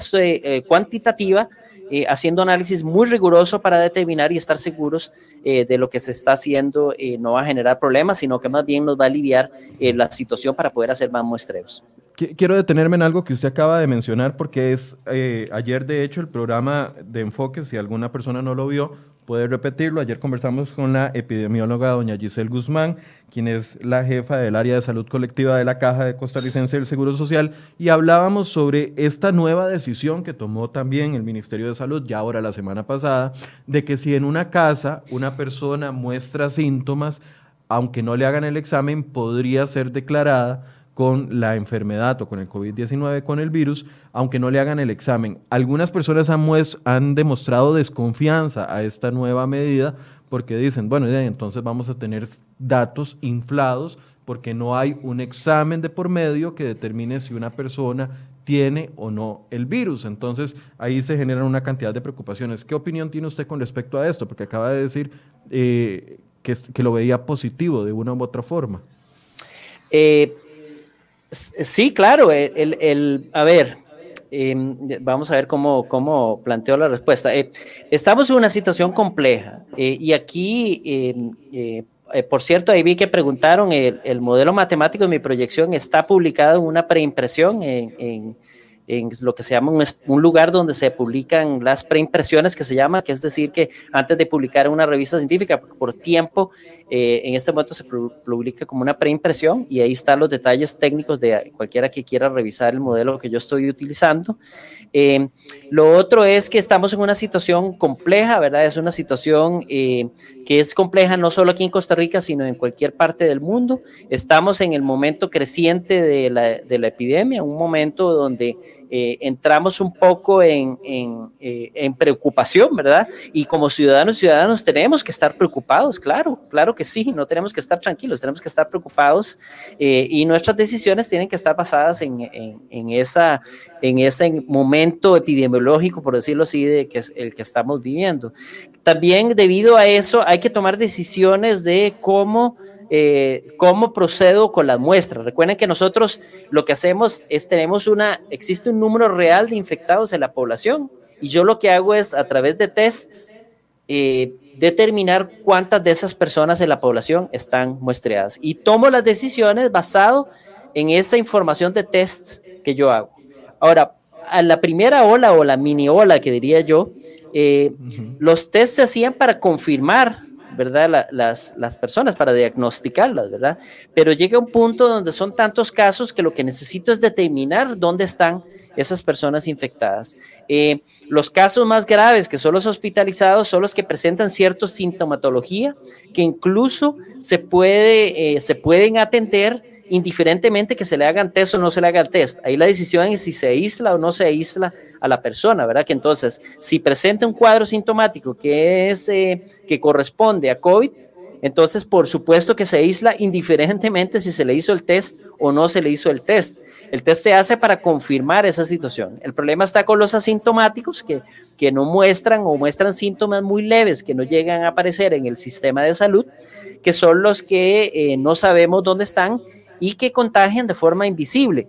cuantitativa, 0.67 1.49
haciendo 2.07 2.43
análisis 2.43 2.83
muy 2.83 3.07
riguroso 3.07 3.59
para 3.59 3.79
determinar 3.79 4.31
y 4.31 4.37
estar 4.37 4.59
seguros 4.59 5.11
de 5.43 5.77
lo 5.79 5.89
que 5.89 5.99
se 5.99 6.11
está 6.11 6.33
haciendo 6.33 6.93
no 7.17 7.31
va 7.33 7.41
a 7.41 7.45
generar 7.45 7.79
problemas, 7.79 8.19
sino 8.19 8.39
que 8.39 8.47
más 8.47 8.63
bien 8.63 8.85
nos 8.85 8.95
va 8.95 9.05
a 9.05 9.07
aliviar 9.07 9.49
la 9.79 10.11
situación 10.11 10.53
para 10.53 10.69
poder 10.69 10.91
hacer 10.91 11.09
más 11.09 11.23
muestreos. 11.23 11.83
Quiero 12.19 12.57
detenerme 12.57 12.97
en 12.97 13.01
algo 13.01 13.23
que 13.23 13.31
usted 13.31 13.47
acaba 13.47 13.79
de 13.79 13.87
mencionar 13.87 14.35
porque 14.35 14.73
es 14.73 14.97
ayer 15.53 15.85
de 15.85 16.03
hecho 16.03 16.19
el 16.19 16.27
programa 16.27 16.93
de 17.01 17.21
enfoque, 17.21 17.63
si 17.63 17.77
alguna 17.77 18.11
persona 18.11 18.41
no 18.41 18.55
lo 18.55 18.67
vio, 18.67 18.91
puede 19.23 19.47
repetirlo. 19.47 20.01
Ayer 20.01 20.19
conversamos 20.19 20.71
con 20.71 20.91
la 20.91 21.11
epidemióloga 21.13 21.91
doña 21.91 22.17
Giselle 22.17 22.49
Guzmán, 22.49 22.97
quien 23.31 23.47
es 23.47 23.81
la 23.81 24.03
jefa 24.03 24.35
del 24.35 24.57
área 24.57 24.75
de 24.75 24.81
salud 24.81 25.07
colectiva 25.07 25.55
de 25.57 25.63
la 25.63 25.77
Caja 25.77 26.03
de 26.03 26.17
Costarricense 26.17 26.75
del 26.75 26.85
Seguro 26.85 27.15
Social, 27.15 27.51
y 27.77 27.87
hablábamos 27.87 28.49
sobre 28.49 28.91
esta 28.97 29.31
nueva 29.31 29.69
decisión 29.69 30.23
que 30.23 30.33
tomó 30.33 30.71
también 30.71 31.13
el 31.13 31.23
Ministerio 31.23 31.67
de 31.67 31.75
Salud, 31.75 32.03
ya 32.05 32.17
ahora 32.17 32.41
la 32.41 32.51
semana 32.51 32.85
pasada, 32.85 33.31
de 33.65 33.85
que 33.85 33.95
si 33.95 34.13
en 34.13 34.25
una 34.25 34.49
casa 34.49 35.03
una 35.09 35.37
persona 35.37 35.93
muestra 35.93 36.49
síntomas, 36.49 37.21
aunque 37.69 38.03
no 38.03 38.17
le 38.17 38.25
hagan 38.25 38.43
el 38.43 38.57
examen, 38.57 39.03
podría 39.03 39.65
ser 39.67 39.93
declarada 39.93 40.65
con 40.99 41.39
la 41.39 41.55
enfermedad 41.55 42.21
o 42.21 42.27
con 42.27 42.39
el 42.39 42.49
COVID-19, 42.49 43.23
con 43.23 43.39
el 43.39 43.49
virus, 43.49 43.85
aunque 44.11 44.37
no 44.37 44.51
le 44.51 44.59
hagan 44.59 44.79
el 44.79 44.89
examen. 44.89 45.39
Algunas 45.49 45.91
personas 45.91 46.29
han, 46.29 46.45
han 46.83 47.15
demostrado 47.15 47.73
desconfianza 47.73 48.69
a 48.69 48.83
esta 48.83 49.09
nueva 49.09 49.47
medida 49.47 49.95
porque 50.27 50.57
dicen, 50.57 50.89
bueno, 50.89 51.07
entonces 51.07 51.63
vamos 51.63 51.87
a 51.87 51.95
tener 51.95 52.27
datos 52.57 53.17
inflados 53.21 53.97
porque 54.25 54.53
no 54.53 54.77
hay 54.77 54.99
un 55.01 55.21
examen 55.21 55.79
de 55.79 55.89
por 55.89 56.09
medio 56.09 56.53
que 56.53 56.65
determine 56.65 57.21
si 57.21 57.33
una 57.33 57.51
persona 57.51 58.09
tiene 58.43 58.89
o 58.97 59.09
no 59.09 59.43
el 59.51 59.67
virus. 59.67 60.03
Entonces 60.03 60.57
ahí 60.77 61.01
se 61.01 61.15
generan 61.15 61.45
una 61.45 61.63
cantidad 61.63 61.93
de 61.93 62.01
preocupaciones. 62.01 62.65
¿Qué 62.65 62.75
opinión 62.75 63.09
tiene 63.09 63.27
usted 63.27 63.47
con 63.47 63.61
respecto 63.61 63.97
a 63.99 64.09
esto? 64.09 64.27
Porque 64.27 64.43
acaba 64.43 64.71
de 64.71 64.81
decir 64.81 65.11
eh, 65.49 66.19
que, 66.41 66.57
que, 66.73 66.83
lo 66.83 66.91
veía 66.91 67.25
positivo 67.25 67.85
de 67.85 67.93
una 67.93 68.11
u 68.11 68.21
otra 68.21 68.43
forma. 68.43 68.81
Eh, 69.91 70.35
Sí, 71.31 71.93
claro, 71.93 72.31
el, 72.31 73.29
a 73.33 73.43
ver, 73.43 73.77
em, 74.31 74.75
vamos 75.01 75.29
a 75.29 75.35
ver 75.35 75.47
cómo, 75.47 75.87
cómo 75.87 76.41
planteo 76.43 76.75
la 76.75 76.87
respuesta. 76.87 77.33
Eh, 77.35 77.51
estamos 77.91 78.29
en 78.29 78.37
una 78.37 78.49
situación 78.49 78.91
compleja 78.91 79.63
eh, 79.77 79.95
y 79.99 80.13
aquí, 80.13 80.81
em, 80.85 81.31
eh, 81.53 82.23
por 82.23 82.41
cierto, 82.41 82.71
ahí 82.71 82.81
vi 82.81 82.95
que 82.95 83.07
preguntaron, 83.07 83.71
el, 83.71 84.21
modelo 84.21 84.51
matemático 84.51 85.03
de 85.03 85.09
mi 85.09 85.19
proyección 85.19 85.73
está 85.73 86.07
publicado 86.07 86.57
en 86.59 86.65
una 86.65 86.87
preimpresión 86.87 87.61
en 87.61 88.35
lo 89.21 89.35
que 89.35 89.43
se 89.43 89.53
llama 89.53 89.71
un, 89.71 90.21
lugar 90.21 90.51
donde 90.51 90.73
se 90.73 90.89
publican 90.89 91.63
las 91.63 91.83
preimpresiones 91.83 92.55
que 92.55 92.63
se 92.63 92.73
llama, 92.73 93.03
que 93.03 93.11
es 93.11 93.21
decir, 93.21 93.51
que 93.51 93.69
antes 93.91 94.17
de 94.17 94.25
publicar 94.25 94.65
en 94.65 94.71
una 94.71 94.85
revista 94.85 95.17
científica, 95.17 95.61
por 95.61 95.93
tiempo, 95.93 96.49
eh, 96.89 97.21
en 97.25 97.35
este 97.35 97.51
momento 97.51 97.75
se 97.75 97.83
publica 97.83 98.65
como 98.65 98.81
una 98.81 98.97
preimpresión 98.97 99.67
y 99.69 99.81
ahí 99.81 99.91
están 99.91 100.19
los 100.19 100.29
detalles 100.29 100.75
técnicos 100.77 101.19
de 101.19 101.51
cualquiera 101.55 101.89
que 101.89 102.03
quiera 102.03 102.29
revisar 102.29 102.73
el 102.73 102.79
modelo 102.79 103.19
que 103.19 103.29
yo 103.29 103.37
estoy 103.37 103.69
utilizando. 103.69 104.39
Eh, 104.91 105.29
lo 105.69 105.95
otro 105.95 106.25
es 106.25 106.49
que 106.49 106.57
estamos 106.57 106.91
en 106.93 106.99
una 106.99 107.13
situación 107.13 107.77
compleja, 107.77 108.39
¿verdad? 108.39 108.65
Es 108.65 108.75
una 108.75 108.91
situación 108.91 109.65
eh, 109.69 110.09
que 110.47 110.59
es 110.59 110.73
compleja 110.73 111.15
no 111.15 111.29
solo 111.29 111.51
aquí 111.51 111.63
en 111.63 111.69
Costa 111.69 111.93
Rica, 111.93 112.21
sino 112.21 112.43
en 112.43 112.55
cualquier 112.55 112.95
parte 112.95 113.25
del 113.25 113.39
mundo. 113.39 113.81
Estamos 114.09 114.59
en 114.61 114.73
el 114.73 114.81
momento 114.81 115.29
creciente 115.29 116.01
de 116.01 116.29
la 116.31 116.87
epidemia, 116.87 117.43
un 117.43 117.57
momento 117.57 118.13
donde 118.13 118.57
eh, 118.91 119.19
entramos 119.21 119.79
un 119.79 119.93
poco 119.93 120.41
en, 120.41 120.79
eh, 120.83 121.71
en, 121.75 121.93
preocupación, 121.93 122.75
¿verdad? 122.75 123.07
Y 123.31 123.45
como 123.45 123.69
ciudadanos 123.69 124.17
y 124.17 124.21
ciudadanos 124.21 124.63
tenemos 124.63 125.03
que 125.03 125.11
estar 125.11 125.37
preocupados, 125.37 125.99
claro, 125.99 126.39
claro 126.49 126.73
que 126.73 126.83
sí, 126.83 127.11
no 127.11 127.27
tenemos 127.27 127.53
que 127.53 127.59
estar 127.59 127.79
tranquilos, 127.79 128.19
tenemos 128.19 128.41
que 128.41 128.47
estar 128.47 128.67
preocupados 128.67 129.37
eh, 129.77 130.07
y 130.09 130.25
nuestras 130.25 130.57
decisiones 130.57 131.07
tienen 131.07 131.27
que 131.27 131.35
estar 131.35 131.55
basadas 131.55 132.01
en, 132.01 132.19
en, 132.31 132.89
esa, 132.89 133.41
en 133.81 133.99
ese 133.99 134.43
momento 134.47 135.15
epidemiológico, 135.15 136.01
por 136.01 136.15
decirlo 136.15 136.41
así, 136.41 136.65
de 136.65 136.87
que 136.87 136.97
es 136.97 137.13
el 137.15 137.35
que 137.35 137.43
estamos 137.43 137.83
viviendo. 137.83 138.33
También 138.81 139.29
debido 139.35 139.77
a 139.77 139.85
eso 139.85 140.23
hay 140.25 140.39
que 140.39 140.49
tomar 140.49 140.79
decisiones 140.79 141.63
de 141.63 141.93
cómo 142.01 142.57
eh, 142.89 143.53
cómo 143.57 143.93
procedo 143.93 144.51
con 144.51 144.67
las 144.67 144.79
muestras. 144.79 145.23
Recuerden 145.23 145.57
que 145.57 145.67
nosotros 145.67 146.19
lo 146.49 146.65
que 146.65 146.73
hacemos 146.73 147.25
es 147.29 147.47
tenemos 147.47 147.87
una, 147.87 148.21
existe 148.29 148.69
un 148.69 148.79
número 148.79 149.07
real 149.09 149.47
de 149.47 149.55
infectados 149.55 150.11
en 150.13 150.21
la 150.21 150.31
población 150.31 150.91
y 151.21 151.27
yo 151.27 151.43
lo 151.43 151.59
que 151.59 151.69
hago 151.69 151.93
es 151.93 152.13
a 152.13 152.27
través 152.27 152.57
de 152.57 152.67
tests 152.67 153.35
eh, 153.87 154.33
determinar 154.55 155.29
cuántas 155.43 155.83
de 155.83 155.91
esas 155.91 156.15
personas 156.15 156.61
en 156.61 156.69
la 156.69 156.79
población 156.79 157.29
están 157.31 157.77
muestreadas 157.79 158.37
y 158.41 158.55
tomo 158.55 158.89
las 158.89 159.03
decisiones 159.03 159.71
basado 159.71 160.29
en 160.73 160.89
esa 160.89 161.17
información 161.17 161.73
de 161.73 161.83
tests 161.83 162.41
que 162.63 162.75
yo 162.75 162.91
hago. 162.91 163.11
Ahora, 163.59 163.95
a 164.27 164.41
la 164.41 164.61
primera 164.61 165.05
ola 165.05 165.33
o 165.33 165.43
la 165.43 165.57
mini 165.57 165.89
ola 165.89 166.19
que 166.19 166.31
diría 166.31 166.61
yo, 166.61 166.91
eh, 167.33 167.71
los 168.19 168.51
tests 168.51 168.77
se 168.77 168.81
hacían 168.81 169.13
para 169.13 169.39
confirmar 169.39 170.28
¿verdad? 170.59 171.07
las, 171.11 171.53
las 171.55 171.77
personas 171.77 172.17
para 172.17 172.33
diagnosticarlas, 172.33 173.31
¿verdad? 173.31 173.57
Pero 173.93 174.11
llega 174.11 174.37
un 174.37 174.51
punto 174.51 174.89
donde 174.89 175.13
son 175.13 175.33
tantos 175.33 175.71
casos 175.71 176.11
que 176.11 176.21
lo 176.21 176.33
que 176.33 176.43
necesito 176.43 176.91
es 176.91 176.99
determinar 176.99 177.79
dónde 177.79 178.03
están 178.03 178.43
esas 178.75 179.01
personas 179.01 179.47
infectadas. 179.47 180.17
Eh, 180.49 180.81
los 181.07 181.29
casos 181.29 181.65
más 181.65 181.85
graves, 181.85 182.27
que 182.27 182.37
son 182.37 182.53
los 182.53 182.65
hospitalizados, 182.65 183.47
son 183.47 183.61
los 183.61 183.73
que 183.73 183.85
presentan 183.85 184.29
cierta 184.29 184.67
sintomatología, 184.67 185.77
que 186.13 186.23
incluso 186.23 186.97
se, 187.19 187.39
puede, 187.39 188.35
eh, 188.35 188.41
se 188.41 188.55
pueden 188.55 188.97
atender 188.97 189.63
indiferentemente 189.89 190.75
que 190.75 190.85
se 190.85 190.97
le 190.97 191.05
hagan 191.05 191.31
test 191.31 191.55
o 191.55 191.57
no 191.57 191.69
se 191.69 191.81
le 191.81 191.87
haga 191.87 192.01
el 192.01 192.09
test. 192.09 192.39
Ahí 192.43 192.57
la 192.57 192.65
decisión 192.65 193.07
es 193.07 193.21
si 193.21 193.31
se 193.31 193.47
aísla 193.47 193.93
o 193.93 193.97
no 193.97 194.11
se 194.11 194.25
aísla 194.25 194.73
a 194.99 195.07
la 195.07 195.21
persona, 195.21 195.65
¿verdad? 195.65 195.85
Que 195.85 195.93
entonces, 195.93 196.41
si 196.59 196.79
presenta 196.79 197.25
un 197.25 197.33
cuadro 197.33 197.65
sintomático 197.65 198.35
que 198.35 198.89
es 198.89 199.09
eh, 199.09 199.43
que 199.67 199.79
corresponde 199.79 200.49
a 200.49 200.59
COVID, 200.59 200.91
entonces 201.41 201.85
por 201.85 202.07
supuesto 202.07 202.55
que 202.55 202.65
se 202.65 202.77
aísla 202.77 203.15
indiferentemente 203.17 204.19
si 204.19 204.31
se 204.31 204.43
le 204.43 204.53
hizo 204.53 204.73
el 204.73 204.83
test 204.83 205.17
o 205.39 205.51
no 205.51 205.69
se 205.69 205.81
le 205.81 205.89
hizo 205.89 206.09
el 206.09 206.21
test. 206.21 206.59
El 206.91 207.03
test 207.03 207.23
se 207.23 207.33
hace 207.33 207.55
para 207.55 207.81
confirmar 207.81 208.45
esa 208.45 208.65
situación. 208.65 209.19
El 209.21 209.33
problema 209.33 209.63
está 209.63 209.85
con 209.85 209.99
los 209.99 210.13
asintomáticos 210.13 211.01
que, 211.03 211.21
que 211.55 211.71
no 211.71 211.85
muestran 211.85 212.41
o 212.43 212.57
muestran 212.57 212.93
síntomas 212.93 213.41
muy 213.41 213.63
leves 213.63 214.03
que 214.03 214.13
no 214.13 214.23
llegan 214.23 214.63
a 214.63 214.69
aparecer 214.69 215.13
en 215.13 215.27
el 215.27 215.37
sistema 215.37 215.83
de 215.83 215.93
salud, 215.93 216.25
que 216.83 216.93
son 216.93 217.21
los 217.21 217.41
que 217.41 217.91
eh, 217.93 218.17
no 218.17 218.35
sabemos 218.35 218.83
dónde 218.83 219.03
están 219.05 219.41
y 219.79 219.93
que 219.93 220.11
contagian 220.11 220.67
de 220.67 220.75
forma 220.75 221.07
invisible. 221.07 221.67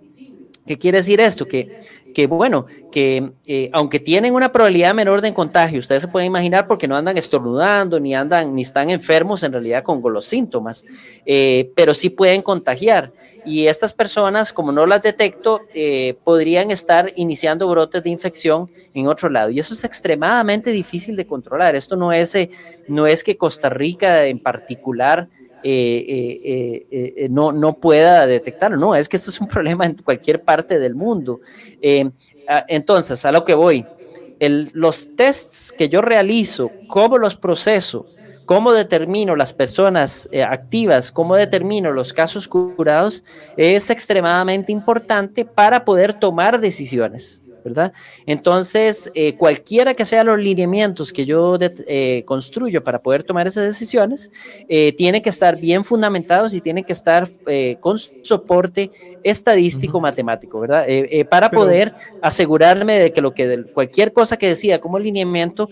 ¿Qué 0.65 0.77
quiere 0.77 0.99
decir 0.99 1.19
esto? 1.19 1.47
Que 1.47 1.79
que 2.13 2.27
bueno, 2.27 2.65
que 2.91 3.31
eh, 3.45 3.69
aunque 3.73 3.99
tienen 3.99 4.33
una 4.33 4.51
probabilidad 4.51 4.93
menor 4.93 5.21
de 5.21 5.33
contagio, 5.33 5.79
ustedes 5.79 6.03
se 6.03 6.07
pueden 6.07 6.27
imaginar 6.27 6.67
porque 6.67 6.87
no 6.87 6.95
andan 6.95 7.17
estornudando, 7.17 7.99
ni 7.99 8.13
andan, 8.15 8.53
ni 8.53 8.61
están 8.61 8.89
enfermos 8.89 9.43
en 9.43 9.53
realidad 9.53 9.83
con, 9.83 10.01
los 10.11 10.25
síntomas, 10.25 10.83
eh, 11.25 11.71
pero 11.75 11.93
sí 11.93 12.09
pueden 12.09 12.41
contagiar. 12.41 13.11
Y 13.45 13.67
estas 13.67 13.93
personas, 13.93 14.53
como 14.53 14.71
no 14.71 14.85
las 14.85 15.01
detecto, 15.01 15.61
eh, 15.73 16.15
podrían 16.23 16.69
estar 16.69 17.11
iniciando 17.15 17.67
brotes 17.67 18.03
de 18.03 18.09
infección 18.09 18.69
en 18.93 19.07
otro 19.07 19.29
lado. 19.29 19.49
Y 19.49 19.59
eso 19.59 19.73
es 19.73 19.83
extremadamente 19.83 20.69
difícil 20.71 21.15
de 21.15 21.25
controlar. 21.25 21.75
Esto 21.75 21.95
no 21.95 22.11
es, 22.11 22.37
no 22.87 23.07
es 23.07 23.23
que 23.23 23.37
Costa 23.37 23.69
Rica 23.69 24.25
en 24.25 24.39
particular 24.39 25.27
eh, 25.63 26.85
eh, 26.91 27.13
eh, 27.15 27.27
no, 27.29 27.51
no 27.51 27.73
pueda 27.73 28.25
detectarlo. 28.25 28.77
No, 28.77 28.95
es 28.95 29.07
que 29.07 29.17
esto 29.17 29.29
es 29.29 29.39
un 29.39 29.47
problema 29.49 29.85
en 29.85 29.95
cualquier 29.95 30.41
parte 30.41 30.79
del 30.79 30.95
mundo. 30.95 31.41
entonces, 31.81 33.25
a 33.25 33.31
lo 33.31 33.45
que 33.45 33.53
voy, 33.53 33.85
los 34.39 35.15
tests 35.15 35.71
que 35.71 35.89
yo 35.89 36.01
realizo, 36.01 36.71
cómo 36.87 37.17
los 37.17 37.35
proceso, 37.35 38.07
cómo 38.45 38.73
determino 38.73 39.35
las 39.35 39.53
personas 39.53 40.29
activas, 40.47 41.11
cómo 41.11 41.35
determino 41.35 41.91
los 41.91 42.11
casos 42.11 42.47
curados, 42.47 43.23
es 43.55 43.89
extremadamente 43.89 44.71
importante 44.71 45.45
para 45.45 45.85
poder 45.85 46.13
tomar 46.13 46.59
decisiones. 46.59 47.41
¿Verdad? 47.63 47.93
Entonces, 48.25 49.09
eh, 49.13 49.35
cualquiera 49.35 49.93
que 49.93 50.05
sean 50.05 50.27
los 50.27 50.39
lineamientos 50.39 51.13
que 51.13 51.25
yo 51.25 51.57
eh, 51.59 52.23
construyo 52.25 52.83
para 52.83 53.01
poder 53.01 53.23
tomar 53.23 53.47
esas 53.47 53.65
decisiones, 53.65 54.31
eh, 54.67 54.93
tiene 54.93 55.21
que 55.21 55.29
estar 55.29 55.57
bien 55.57 55.83
fundamentados 55.83 56.53
y 56.53 56.61
tiene 56.61 56.83
que 56.83 56.93
estar 56.93 57.27
con 57.79 57.97
soporte 57.97 58.91
estadístico 59.23 59.99
matemático, 59.99 60.59
¿verdad? 60.59 60.85
para 61.29 61.49
poder 61.49 61.93
asegurarme 62.21 62.97
de 62.97 63.13
que 63.13 63.21
lo 63.21 63.33
que 63.33 63.65
cualquier 63.71 64.13
cosa 64.13 64.37
que 64.37 64.47
decida 64.47 64.79
como 64.79 64.99
lineamiento 64.99 65.69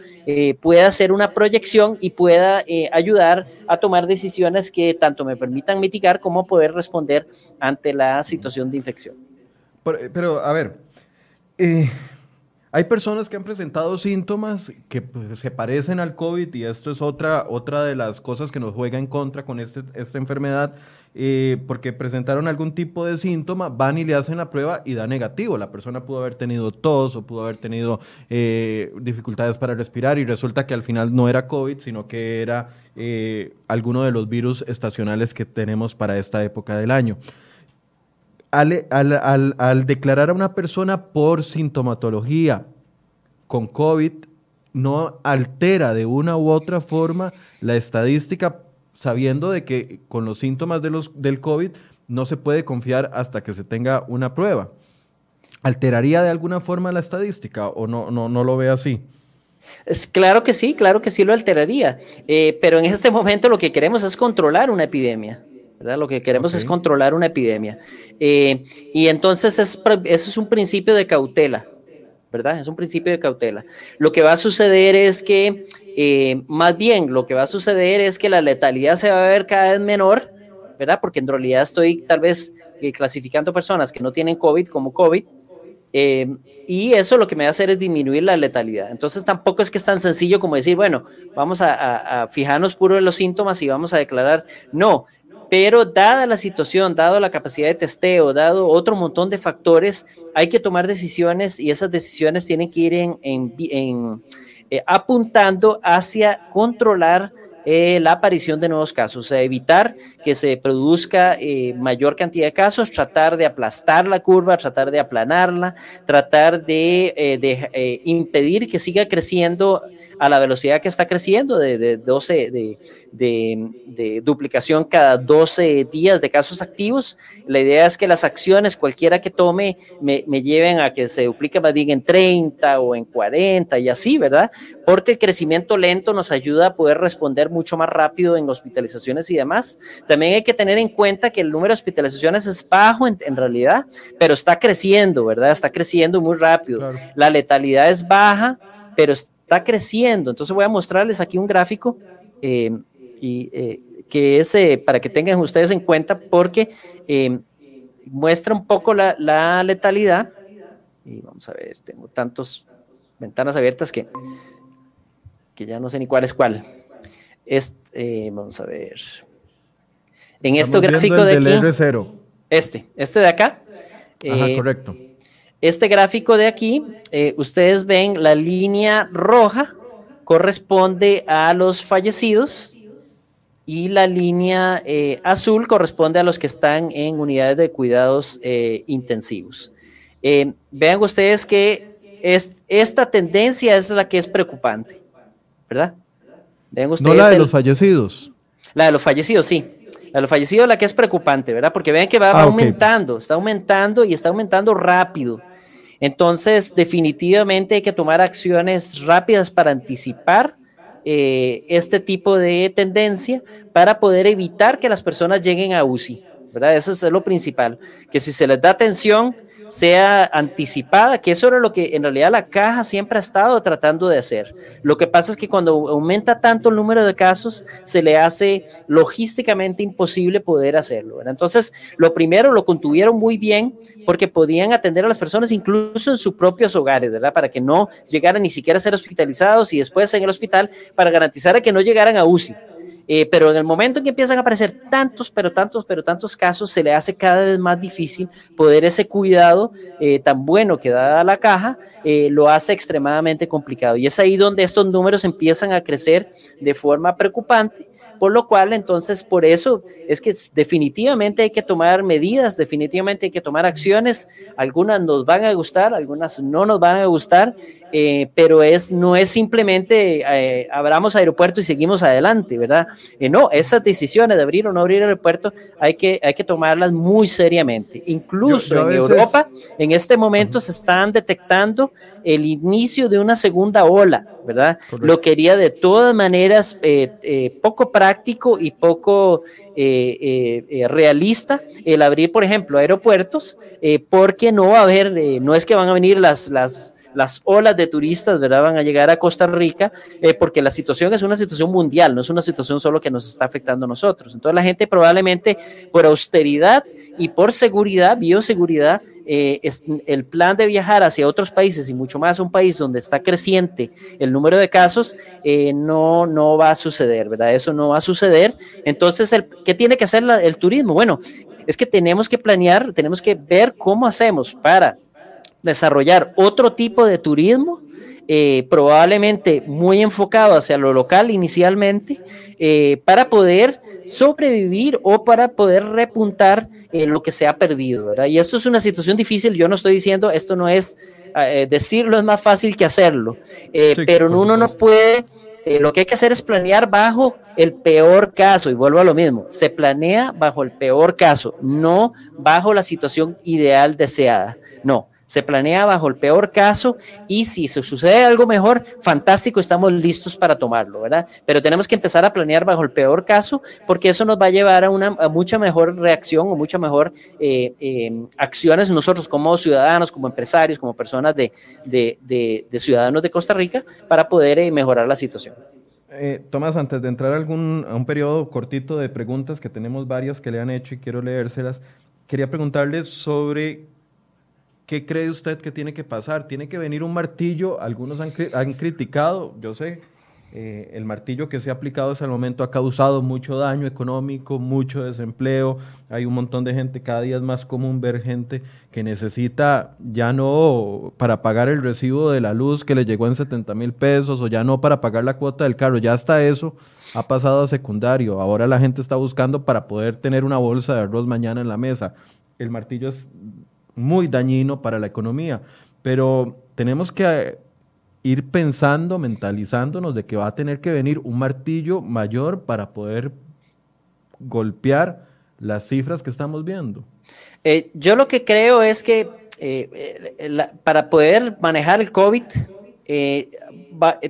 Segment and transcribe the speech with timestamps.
[0.59, 6.19] pueda ser una proyección y pueda ayudar a tomar decisiones que tanto me permitan mitigar
[6.19, 7.27] como poder responder
[7.59, 9.15] ante la situación de infección.
[10.13, 10.77] pero a ver,
[11.59, 11.91] eh,
[12.71, 17.01] hay personas que han presentado síntomas que pues, se parecen al COVID y esto es
[17.01, 20.75] otra, otra de las cosas que nos juega en contra con este, esta enfermedad,
[21.15, 25.05] eh, porque presentaron algún tipo de síntoma, van y le hacen la prueba y da
[25.05, 25.57] negativo.
[25.57, 27.99] La persona pudo haber tenido tos o pudo haber tenido
[28.29, 32.69] eh, dificultades para respirar y resulta que al final no era COVID, sino que era
[33.67, 37.17] alguno de los virus estacionales que tenemos para esta época del año
[38.51, 42.65] al, declarar a una persona por sintomatología
[43.47, 44.11] con COVID,
[44.73, 48.61] no altera de una u otra forma la estadística,
[48.93, 51.71] sabiendo de que con los síntomas de los, del COVID
[52.07, 54.69] no se puede confiar hasta que se tenga una prueba.
[55.61, 59.01] ¿Alteraría de alguna forma la estadística o no, no, no lo ve así?
[59.85, 63.57] Es, claro que sí, claro que sí lo alteraría, eh, pero en este momento lo
[63.57, 65.43] que queremos es controlar una epidemia.
[65.79, 67.79] Lo que queremos es controlar una epidemia.
[68.19, 68.63] Eh,
[68.93, 71.65] y entonces es, eso es un principio de cautela,
[72.31, 72.59] ¿verdad?
[72.59, 73.65] Es un principio de cautela.
[73.97, 75.65] Lo que va a suceder es que,
[75.95, 79.29] eh, más bien, lo que va a suceder es que la letalidad se va a
[79.29, 80.33] ver cada vez menor,
[80.77, 80.99] ¿verdad?
[81.01, 85.23] Porque en realidad estoy tal vez eh, clasificando personas que no tienen COVID como COVID.
[85.91, 88.91] y eso lo que me va a hacer es disminuir la letalidad.
[88.91, 91.05] Entonces tampoco es que es tan sencillo como decir, bueno,
[91.35, 94.45] vamos a, a fijarnos puro en los síntomas y vamos a declarar.
[94.71, 95.07] No,
[95.49, 100.47] pero dada la situación, dado la capacidad de testeo, dado otro montón de factores, hay
[100.47, 104.21] que tomar decisiones y esas decisiones tienen que ir en,
[104.69, 107.33] eh, apuntando hacia controlar
[107.65, 112.45] eh, la aparición de nuevos casos, o sea, evitar que se produzca eh, mayor cantidad
[112.45, 115.75] de casos, tratar de aplastar la curva, tratar de aplanarla,
[116.05, 119.83] tratar de, impedir que siga creciendo
[120.19, 122.77] a la velocidad que está creciendo de 12, de,
[123.11, 127.17] de, duplicación cada 12 días de casos activos.
[127.47, 131.25] La idea es que las acciones, cualquiera que tome, me, me lleven a que se
[131.25, 134.51] duplique más bien en 30 o en 40 y así, ¿verdad?
[134.85, 139.37] Porque el crecimiento lento nos ayuda a poder responder mucho más rápido en hospitalizaciones y
[139.37, 139.79] demás.
[140.07, 143.35] También hay que tener en cuenta que el número de hospitalizaciones es bajo en, en
[143.35, 143.85] realidad,
[144.17, 145.51] pero está creciendo, ¿verdad?
[145.51, 146.91] Está creciendo muy rápido.
[147.15, 148.59] La letalidad es baja,
[148.95, 150.31] pero está creciendo.
[150.31, 151.97] Entonces voy a mostrarles aquí un gráfico
[152.41, 152.71] eh,
[153.19, 156.71] y, eh, que es eh, para que tengan ustedes en cuenta porque
[157.07, 157.39] eh,
[158.05, 160.31] muestra un poco la, letalidad.
[161.05, 162.65] Y vamos a ver, tengo tantas
[163.19, 164.07] ventanas abiertas que,
[165.55, 166.63] que ya no sé ni cuál es cuál.
[168.31, 169.01] vamos a ver.
[170.41, 172.03] En este gráfico de aquí.
[172.49, 173.61] Este, este de acá.
[174.29, 174.95] Ajá, correcto.
[175.61, 176.83] Este gráfico de aquí,
[177.35, 179.75] ustedes ven la línea roja
[180.23, 182.78] corresponde a los fallecidos
[183.71, 188.83] y la línea eh, azul corresponde a los que están en unidades de cuidados eh,
[188.87, 189.71] intensivos.
[190.23, 195.03] Eh, vean ustedes que es, esta tendencia es la que es preocupante,
[195.69, 195.93] ¿verdad?
[196.71, 198.31] Vean ustedes no la de los fallecidos.
[198.73, 199.63] La de los fallecidos, sí.
[200.05, 201.71] La de los fallecidos la que es preocupante, ¿verdad?
[201.71, 205.43] Porque vean que va, ah, aumentando, está aumentando y está aumentando rápido.
[205.99, 210.55] Entonces, definitivamente hay que tomar acciones rápidas para anticipar
[211.05, 213.43] eh, este tipo de tendencia
[213.73, 216.75] para poder evitar que las personas lleguen a UCI, ¿verdad?
[216.75, 217.79] Eso es lo principal,
[218.11, 219.35] que si se les da atención,
[219.69, 224.07] sea anticipada, que eso era lo que en realidad la caja siempre ha estado tratando
[224.07, 224.53] de hacer.
[224.81, 228.65] Lo que pasa es que cuando aumenta tanto el número de casos, se le hace
[228.87, 231.21] logísticamente imposible poder hacerlo.
[231.25, 236.17] Entonces, lo primero lo contuvieron muy bien porque podían atender a las personas incluso en
[236.17, 237.33] sus propios hogares, ¿verdad?
[237.33, 241.11] Para que no llegaran ni siquiera a ser hospitalizados y después en el hospital para
[241.11, 242.55] garantizar que no llegaran a UCI.
[243.11, 246.37] Eh, pero en el momento en que empiezan a aparecer tantos, pero tantos, pero tantos
[246.37, 250.91] casos, se le hace cada vez más difícil poder ese cuidado eh, tan bueno que
[250.91, 253.97] da la caja, eh, lo hace extremadamente complicado.
[253.97, 256.29] Y es ahí donde estos números empiezan a crecer
[256.59, 257.89] de forma preocupante
[258.19, 263.31] por lo cual entonces por eso es que definitivamente hay que tomar medidas, definitivamente hay
[263.31, 267.55] que tomar acciones, algunas nos van a gustar, algunas no nos van a gustar,
[267.91, 272.87] eh, pero es, no es simplemente eh, abramos aeropuerto y seguimos adelante, ¿verdad?
[273.19, 276.91] Eh, no, esas decisiones de abrir o no abrir aeropuerto hay que, hay que tomarlas
[276.91, 278.03] muy seriamente.
[278.05, 281.91] Incluso en Europa, en este momento se están detectando
[282.23, 284.77] el inicio de una segunda ola, ¿verdad?
[284.99, 286.77] Lo quería de todas maneras
[287.61, 288.08] poco práctico
[288.59, 289.43] y poco
[289.75, 293.57] realista el abrir, por ejemplo, aeropuertos,
[294.09, 297.75] porque no va a haber, no es que van a venir las, las las olas
[297.75, 298.39] de turistas.
[298.39, 299.91] Van a llegar a Costa Rica
[300.21, 303.27] eh, porque la situación es una situación mundial, no es una situación solo que nos
[303.27, 304.33] está afectando a nosotros.
[304.33, 305.57] Entonces la gente probablemente
[305.91, 306.83] por austeridad
[307.17, 309.01] y por seguridad, bioseguridad,
[309.31, 309.59] eh,
[310.07, 313.91] el plan de viajar hacia otros países y mucho más un país donde está creciente
[314.17, 317.53] el número de casos, eh, no, no va a suceder, ¿verdad?
[317.53, 318.55] Eso no va a suceder.
[318.83, 320.95] Entonces, el, ¿qué tiene que hacer el turismo?
[320.95, 321.19] Bueno,
[321.67, 324.97] es que tenemos que planear, tenemos que ver cómo hacemos para
[325.61, 327.81] desarrollar otro tipo de turismo,
[328.31, 332.21] eh, probablemente muy enfocado hacia lo local inicialmente,
[332.59, 338.13] eh, para poder sobrevivir o para poder repuntar lo que se ha perdido.
[338.27, 340.95] Y esto es una situación difícil, yo no estoy diciendo, esto no es,
[341.35, 343.35] eh, decirlo es más fácil que hacerlo,
[344.05, 345.25] pero uno no puede...
[345.79, 349.13] lo que hay que hacer es planear bajo el peor caso, y vuelvo a lo
[349.13, 354.57] mismo, se planea bajo el peor caso, no bajo la situación ideal deseada.
[354.83, 359.93] No, se planea bajo el peor caso y si se sucede algo mejor, fantástico, estamos
[359.93, 361.27] listos para tomarlo, ¿verdad?
[361.45, 364.49] Pero tenemos que empezar a planear bajo el peor caso porque eso nos va a
[364.49, 370.11] llevar a una mucha mejor reacción o mucha mejor eh, eh, acciones nosotros como ciudadanos,
[370.11, 371.51] como empresarios, como personas de,
[372.79, 375.53] ciudadanos de Costa Rica para poder eh, mejorar la situación.
[376.49, 380.59] Tomás, antes de entrar a, un periodo cortito de preguntas, que tenemos varias que le
[380.59, 381.81] han hecho y quiero leérselas,
[382.25, 383.85] quería preguntarles sobre
[384.89, 386.47] ¿Qué cree usted que tiene que pasar?
[386.47, 387.79] ¿Tiene que venir un martillo?
[387.79, 388.31] Algunos han,
[388.73, 390.01] criticado, yo sé,
[390.51, 394.57] eh, el martillo que se ha aplicado hasta el momento ha causado mucho daño económico,
[394.57, 395.77] mucho desempleo.
[396.09, 400.33] Hay un montón de gente, cada día es más común ver gente que necesita ya
[400.33, 404.41] no para pagar el recibo de la luz que le llegó en 70 mil pesos
[404.41, 405.99] o ya no para pagar la cuota del carro.
[405.99, 406.75] Ya hasta eso
[407.13, 408.41] ha pasado a secundario.
[408.41, 411.77] Ahora la gente está buscando para poder tener una bolsa de arroz mañana en la
[411.77, 412.15] mesa.
[412.57, 413.29] El martillo es
[413.99, 415.61] muy dañino para la economía.
[416.01, 417.57] Pero tenemos que eh,
[418.23, 423.31] ir pensando, mentalizándonos de que va a tener que venir un martillo mayor para poder
[424.39, 425.27] golpear
[425.59, 427.03] las cifras que estamos viendo.
[427.63, 432.43] Eh, yo lo que creo es que eh, para poder manejar el COVID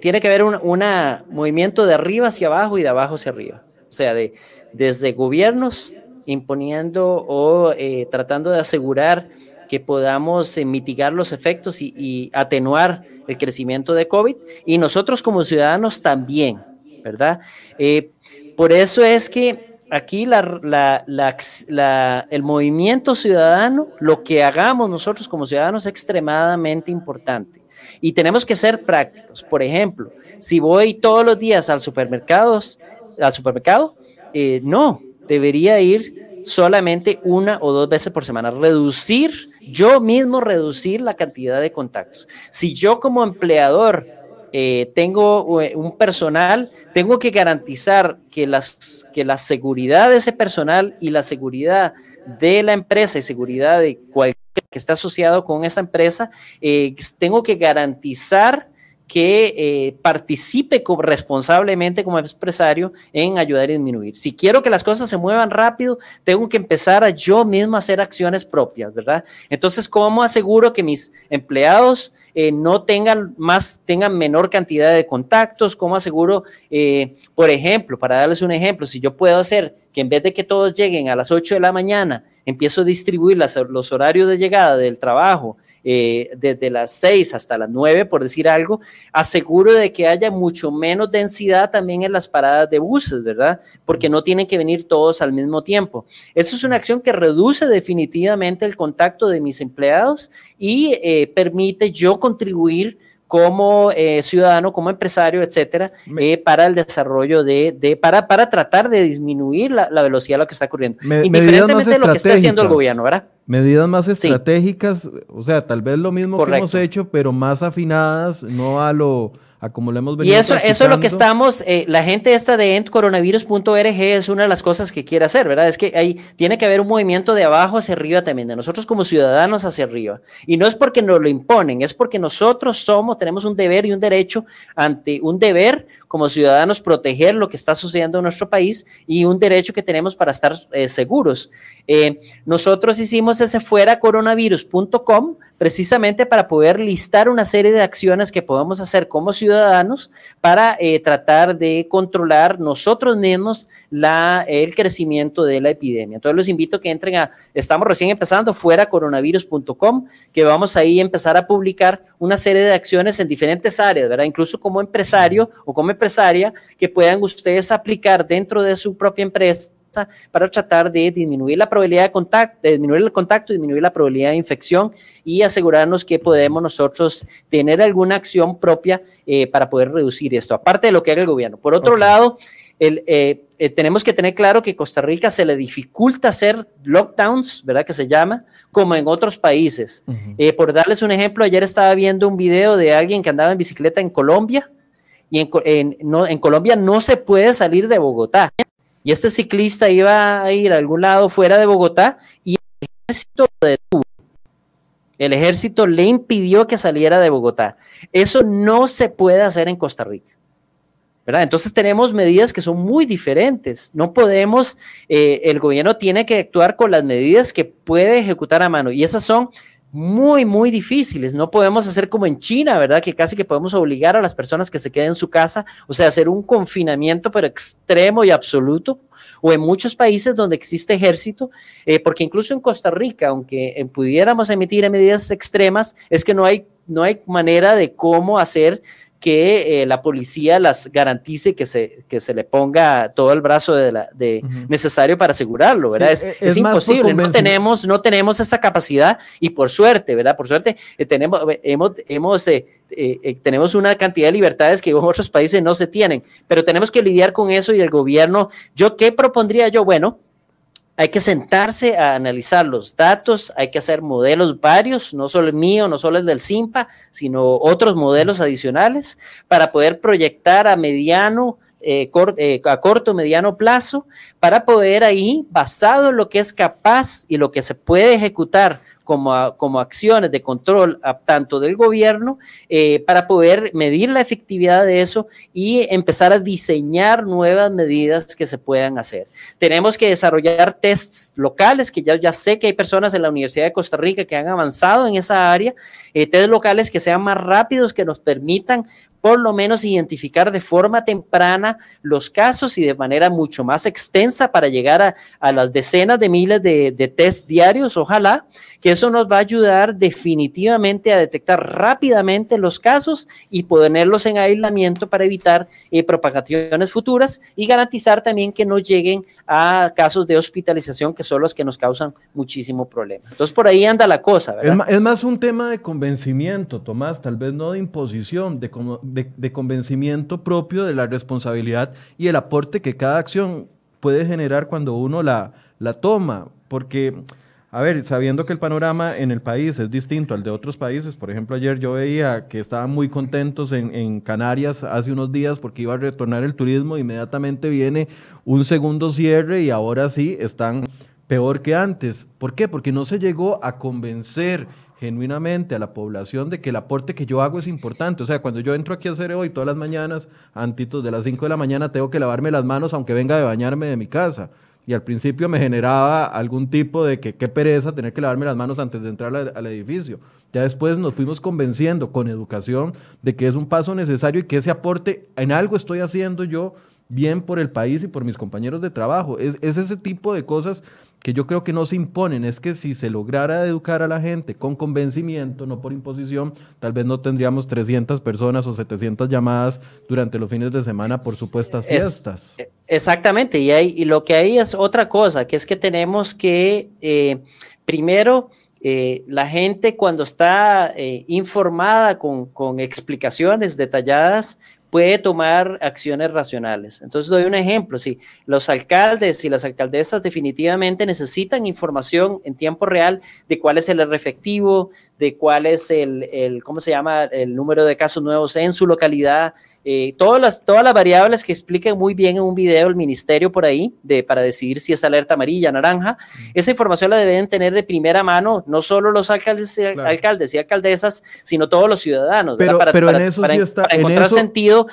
[0.02, 0.84] tiene que haber un
[1.30, 3.62] movimiento de arriba hacia abajo y de abajo hacia arriba.
[3.88, 4.34] O sea, de,
[4.74, 5.96] desde gobiernos
[6.26, 7.74] imponiendo o
[8.10, 9.28] tratando de asegurar
[9.70, 15.44] que podamos eh, mitigar los efectos y, atenuar el crecimiento de COVID y nosotros como
[15.44, 16.60] ciudadanos también,
[17.04, 17.40] ¿verdad?
[17.78, 18.10] Eh,
[18.58, 21.06] por eso es que aquí la,
[22.30, 27.62] el movimiento ciudadano, lo que hagamos nosotros como ciudadanos es extremadamente importante.
[28.02, 29.44] Y tenemos que ser prácticos.
[29.44, 32.60] Por ejemplo, si voy todos los días al supermercado,
[33.20, 33.96] al supermercado,
[34.34, 38.52] eh, no, debería ir solamente una o dos veces por semana.
[38.52, 42.28] Reducir yo mismo reducir la cantidad de contactos.
[42.52, 44.06] Si yo como empleador
[44.52, 50.34] eh, tengo eh, un personal, tengo que garantizar que, las, que la seguridad de ese
[50.34, 51.94] personal y la seguridad
[52.40, 54.38] de la empresa y seguridad de cualquier
[54.70, 58.70] que está asociado con esa empresa, eh, tengo que garantizar
[59.10, 64.16] que eh, participe responsablemente como empresario en ayudar a disminuir.
[64.16, 68.00] Si quiero que las cosas se muevan rápido, tengo que empezar a yo mismo hacer
[68.00, 69.26] acciones propias, ¿verdad?
[69.50, 75.76] Entonces, ¿cómo aseguro que mis empleados eh, no tengan más, tengan menor cantidad de contactos,
[75.76, 80.08] cómo aseguro, eh, por ejemplo, para darles un ejemplo, si yo puedo hacer que en
[80.08, 83.92] vez de que todos lleguen a las 8 de la mañana, empiezo a distribuir los
[83.92, 88.82] horarios de llegada del trabajo eh, desde las 6 hasta las 9, por decir algo,
[89.12, 93.62] aseguro de que haya mucho menos densidad también en las paradas de buses, ¿verdad?
[93.86, 96.06] Porque no tienen que venir todos al mismo tiempo.
[96.36, 101.92] Eso es una acción que reduce definitivamente el contacto de mis empleados y eh, permite
[101.92, 108.28] yo contribuir como eh, ciudadano, como empresario, etcétera, eh, para el desarrollo de, de, para,
[108.28, 110.98] para tratar de disminuir la, velocidad de lo que está ocurriendo.
[111.24, 113.26] Indiferentemente de lo que está haciendo el gobierno, ¿verdad?
[113.46, 118.42] Medidas más estratégicas, o sea, tal vez lo mismo que hemos hecho, pero más afinadas,
[118.42, 119.34] no a lo
[119.68, 122.78] como hemos venido Y eso, eso es lo que estamos, eh, la gente esta de
[122.78, 125.68] endcoronavirus.org es una de las cosas que quiere hacer, ¿verdad?
[125.68, 128.86] Es que ahí tiene que haber un movimiento de abajo hacia arriba también, de nosotros
[128.86, 130.22] como ciudadanos hacia arriba.
[130.48, 133.92] Y no es porque nos lo imponen, es porque nosotros somos, tenemos un deber y
[133.92, 134.46] un derecho
[134.76, 139.40] ante un deber como ciudadanos proteger lo que está sucediendo en nuestro país y un
[139.40, 141.52] derecho que tenemos para estar eh, seguros.
[141.86, 148.42] Eh, nosotros hicimos ese fuera coronavirus.com precisamente para poder listar una serie de acciones que
[148.42, 150.10] podemos hacer como ciudadanos
[150.42, 156.16] para eh, tratar de controlar nosotros mismos el crecimiento de la epidemia.
[156.16, 161.00] Entonces los invito a que entren a, estamos recién empezando, fuera coronavirus.com, que vamos ahí
[161.00, 164.24] a empezar a publicar una serie de acciones en diferentes áreas, ¿verdad?
[164.24, 169.68] Incluso como empresario o como empresaria, que puedan ustedes aplicar dentro de su propia empresa
[170.32, 174.36] para tratar de disminuir la probabilidad de contacto, disminuir el contacto, disminuir la probabilidad de
[174.38, 174.92] infección
[175.24, 180.88] y asegurarnos que podemos nosotros tener alguna acción propia eh, para poder reducir esto, aparte
[180.88, 181.58] de lo que haga el gobierno.
[181.58, 182.38] Por otro lado,
[182.80, 187.66] el, eh, eh, tenemos que tener claro que Costa Rica se le dificulta hacer lockdowns,
[187.66, 187.86] ¿verdad?
[187.86, 190.04] Que se llama, como en otros países.
[190.56, 194.00] por darles un ejemplo, ayer estaba viendo un video de alguien que andaba en bicicleta
[194.02, 194.72] en Colombia
[195.30, 198.50] y en, no, en Colombia no se puede salir de Bogotá.
[199.04, 203.48] Y este ciclista iba a ir a algún lado fuera de Bogotá y el ejército
[203.62, 204.04] lo detuvo.
[205.18, 207.78] El ejército le impidió que saliera de Bogotá.
[208.14, 210.40] Eso no se puede hacer en Costa Rica.
[211.30, 211.44] ¿verdad?
[211.44, 213.92] Entonces tenemos medidas que son muy diferentes.
[213.94, 214.80] No podemos,
[215.10, 218.92] eh, el gobierno tiene que actuar con las medidas que puede ejecutar a mano.
[218.92, 219.50] Y esas son
[219.92, 221.34] muy, muy difíciles.
[221.34, 223.02] No podemos hacer como en China, ¿verdad?
[223.02, 225.94] Que casi que podemos obligar a las personas que se queden en su casa, o
[225.94, 229.00] sea, hacer un confinamiento pero extremo y absoluto,
[229.42, 231.50] o en muchos países donde existe ejército,
[231.86, 236.46] eh, porque incluso en Costa Rica, aunque eh, pudiéramos emitir medidas extremas, es que no
[236.46, 238.82] hay, no hay manera de cómo hacer
[239.20, 243.76] que eh, la policía las garantice que se, que se le ponga todo el brazo
[243.76, 246.12] de, la, de necesario para asegurarlo, ¿verdad?
[246.12, 250.38] es, es, imposible, no tenemos, no tenemos esa capacidad y por suerte, ¿verdad?
[250.38, 252.46] Por suerte eh, tenemos, eh, hemos, hemos,
[253.42, 257.02] tenemos una cantidad de libertades que en otros países no se tienen, pero tenemos que
[257.02, 259.84] lidiar con eso y el gobierno, ¿yo qué propondría yo?
[259.84, 260.20] Bueno,
[261.00, 265.54] hay que sentarse a analizar los datos, hay que hacer modelos varios, no solo el
[265.54, 271.58] mío, no solo el del CIMPA, sino otros modelos adicionales para poder proyectar a mediano,
[271.80, 274.08] eh, eh, a corto, mediano plazo,
[274.42, 278.82] para poder ahí, basado en lo que es capaz y lo que se puede ejecutar
[279.10, 282.38] como, acciones de control tanto del gobierno
[282.70, 288.46] eh, para poder medir la efectividad de eso y empezar a diseñar nuevas medidas que
[288.46, 289.28] se puedan hacer.
[289.58, 293.66] Tenemos que desarrollar tests locales, que ya, ya sé que hay personas en la Universidad
[293.66, 295.74] de Costa Rica que han avanzado en esa área,
[296.14, 298.86] eh, test locales que sean más rápidos, que nos permitan
[299.22, 304.52] por lo menos identificar de forma temprana los casos y de manera mucho más extensa
[304.52, 308.46] para llegar a, a las decenas de miles de, de test diarios, ojalá,
[308.82, 314.38] que eso nos va a ayudar definitivamente a detectar rápidamente los casos y ponerlos en
[314.38, 320.38] aislamiento para evitar eh, propagaciones futuras y garantizar también que no lleguen a casos de
[320.38, 323.26] hospitalización que son los que nos causan muchísimo problema.
[323.30, 324.86] Entonces por ahí anda la cosa, ¿verdad?
[324.90, 328.70] Es, más un tema de convencimiento, Tomás, tal vez no de imposición, de,
[329.14, 333.68] de convencimiento propio de la responsabilidad y el aporte que cada acción
[334.00, 337.14] puede generar cuando uno la, la toma, porque
[337.72, 341.16] a ver, sabiendo que el panorama en el país es distinto al de otros países,
[341.16, 345.84] por ejemplo, ayer yo veía que estaban muy contentos en, Canarias hace unos días porque
[345.84, 348.08] iba a retornar el turismo, inmediatamente viene
[348.44, 350.86] un segundo cierre y ahora sí están
[351.28, 352.26] peor que antes.
[352.40, 352.68] ¿Por qué?
[352.68, 354.66] Porque no se llegó a convencer
[355.00, 358.22] genuinamente a la población de que el aporte que yo hago es importante.
[358.22, 361.24] O sea, cuando yo entro aquí a hacer hoy todas las mañanas, antitos de las
[361.24, 364.08] 5 de la mañana, tengo que lavarme las manos aunque venga de bañarme de mi
[364.08, 364.50] casa.
[364.86, 368.56] y al principio me generaba algún tipo de que qué pereza tener que lavarme las
[368.56, 370.20] manos antes de entrar al, edificio.
[370.52, 374.58] Ya después nos fuimos convenciendo con educación de que es un paso necesario y que
[374.58, 376.74] ese aporte en algo estoy haciendo yo
[377.08, 379.38] bien por el país y por mis compañeros de trabajo.
[379.38, 380.84] Es, es ese tipo de cosas
[381.22, 384.22] que yo creo que no se imponen, es que si se lograra educar a la
[384.22, 389.82] gente con convencimiento, no por imposición, tal vez no tendríamos 300 personas o 700 llamadas
[390.08, 392.56] durante los fines de semana por supuestas fiestas.
[392.58, 396.34] E, exactamente, y, hay, y lo que hay es otra cosa, que es que tenemos
[396.34, 397.40] que, eh,
[397.86, 398.50] primero,
[398.82, 404.58] eh, la gente cuando está eh, informada con, con, explicaciones detalladas
[404.90, 407.02] puede tomar acciones racionales.
[407.02, 412.86] Entonces doy un ejemplo, si los alcaldes y las alcaldesas definitivamente necesitan información en tiempo
[412.86, 417.56] real de cuál es el efectivo, de cuál es el, el, ¿cómo se llama?, el
[417.56, 419.54] número de casos nuevos en su localidad,
[419.86, 423.52] eh, todas, las, todas las variables que expliquen muy bien en un video el ministerio
[423.52, 426.18] por ahí, de, para decidir si es alerta amarilla, naranja,
[426.54, 430.58] esa información la deben tener de primera mano, no solo los alcaldes y, alcaldes y
[430.58, 432.56] alcaldesas, sino todos los ciudadanos.
[432.58, 434.88] Pero, para, pero en eso sí está, encontrar sentido.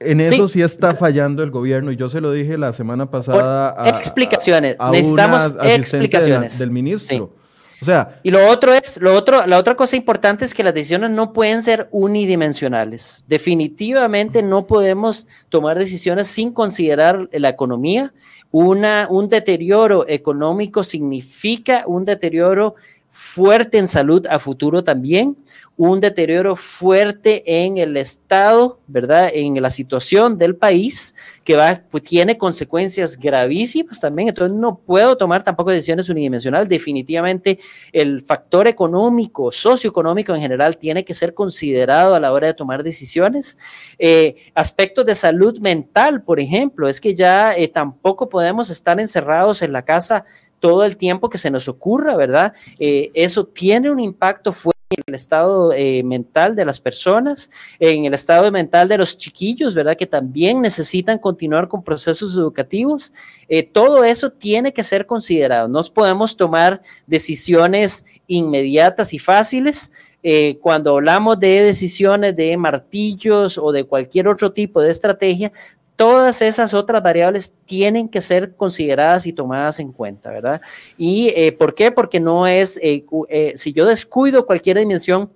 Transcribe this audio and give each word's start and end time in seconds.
En 0.00 0.20
eso 0.20 0.46
sí. 0.46 0.62
está 0.62 0.94
fallando 0.94 1.42
el 1.42 1.50
gobierno 1.50 1.90
y 1.90 1.96
yo 1.96 2.08
se 2.08 2.20
lo 2.20 2.30
dije 2.30 2.56
la 2.56 2.72
semana 2.72 3.10
pasada. 3.10 3.74
A, 3.76 3.88
explicaciones. 3.88 4.76
Necesitamos 4.92 5.54
explicaciones 5.64 6.58
del 6.58 6.70
ministro. 6.70 7.32
O 7.80 7.84
sea, 7.84 8.20
y 8.22 8.30
lo 8.30 8.48
otro 8.48 8.74
es, 8.74 9.00
lo 9.00 9.14
otro, 9.14 9.46
la 9.46 9.58
otra 9.58 9.76
cosa 9.76 9.96
importante 9.96 10.44
es 10.44 10.52
que 10.52 10.64
las 10.64 10.74
decisiones 10.74 11.10
no 11.10 11.32
pueden 11.32 11.62
ser 11.62 11.88
unidimensionales. 11.92 13.24
Definitivamente 13.28 14.42
no 14.42 14.66
podemos 14.66 15.26
tomar 15.48 15.78
decisiones 15.78 16.28
sin 16.28 16.52
considerar 16.52 17.28
la 17.32 17.48
economía. 17.48 18.12
Una, 18.50 19.06
un 19.10 19.28
deterioro 19.28 20.08
económico 20.08 20.82
significa 20.82 21.84
un 21.86 22.04
deterioro 22.04 22.74
fuerte 23.10 23.78
en 23.78 23.86
salud 23.86 24.26
a 24.28 24.38
futuro 24.38 24.82
también 24.82 25.36
un 25.78 26.00
deterioro 26.00 26.56
fuerte 26.56 27.64
en 27.64 27.78
el 27.78 27.96
estado, 27.96 28.80
¿verdad? 28.88 29.30
En 29.32 29.62
la 29.62 29.70
situación 29.70 30.36
del 30.36 30.56
país, 30.56 31.14
que 31.44 31.54
va, 31.54 31.80
pues, 31.88 32.02
tiene 32.02 32.36
consecuencias 32.36 33.16
gravísimas 33.16 34.00
también. 34.00 34.28
Entonces, 34.28 34.58
no 34.58 34.76
puedo 34.76 35.16
tomar 35.16 35.44
tampoco 35.44 35.70
decisiones 35.70 36.08
unidimensionales. 36.08 36.68
Definitivamente, 36.68 37.60
el 37.92 38.22
factor 38.22 38.66
económico, 38.66 39.52
socioeconómico 39.52 40.34
en 40.34 40.40
general, 40.40 40.76
tiene 40.76 41.04
que 41.04 41.14
ser 41.14 41.32
considerado 41.32 42.16
a 42.16 42.20
la 42.20 42.32
hora 42.32 42.48
de 42.48 42.54
tomar 42.54 42.82
decisiones. 42.82 43.56
Eh, 44.00 44.34
aspectos 44.56 45.06
de 45.06 45.14
salud 45.14 45.60
mental, 45.60 46.24
por 46.24 46.40
ejemplo, 46.40 46.88
es 46.88 47.00
que 47.00 47.14
ya 47.14 47.56
eh, 47.56 47.68
tampoco 47.68 48.28
podemos 48.28 48.68
estar 48.68 48.98
encerrados 48.98 49.62
en 49.62 49.72
la 49.72 49.82
casa 49.82 50.24
todo 50.58 50.84
el 50.84 50.96
tiempo 50.96 51.30
que 51.30 51.38
se 51.38 51.52
nos 51.52 51.68
ocurra, 51.68 52.16
¿verdad? 52.16 52.52
Eh, 52.80 53.12
eso 53.14 53.46
tiene 53.46 53.92
un 53.92 54.00
impacto 54.00 54.52
fuerte 54.52 54.77
en 54.90 55.02
el 55.06 55.14
estado 55.14 55.72
eh, 55.72 56.02
mental 56.02 56.56
de 56.56 56.64
las 56.64 56.80
personas, 56.80 57.50
en 57.78 58.06
el 58.06 58.14
estado 58.14 58.50
mental 58.50 58.88
de 58.88 58.96
los 58.96 59.16
chiquillos, 59.18 59.74
¿verdad? 59.74 59.96
Que 59.96 60.06
también 60.06 60.62
necesitan 60.62 61.18
continuar 61.18 61.68
con 61.68 61.82
procesos 61.82 62.34
educativos. 62.34 63.12
Eh, 63.48 63.62
todo 63.62 64.04
eso 64.04 64.30
tiene 64.30 64.72
que 64.72 64.82
ser 64.82 65.06
considerado. 65.06 65.68
No 65.68 65.82
podemos 65.92 66.36
tomar 66.36 66.82
decisiones 67.06 68.04
inmediatas 68.26 69.12
y 69.12 69.18
fáciles. 69.18 69.92
Eh, 70.22 70.58
cuando 70.60 70.94
hablamos 70.94 71.38
de 71.38 71.62
decisiones 71.62 72.34
de 72.34 72.56
martillos 72.56 73.56
o 73.56 73.70
de 73.70 73.84
cualquier 73.84 74.26
otro 74.26 74.52
tipo 74.52 74.80
de 74.80 74.90
estrategia, 74.90 75.52
todas 75.98 76.42
esas 76.42 76.74
otras 76.74 77.02
variables 77.02 77.54
tienen 77.64 78.08
que 78.08 78.20
ser 78.20 78.54
consideradas 78.54 79.26
y 79.26 79.32
tomadas 79.32 79.80
en 79.80 79.90
cuenta, 79.90 80.30
¿verdad? 80.30 80.60
¿Y 80.96 81.32
eh, 81.34 81.50
por 81.50 81.74
qué? 81.74 81.90
Porque 81.90 82.20
no 82.20 82.46
es, 82.46 82.78
eh, 82.80 83.04
eh, 83.28 83.52
si 83.56 83.72
yo 83.72 83.84
descuido 83.84 84.46
cualquier 84.46 84.78
dimensión, 84.78 85.28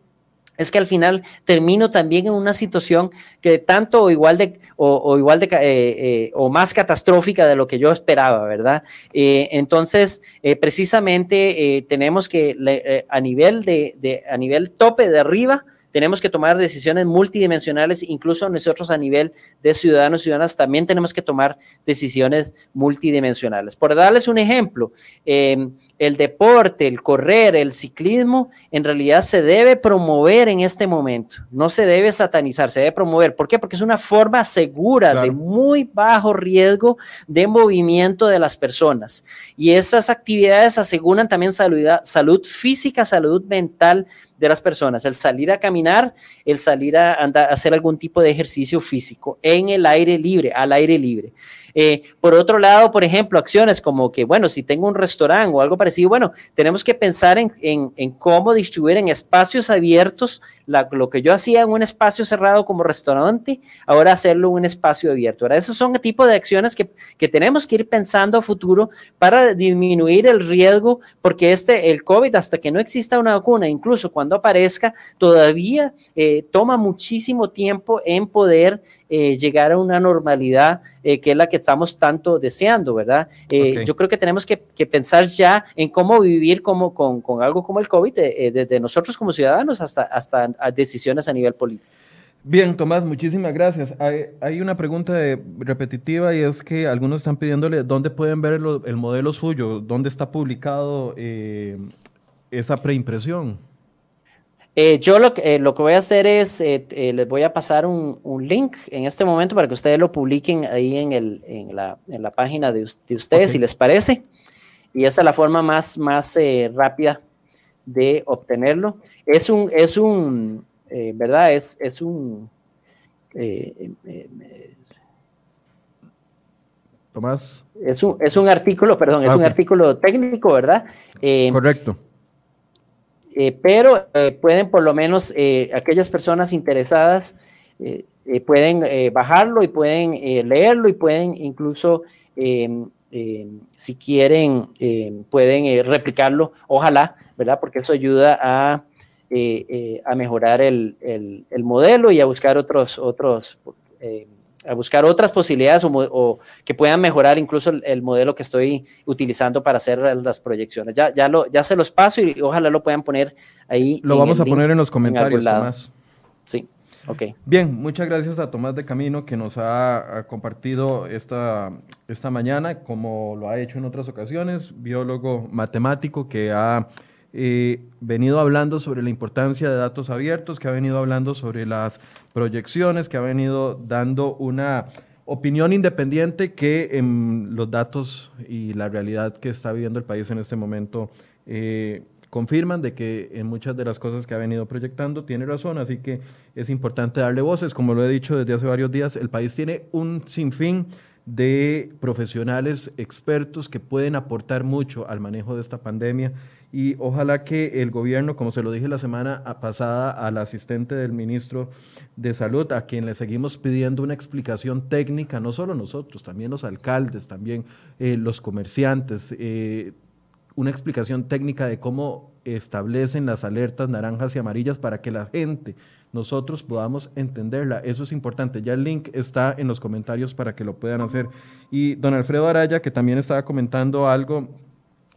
es 0.56 0.70
que 0.70 0.78
al 0.78 0.86
final 0.86 1.24
termino 1.44 1.90
también 1.90 2.28
en 2.28 2.34
una 2.34 2.54
situación 2.54 3.10
que 3.40 3.58
tanto 3.58 4.04
o 4.04 4.10
igual 4.12 4.38
de 4.38 4.60
o, 4.76 5.18
igual 5.18 5.40
de 5.40 6.30
o 6.34 6.48
más 6.48 6.72
catastrófica 6.72 7.44
de 7.48 7.56
lo 7.56 7.66
que 7.66 7.80
yo 7.80 7.90
esperaba, 7.90 8.44
¿verdad? 8.46 8.84
entonces, 9.12 10.22
precisamente 10.60 11.84
tenemos 11.88 12.28
que 12.28 13.04
a 13.08 13.20
nivel 13.20 13.64
de, 13.64 13.96
de, 13.98 14.22
a 14.30 14.36
nivel 14.36 14.70
tope 14.70 15.08
de 15.08 15.18
arriba 15.18 15.64
tenemos 15.93 16.20
que 16.20 16.28
tomar 16.28 16.57
decisiones 16.57 17.07
multidimensionales, 17.07 18.03
incluso 18.03 18.49
nosotros 18.49 18.90
a 18.90 18.97
nivel 18.97 19.32
de 19.62 19.74
ciudadanos 19.74 20.22
y 20.22 20.24
ciudadanas 20.24 20.57
también 20.57 20.86
tenemos 20.86 21.12
que 21.12 21.22
tomar 21.22 21.59
decisiones 21.86 22.55
multidimensionales. 22.72 23.76
Por 23.76 23.95
darles 23.95 24.26
un 24.26 24.38
ejemplo, 24.38 24.90
em, 25.24 25.72
el 25.99 26.16
deporte, 26.16 26.86
el 26.86 27.03
correr, 27.03 27.55
el 27.55 27.72
ciclismo, 27.72 28.51
en 28.70 28.82
realidad 28.82 29.22
se 29.22 29.43
debe 29.43 29.76
promover 29.76 30.49
en 30.49 30.61
este 30.61 30.86
momento, 30.86 31.36
no 31.51 31.68
se 31.68 31.86
debe 31.86 32.11
satanizar, 32.11 32.70
se 32.70 32.80
debe 32.80 32.93
promover. 32.93 33.36
¿Por 33.36 33.47
qué? 33.47 33.59
Porque 33.59 33.76
es 33.76 33.82
una 33.82 33.99
forma 33.99 34.43
segura 34.45 35.22
de 35.22 35.30
muy 35.30 35.88
bajo 35.93 36.32
riesgo 36.32 36.97
de 37.26 37.47
movimiento 37.47 38.26
de 38.26 38.38
las 38.38 38.57
personas. 38.57 39.24
Y 39.57 39.72
esas 39.72 40.09
actividades 40.09 40.78
aseguran 40.78 41.28
también 41.28 41.53
salud, 41.53 41.86
salud 42.05 42.43
física, 42.45 43.05
salud 43.05 43.45
mental 43.45 44.07
de 44.43 44.49
las 44.49 44.61
personas, 44.61 45.05
el 45.05 45.14
salir 45.14 45.53
a 45.53 45.59
caminar, 45.59 46.14
el 46.45 46.59
salir 46.59 46.97
a, 46.97 47.14
hacer 47.14 47.72
algún 47.72 47.97
tipo 47.97 48.20
de 48.20 48.30
ejercicio 48.30 48.80
físico 48.80 49.38
en 49.40 49.68
el 49.68 49.86
aire 49.86 50.18
libre, 50.18 50.53
al 50.53 50.72
aire 50.72 50.99
libre. 50.99 51.32
Eh, 51.74 52.02
por 52.20 52.34
otro 52.34 52.58
lado, 52.58 52.90
por 52.90 53.04
ejemplo, 53.04 53.38
acciones 53.38 53.80
como 53.80 54.12
que, 54.12 54.24
bueno, 54.24 54.48
si 54.48 54.62
tengo 54.62 54.86
un 54.88 54.94
restaurante 54.94 55.54
o 55.54 55.60
algo 55.60 55.76
parecido, 55.76 56.08
bueno, 56.08 56.32
tenemos 56.54 56.84
que 56.84 56.94
pensar 56.94 57.38
en, 57.38 58.12
cómo 58.18 58.52
distribuir 58.52 58.96
en 58.96 59.08
espacios 59.08 59.70
abiertos 59.70 60.42
lo 60.66 61.10
que 61.10 61.22
yo 61.22 61.32
hacía 61.32 61.62
en 61.62 61.70
un 61.70 61.82
espacio 61.82 62.24
cerrado 62.24 62.64
como 62.64 62.82
restaurante, 62.82 63.60
ahora 63.86 64.12
hacerlo 64.12 64.48
en 64.48 64.54
un 64.54 64.64
espacio 64.64 65.10
abierto. 65.10 65.44
Ahora, 65.44 65.56
esos 65.56 65.76
son 65.76 65.94
el 65.94 66.00
tipo 66.00 66.26
de 66.26 66.34
acciones 66.34 66.74
que, 66.74 66.90
que 67.16 67.28
tenemos 67.28 67.66
que 67.66 67.76
ir 67.76 67.88
pensando 67.88 68.38
a 68.38 68.42
futuro 68.42 68.90
para 69.18 69.54
disminuir 69.54 70.26
el 70.26 70.46
riesgo, 70.46 71.00
porque 71.20 71.52
este, 71.52 71.90
el 71.90 72.04
COVID, 72.04 72.34
hasta 72.34 72.58
que 72.58 72.70
no 72.70 72.80
exista 72.80 73.18
una 73.18 73.34
vacuna, 73.34 73.68
incluso 73.68 74.12
cuando 74.12 74.36
aparezca, 74.36 74.94
todavía 75.18 75.94
eh, 76.14 76.44
toma 76.50 76.76
muchísimo 76.76 77.50
tiempo 77.50 78.00
en 78.04 78.26
poder 78.26 78.82
eh, 79.14 79.36
llegar 79.36 79.72
a 79.72 79.76
una 79.76 80.00
normalidad 80.00 80.80
eh, 81.04 81.20
que 81.20 81.32
es 81.32 81.36
la 81.36 81.46
que 81.46 81.56
estamos 81.56 81.98
tanto 81.98 82.38
deseando, 82.38 82.94
¿verdad? 82.94 83.28
Eh, 83.50 83.84
yo 83.84 83.94
creo 83.94 84.08
que 84.08 84.16
tenemos 84.16 84.46
que, 84.46 84.56
pensar 84.86 85.26
ya 85.26 85.66
en 85.76 85.90
cómo 85.90 86.18
vivir 86.18 86.62
como, 86.62 86.94
con, 86.94 87.20
con 87.20 87.42
algo 87.42 87.62
como 87.62 87.78
el 87.78 87.88
COVID, 87.88 88.14
desde 88.14 88.80
nosotros 88.80 89.18
como 89.18 89.30
ciudadanos 89.30 89.82
hasta, 89.82 90.04
hasta 90.04 90.48
decisiones 90.74 91.28
a 91.28 91.34
nivel 91.34 91.52
político. 91.52 91.90
Bien, 92.42 92.74
Tomás, 92.74 93.04
muchísimas 93.04 93.52
gracias. 93.52 93.94
Hay, 93.98 94.28
hay 94.40 94.62
una 94.62 94.78
pregunta 94.78 95.12
repetitiva 95.58 96.34
y 96.34 96.38
es 96.38 96.62
que 96.62 96.86
algunos 96.86 97.20
están 97.20 97.36
pidiéndole 97.36 97.82
dónde 97.82 98.08
pueden 98.08 98.40
ver 98.40 98.54
el, 98.54 98.80
el 98.86 98.96
modelo 98.96 99.34
suyo, 99.34 99.80
dónde 99.80 100.08
está 100.08 100.30
publicado 100.30 101.14
esa 102.50 102.78
preimpresión. 102.78 103.58
Eh, 104.74 104.98
yo 105.00 105.18
lo, 105.18 105.34
eh, 105.36 105.58
lo, 105.58 105.74
que 105.74 105.82
voy 105.82 105.92
a 105.92 105.98
hacer 105.98 106.26
es, 106.26 106.58
eh, 106.62 106.86
les 107.14 107.28
voy 107.28 107.42
a 107.42 107.52
pasar 107.52 107.84
un, 107.84 108.18
un, 108.22 108.48
link 108.48 108.76
en 108.86 109.04
este 109.04 109.22
momento 109.22 109.54
para 109.54 109.68
que 109.68 109.74
ustedes 109.74 109.98
lo 109.98 110.10
publiquen 110.10 110.64
ahí 110.64 110.96
en, 110.96 111.12
el, 111.12 111.42
en, 111.46 111.76
la, 111.76 111.98
en 112.08 112.22
la, 112.22 112.30
página 112.30 112.72
de, 112.72 112.90
de 113.06 113.14
ustedes, 113.14 113.50
si 113.52 113.58
les 113.58 113.74
parece. 113.74 114.22
Y 114.94 115.04
esa 115.04 115.20
es 115.20 115.24
la 115.26 115.34
forma 115.34 115.60
más, 115.60 115.98
más 115.98 116.38
rápida 116.74 117.20
de 117.84 118.22
obtenerlo. 118.24 118.96
Es 119.26 119.50
un, 119.50 119.70
es 119.74 119.96
un 119.96 120.64
¿verdad? 121.14 121.52
Es, 121.52 121.76
es 121.80 122.00
un... 122.00 122.48
Tomás. 127.12 127.64
Es 127.82 128.02
un, 128.02 128.16
es 128.20 128.36
un 128.38 128.48
artículo, 128.48 128.96
perdón, 128.96 129.24
es 129.24 129.30
ah, 129.30 129.36
un 129.36 129.44
artículo 129.44 129.98
técnico, 129.98 130.52
¿verdad? 130.52 130.86
Correcto. 131.52 131.96
Eh, 133.35 133.53
pero 133.53 134.09
eh, 134.12 134.33
pueden 134.33 134.70
por 134.70 134.83
lo 134.83 134.93
menos 134.93 135.33
eh, 135.37 135.70
aquellas 135.74 136.11
personas 136.11 136.53
interesadas 136.53 137.37
pueden 138.47 139.12
bajarlo 139.12 139.64
y 139.64 139.68
pueden 139.68 140.12
leerlo 140.49 140.89
y 140.89 140.93
pueden 140.93 141.37
incluso 141.37 142.03
si 142.37 143.95
quieren, 143.97 144.68
pueden 145.28 145.85
replicarlo, 145.85 146.53
ojalá, 146.68 147.16
¿verdad? 147.37 147.59
Porque 147.59 147.80
eso 147.80 147.93
ayuda 147.93 148.39
a, 148.41 148.85
a 150.05 150.14
mejorar 150.14 150.61
el, 150.61 150.95
el, 151.01 151.64
modelo 151.64 152.12
y 152.12 152.20
a 152.20 152.24
buscar 152.24 152.57
otros, 152.57 153.01
otros 153.01 153.59
a 154.66 154.74
buscar 154.74 155.04
otras 155.04 155.32
posibilidades 155.32 155.84
o, 155.84 156.38
que 156.64 156.74
puedan 156.74 157.00
mejorar 157.00 157.38
incluso 157.38 157.70
el, 157.70 158.02
modelo 158.02 158.34
que 158.34 158.42
estoy 158.42 158.84
utilizando 159.04 159.62
para 159.62 159.76
hacer 159.76 159.98
las 159.98 160.40
proyecciones. 160.40 160.94
Ya, 160.94 161.12
ya, 161.14 161.28
lo, 161.28 161.46
ya 161.50 161.62
se 161.62 161.76
los 161.76 161.90
paso 161.90 162.20
y, 162.20 162.40
ojalá 162.40 162.70
lo 162.70 162.82
puedan 162.82 163.02
poner 163.02 163.34
ahí. 163.68 164.00
Lo 164.04 164.18
vamos 164.18 164.40
a 164.40 164.44
poner 164.44 164.70
en 164.70 164.76
los 164.76 164.90
comentarios, 164.90 165.44
Tomás. 165.44 165.92
Sí, 166.44 166.68
ok. 167.06 167.22
Bien, 167.44 167.74
muchas 167.74 168.08
gracias 168.08 168.38
a 168.38 168.50
Tomás 168.50 168.74
de 168.74 168.84
Camino 168.84 169.24
que 169.24 169.36
nos 169.36 169.58
ha, 169.58 170.24
compartido 170.28 171.06
esta, 171.06 171.70
esta 172.08 172.30
mañana, 172.30 172.80
como 172.80 173.36
lo 173.36 173.48
ha 173.48 173.58
hecho 173.58 173.78
en 173.78 173.84
otras 173.84 174.08
ocasiones, 174.08 174.72
biólogo 174.82 175.48
matemático 175.50 176.28
que 176.28 176.52
ha 176.52 176.88
venido 177.33 178.41
hablando 178.41 178.78
sobre 178.78 179.03
la 179.03 179.11
importancia 179.11 179.70
de 179.70 179.76
datos 179.76 180.11
abiertos, 180.11 180.61
que 180.61 180.68
ha 180.68 180.72
venido 180.72 180.99
hablando 180.99 181.35
sobre 181.35 181.66
las 181.66 182.01
proyecciones, 182.33 183.09
que 183.09 183.16
ha 183.16 183.20
venido 183.20 183.80
dando 183.87 184.35
una 184.37 184.87
opinión 185.24 185.72
independiente 185.72 186.53
que 186.53 186.91
en 186.93 187.51
los 187.53 187.70
datos 187.70 188.33
y 188.49 188.72
la 188.74 188.89
realidad 188.89 189.37
que 189.37 189.51
está 189.51 189.72
viviendo 189.72 189.99
el 189.99 190.05
país 190.05 190.30
en 190.30 190.39
este 190.39 190.57
momento 190.57 191.11
eh, 191.47 192.03
confirman 192.28 192.83
de 192.83 192.95
que 192.95 193.30
en 193.35 193.47
muchas 193.47 193.76
de 193.76 193.85
las 193.85 193.99
cosas 193.99 194.26
que 194.26 194.35
ha 194.35 194.39
venido 194.39 194.66
proyectando 194.66 195.24
tiene 195.24 195.47
razón, 195.47 195.78
así 195.78 195.99
que 195.99 196.20
es 196.55 196.70
importante 196.70 197.20
darle 197.20 197.43
voces. 197.43 197.74
Como 197.74 197.95
lo 197.95 198.05
he 198.05 198.09
dicho 198.09 198.37
desde 198.37 198.55
hace 198.55 198.66
varios 198.66 198.91
días, 198.91 199.16
el 199.16 199.28
país 199.28 199.55
tiene 199.55 199.85
un 199.93 200.22
sinfín 200.26 200.87
de 201.26 201.93
profesionales 202.01 202.91
expertos 202.97 203.68
que 203.68 203.80
pueden 203.80 204.16
aportar 204.16 204.64
mucho 204.64 205.09
al 205.09 205.20
manejo 205.20 205.55
de 205.55 205.61
esta 205.61 205.78
pandemia 205.78 206.33
y 206.72 206.96
ojalá 206.98 207.44
que 207.44 207.82
el 207.82 207.90
gobierno, 207.90 208.34
como 208.34 208.50
se 208.50 208.62
lo 208.62 208.72
dije 208.72 208.88
la 208.88 208.96
semana 208.96 209.44
pasada 209.60 210.10
al 210.10 210.38
asistente 210.38 210.94
del 210.94 211.12
ministro 211.12 211.68
de 212.16 212.32
Salud, 212.32 212.72
a 212.72 212.86
quien 212.86 213.04
le 213.04 213.14
seguimos 213.14 213.58
pidiendo 213.58 214.02
una 214.02 214.14
explicación 214.14 214.88
técnica, 214.88 215.38
no 215.38 215.52
solo 215.52 215.74
nosotros, 215.74 216.22
también 216.22 216.50
los 216.50 216.64
alcaldes, 216.64 217.28
también 217.28 217.66
eh, 217.98 218.16
los 218.16 218.40
comerciantes, 218.40 219.34
eh, 219.38 219.92
una 220.54 220.70
explicación 220.70 221.24
técnica 221.24 221.66
de 221.66 221.78
cómo 221.78 222.32
establecen 222.46 223.26
las 223.26 223.44
alertas 223.44 223.90
naranjas 223.90 224.34
y 224.34 224.38
amarillas 224.38 224.78
para 224.78 225.02
que 225.02 225.10
la 225.10 225.26
gente, 225.26 225.76
nosotros 226.12 226.62
podamos 226.62 227.10
entenderla. 227.16 227.80
Eso 227.80 228.02
es 228.02 228.12
importante. 228.12 228.62
Ya 228.62 228.72
el 228.72 228.84
link 228.84 229.10
está 229.12 229.54
en 229.56 229.68
los 229.68 229.78
comentarios 229.78 230.34
para 230.34 230.54
que 230.54 230.64
lo 230.64 230.76
puedan 230.76 231.00
hacer. 231.00 231.28
Y 231.70 231.94
don 231.94 232.14
Alfredo 232.14 232.48
Araya, 232.48 232.82
que 232.82 232.90
también 232.90 233.18
estaba 233.18 233.44
comentando 233.44 234.08
algo, 234.08 234.48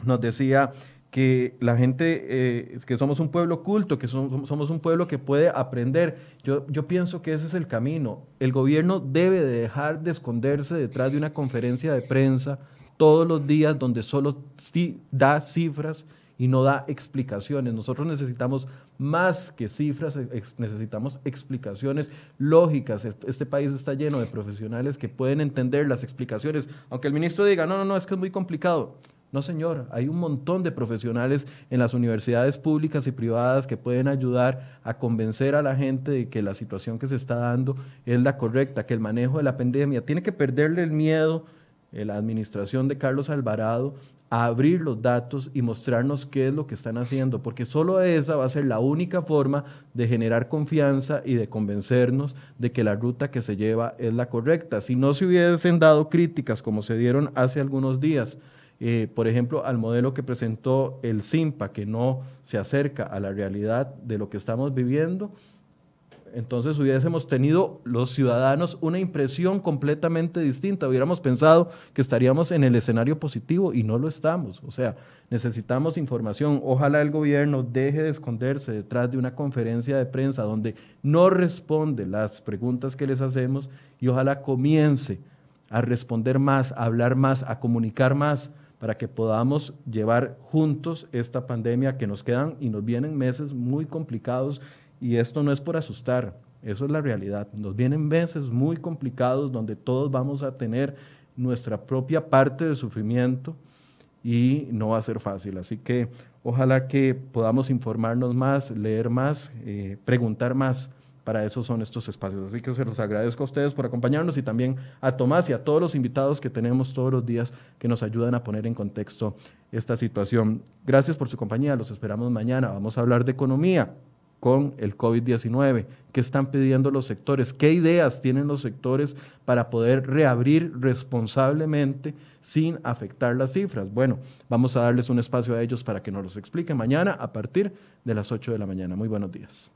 nos 0.03 0.21
decía 0.21 0.71
que 1.15 1.55
la 1.61 1.77
gente, 1.77 2.25
eh, 2.27 2.77
que 2.85 2.97
somos 2.97 3.21
un 3.21 3.29
pueblo 3.29 3.63
culto, 3.63 3.97
que 3.97 4.05
somos, 4.05 4.49
somos, 4.49 4.69
un 4.69 4.81
pueblo 4.81 5.07
que 5.07 5.17
puede 5.17 5.47
aprender. 5.47 6.17
Yo, 6.43 6.67
yo 6.67 6.89
pienso 6.89 7.21
que 7.21 7.31
ese 7.31 7.45
es 7.45 7.53
el 7.53 7.67
camino. 7.67 8.23
El 8.41 8.51
gobierno 8.51 8.99
debe 8.99 9.41
de 9.41 9.61
dejar 9.61 10.03
de 10.03 10.11
esconderse 10.11 10.75
detrás 10.75 11.13
de 11.13 11.17
una 11.17 11.33
conferencia 11.33 11.93
de 11.93 12.01
prensa 12.01 12.59
todos 12.97 13.25
los 13.25 13.47
días 13.47 13.79
donde 13.79 14.03
solo 14.03 14.43
da 15.09 15.39
cifras 15.39 16.05
y 16.37 16.49
no 16.49 16.63
da 16.63 16.83
explicaciones. 16.89 17.73
Nosotros 17.73 18.05
necesitamos 18.05 18.67
más 18.97 19.53
que 19.53 19.69
cifras, 19.69 20.19
necesitamos 20.57 21.21
explicaciones 21.23 22.11
lógicas. 22.37 23.05
Este 23.25 23.45
país 23.45 23.71
está 23.71 23.93
lleno 23.93 24.19
de 24.19 24.25
profesionales 24.25 24.97
que 24.97 25.07
pueden 25.07 25.39
entender 25.39 25.87
las 25.87 26.03
explicaciones, 26.03 26.67
aunque 26.89 27.07
el 27.07 27.13
ministro 27.13 27.45
diga, 27.45 27.65
no, 27.65 27.77
no, 27.77 27.85
no, 27.85 27.95
es 27.95 28.05
que 28.05 28.15
es 28.15 28.19
muy 28.19 28.31
complicado. 28.31 28.97
No, 29.31 29.41
señor, 29.41 29.87
hay 29.91 30.07
un 30.07 30.17
montón 30.17 30.63
de 30.63 30.71
profesionales 30.71 31.45
en 31.69 31.79
las 31.79 31.93
universidades 31.93 32.57
públicas 32.57 33.05
y 33.07 33.11
privadas 33.11 33.67
que 33.67 33.75
pueden 33.75 34.07
ayudar 34.07 34.79
a 34.83 34.97
convencer 34.97 35.55
a 35.55 35.61
la 35.61 35.75
gente 35.75 36.11
de 36.11 36.29
que 36.29 36.41
la 36.41 36.53
situación 36.53 36.99
que 36.99 37.07
se 37.07 37.17
está 37.17 37.35
dando 37.35 37.75
es 38.05 38.19
la 38.21 38.37
correcta, 38.37 38.85
que 38.85 38.93
el 38.93 38.99
manejo 39.01 39.37
de 39.37 39.43
la 39.43 39.57
pandemia 39.57 40.05
tiene 40.05 40.23
que 40.23 40.31
perderle 40.31 40.83
el 40.83 40.91
miedo 40.91 41.45
la 42.03 42.17
administración 42.17 42.89
de 42.89 42.97
Carlos 42.97 43.29
Alvarado 43.29 43.95
a 44.29 44.45
abrir 44.45 44.81
los 44.81 45.01
datos 45.01 45.51
y 45.53 45.61
mostrarnos 45.61 46.25
qué 46.25 46.47
es 46.47 46.53
lo 46.53 46.67
que 46.67 46.73
están 46.73 46.97
haciendo, 46.97 47.41
porque 47.41 47.63
solo 47.63 48.01
esa 48.01 48.35
va 48.35 48.45
a 48.45 48.49
ser 48.49 48.65
la 48.65 48.79
única 48.79 49.21
forma 49.21 49.63
de 49.93 50.07
generar 50.07 50.49
confianza 50.49 51.21
y 51.23 51.35
de 51.35 51.47
convencernos 51.47 52.35
de 52.57 52.71
que 52.71 52.83
la 52.83 52.95
ruta 52.95 53.31
que 53.31 53.41
se 53.41 53.55
lleva 53.55 53.95
es 53.97 54.13
la 54.13 54.27
correcta. 54.27 54.81
Si 54.81 54.95
no 54.95 55.13
se 55.13 55.25
hubiesen 55.25 55.79
dado 55.79 56.09
críticas 56.09 56.61
como 56.61 56.81
se 56.81 56.97
dieron 56.97 57.31
hace 57.35 57.61
algunos 57.61 58.01
días, 58.01 58.37
eh, 58.79 59.07
por 59.13 59.27
ejemplo, 59.27 59.65
al 59.65 59.77
modelo 59.77 60.13
que 60.13 60.23
presentó 60.23 60.99
el 61.01 61.23
CIMPA, 61.23 61.71
que 61.71 61.85
no 61.85 62.21
se 62.41 62.57
acerca 62.57 63.03
a 63.03 63.19
la 63.19 63.31
realidad 63.31 63.93
de 63.95 64.17
lo 64.17 64.29
que 64.29 64.37
estamos 64.37 64.73
viviendo, 64.73 65.31
entonces 66.35 66.77
hubiésemos 66.77 67.29
tenido 67.29 67.79
los 67.85 68.09
ciudadanos 68.09 68.77
una 68.81 68.99
impresión 68.99 69.61
completamente 69.61 70.41
distinta. 70.41 70.85
Hubiéramos 70.85 71.21
pensado 71.21 71.69
que 71.93 72.01
estaríamos 72.01 72.51
en 72.51 72.65
el 72.65 72.75
escenario 72.75 73.17
positivo 73.17 73.73
y 73.73 73.83
no 73.83 73.97
lo 73.97 74.09
estamos. 74.09 74.61
O 74.67 74.71
sea, 74.71 74.97
necesitamos 75.29 75.97
información. 75.97 76.59
Ojalá 76.65 77.01
el 77.01 77.09
gobierno 77.09 77.63
deje 77.63 78.03
de 78.03 78.09
esconderse 78.09 78.73
detrás 78.73 79.09
de 79.09 79.17
una 79.17 79.33
conferencia 79.33 79.97
de 79.97 80.05
prensa 80.05 80.43
donde 80.43 80.75
no 81.01 81.29
responde 81.29 82.05
las 82.05 82.41
preguntas 82.41 82.97
que 82.97 83.07
les 83.07 83.21
hacemos 83.21 83.69
y 84.01 84.09
ojalá 84.09 84.41
comience 84.41 85.19
a 85.69 85.79
responder 85.79 86.37
más, 86.37 86.73
a 86.73 86.83
hablar 86.83 87.15
más, 87.15 87.43
a 87.43 87.61
comunicar 87.61 88.13
más 88.13 88.51
para 88.79 88.97
que 88.97 89.07
podamos 89.07 89.73
llevar 89.89 90.37
juntos 90.41 91.07
esta 91.11 91.47
pandemia 91.47 91.97
que 91.97 92.07
nos 92.07 92.23
quedan 92.23 92.55
y 92.59 92.69
nos 92.69 92.83
vienen 92.83 93.17
meses 93.17 93.53
muy 93.53 93.85
complicados 93.85 94.61
y 94.99 95.17
esto 95.17 95.43
no 95.43 95.51
es 95.51 95.61
por 95.61 95.77
asustar, 95.77 96.37
eso 96.61 96.85
es 96.85 96.91
la 96.91 97.01
realidad. 97.01 97.47
Nos 97.53 97.75
vienen 97.75 98.07
meses 98.07 98.49
muy 98.49 98.77
complicados 98.77 99.51
donde 99.51 99.75
todos 99.75 100.11
vamos 100.11 100.43
a 100.43 100.57
tener 100.57 100.95
nuestra 101.35 101.85
propia 101.85 102.29
parte 102.29 102.65
de 102.65 102.75
sufrimiento 102.75 103.55
y 104.23 104.67
no 104.71 104.89
va 104.89 104.97
a 104.97 105.01
ser 105.01 105.19
fácil. 105.19 105.57
Así 105.57 105.77
que 105.77 106.09
ojalá 106.43 106.87
que 106.87 107.13
podamos 107.13 107.69
informarnos 107.69 108.33
más, 108.33 108.71
leer 108.71 109.09
más, 109.09 109.51
eh, 109.63 109.97
preguntar 110.05 110.55
más 110.55 110.89
para 111.25 111.43
eso 111.43 111.63
son 111.63 111.81
estos 111.81 112.07
espacios. 112.07 112.45
Así 112.45 112.61
que 112.61 112.73
se 112.73 112.85
los 112.85 112.99
agradezco 112.99 113.43
a 113.43 113.45
ustedes 113.45 113.73
por 113.73 113.85
acompañarnos 113.85 114.37
y 114.37 114.43
también 114.43 114.77
a 115.01 115.11
Tomás 115.11 115.49
y 115.49 115.53
a 115.53 115.63
todos 115.63 115.81
los 115.81 115.95
invitados 115.95 116.39
que 116.39 116.49
tenemos 116.49 116.93
todos 116.93 117.11
los 117.11 117.25
días 117.25 117.51
que 117.79 117.89
nos 117.89 118.03
ayudan 118.03 118.35
a 118.35 118.43
poner 118.43 118.65
en 118.67 118.75
contexto 118.75 119.35
esta 119.71 119.97
situación. 119.97 120.61
Gracias 120.85 121.17
por 121.17 121.27
su 121.27 121.35
compañía, 121.35 121.75
los 121.75 121.91
esperamos 121.91 122.31
mañana. 122.31 122.69
Vamos 122.69 122.97
a 122.97 123.01
hablar 123.01 123.25
de 123.25 123.31
economía 123.31 123.91
con 124.39 124.75
el 124.77 124.95
COVID-19. 124.95 125.85
¿Qué 126.11 126.19
están 126.19 126.51
pidiendo 126.51 126.91
los 126.91 127.07
sectores? 127.07 127.51
¿Qué 127.51 127.73
ideas 127.73 128.21
tienen 128.21 128.47
los 128.47 128.61
sectores 128.61 129.17
para 129.43 129.71
poder 129.71 130.05
reabrir 130.05 130.71
responsablemente 130.79 132.13
sin 132.41 132.77
afectar 132.83 133.35
las 133.35 133.53
cifras? 133.53 133.91
Bueno, 133.91 134.19
vamos 134.47 134.77
a 134.77 134.81
darles 134.81 135.09
un 135.09 135.17
espacio 135.17 135.55
a 135.55 135.61
ellos 135.63 135.83
para 135.83 136.03
que 136.03 136.11
nos 136.11 136.23
los 136.23 136.37
expliquen 136.37 136.77
mañana 136.77 137.13
a 137.13 137.33
partir 137.33 137.73
de 138.03 138.13
las 138.13 138.31
8 138.31 138.51
de 138.51 138.59
la 138.59 138.67
mañana. 138.67 138.95
Muy 138.95 139.07
buenos 139.07 139.31
días. 139.31 139.71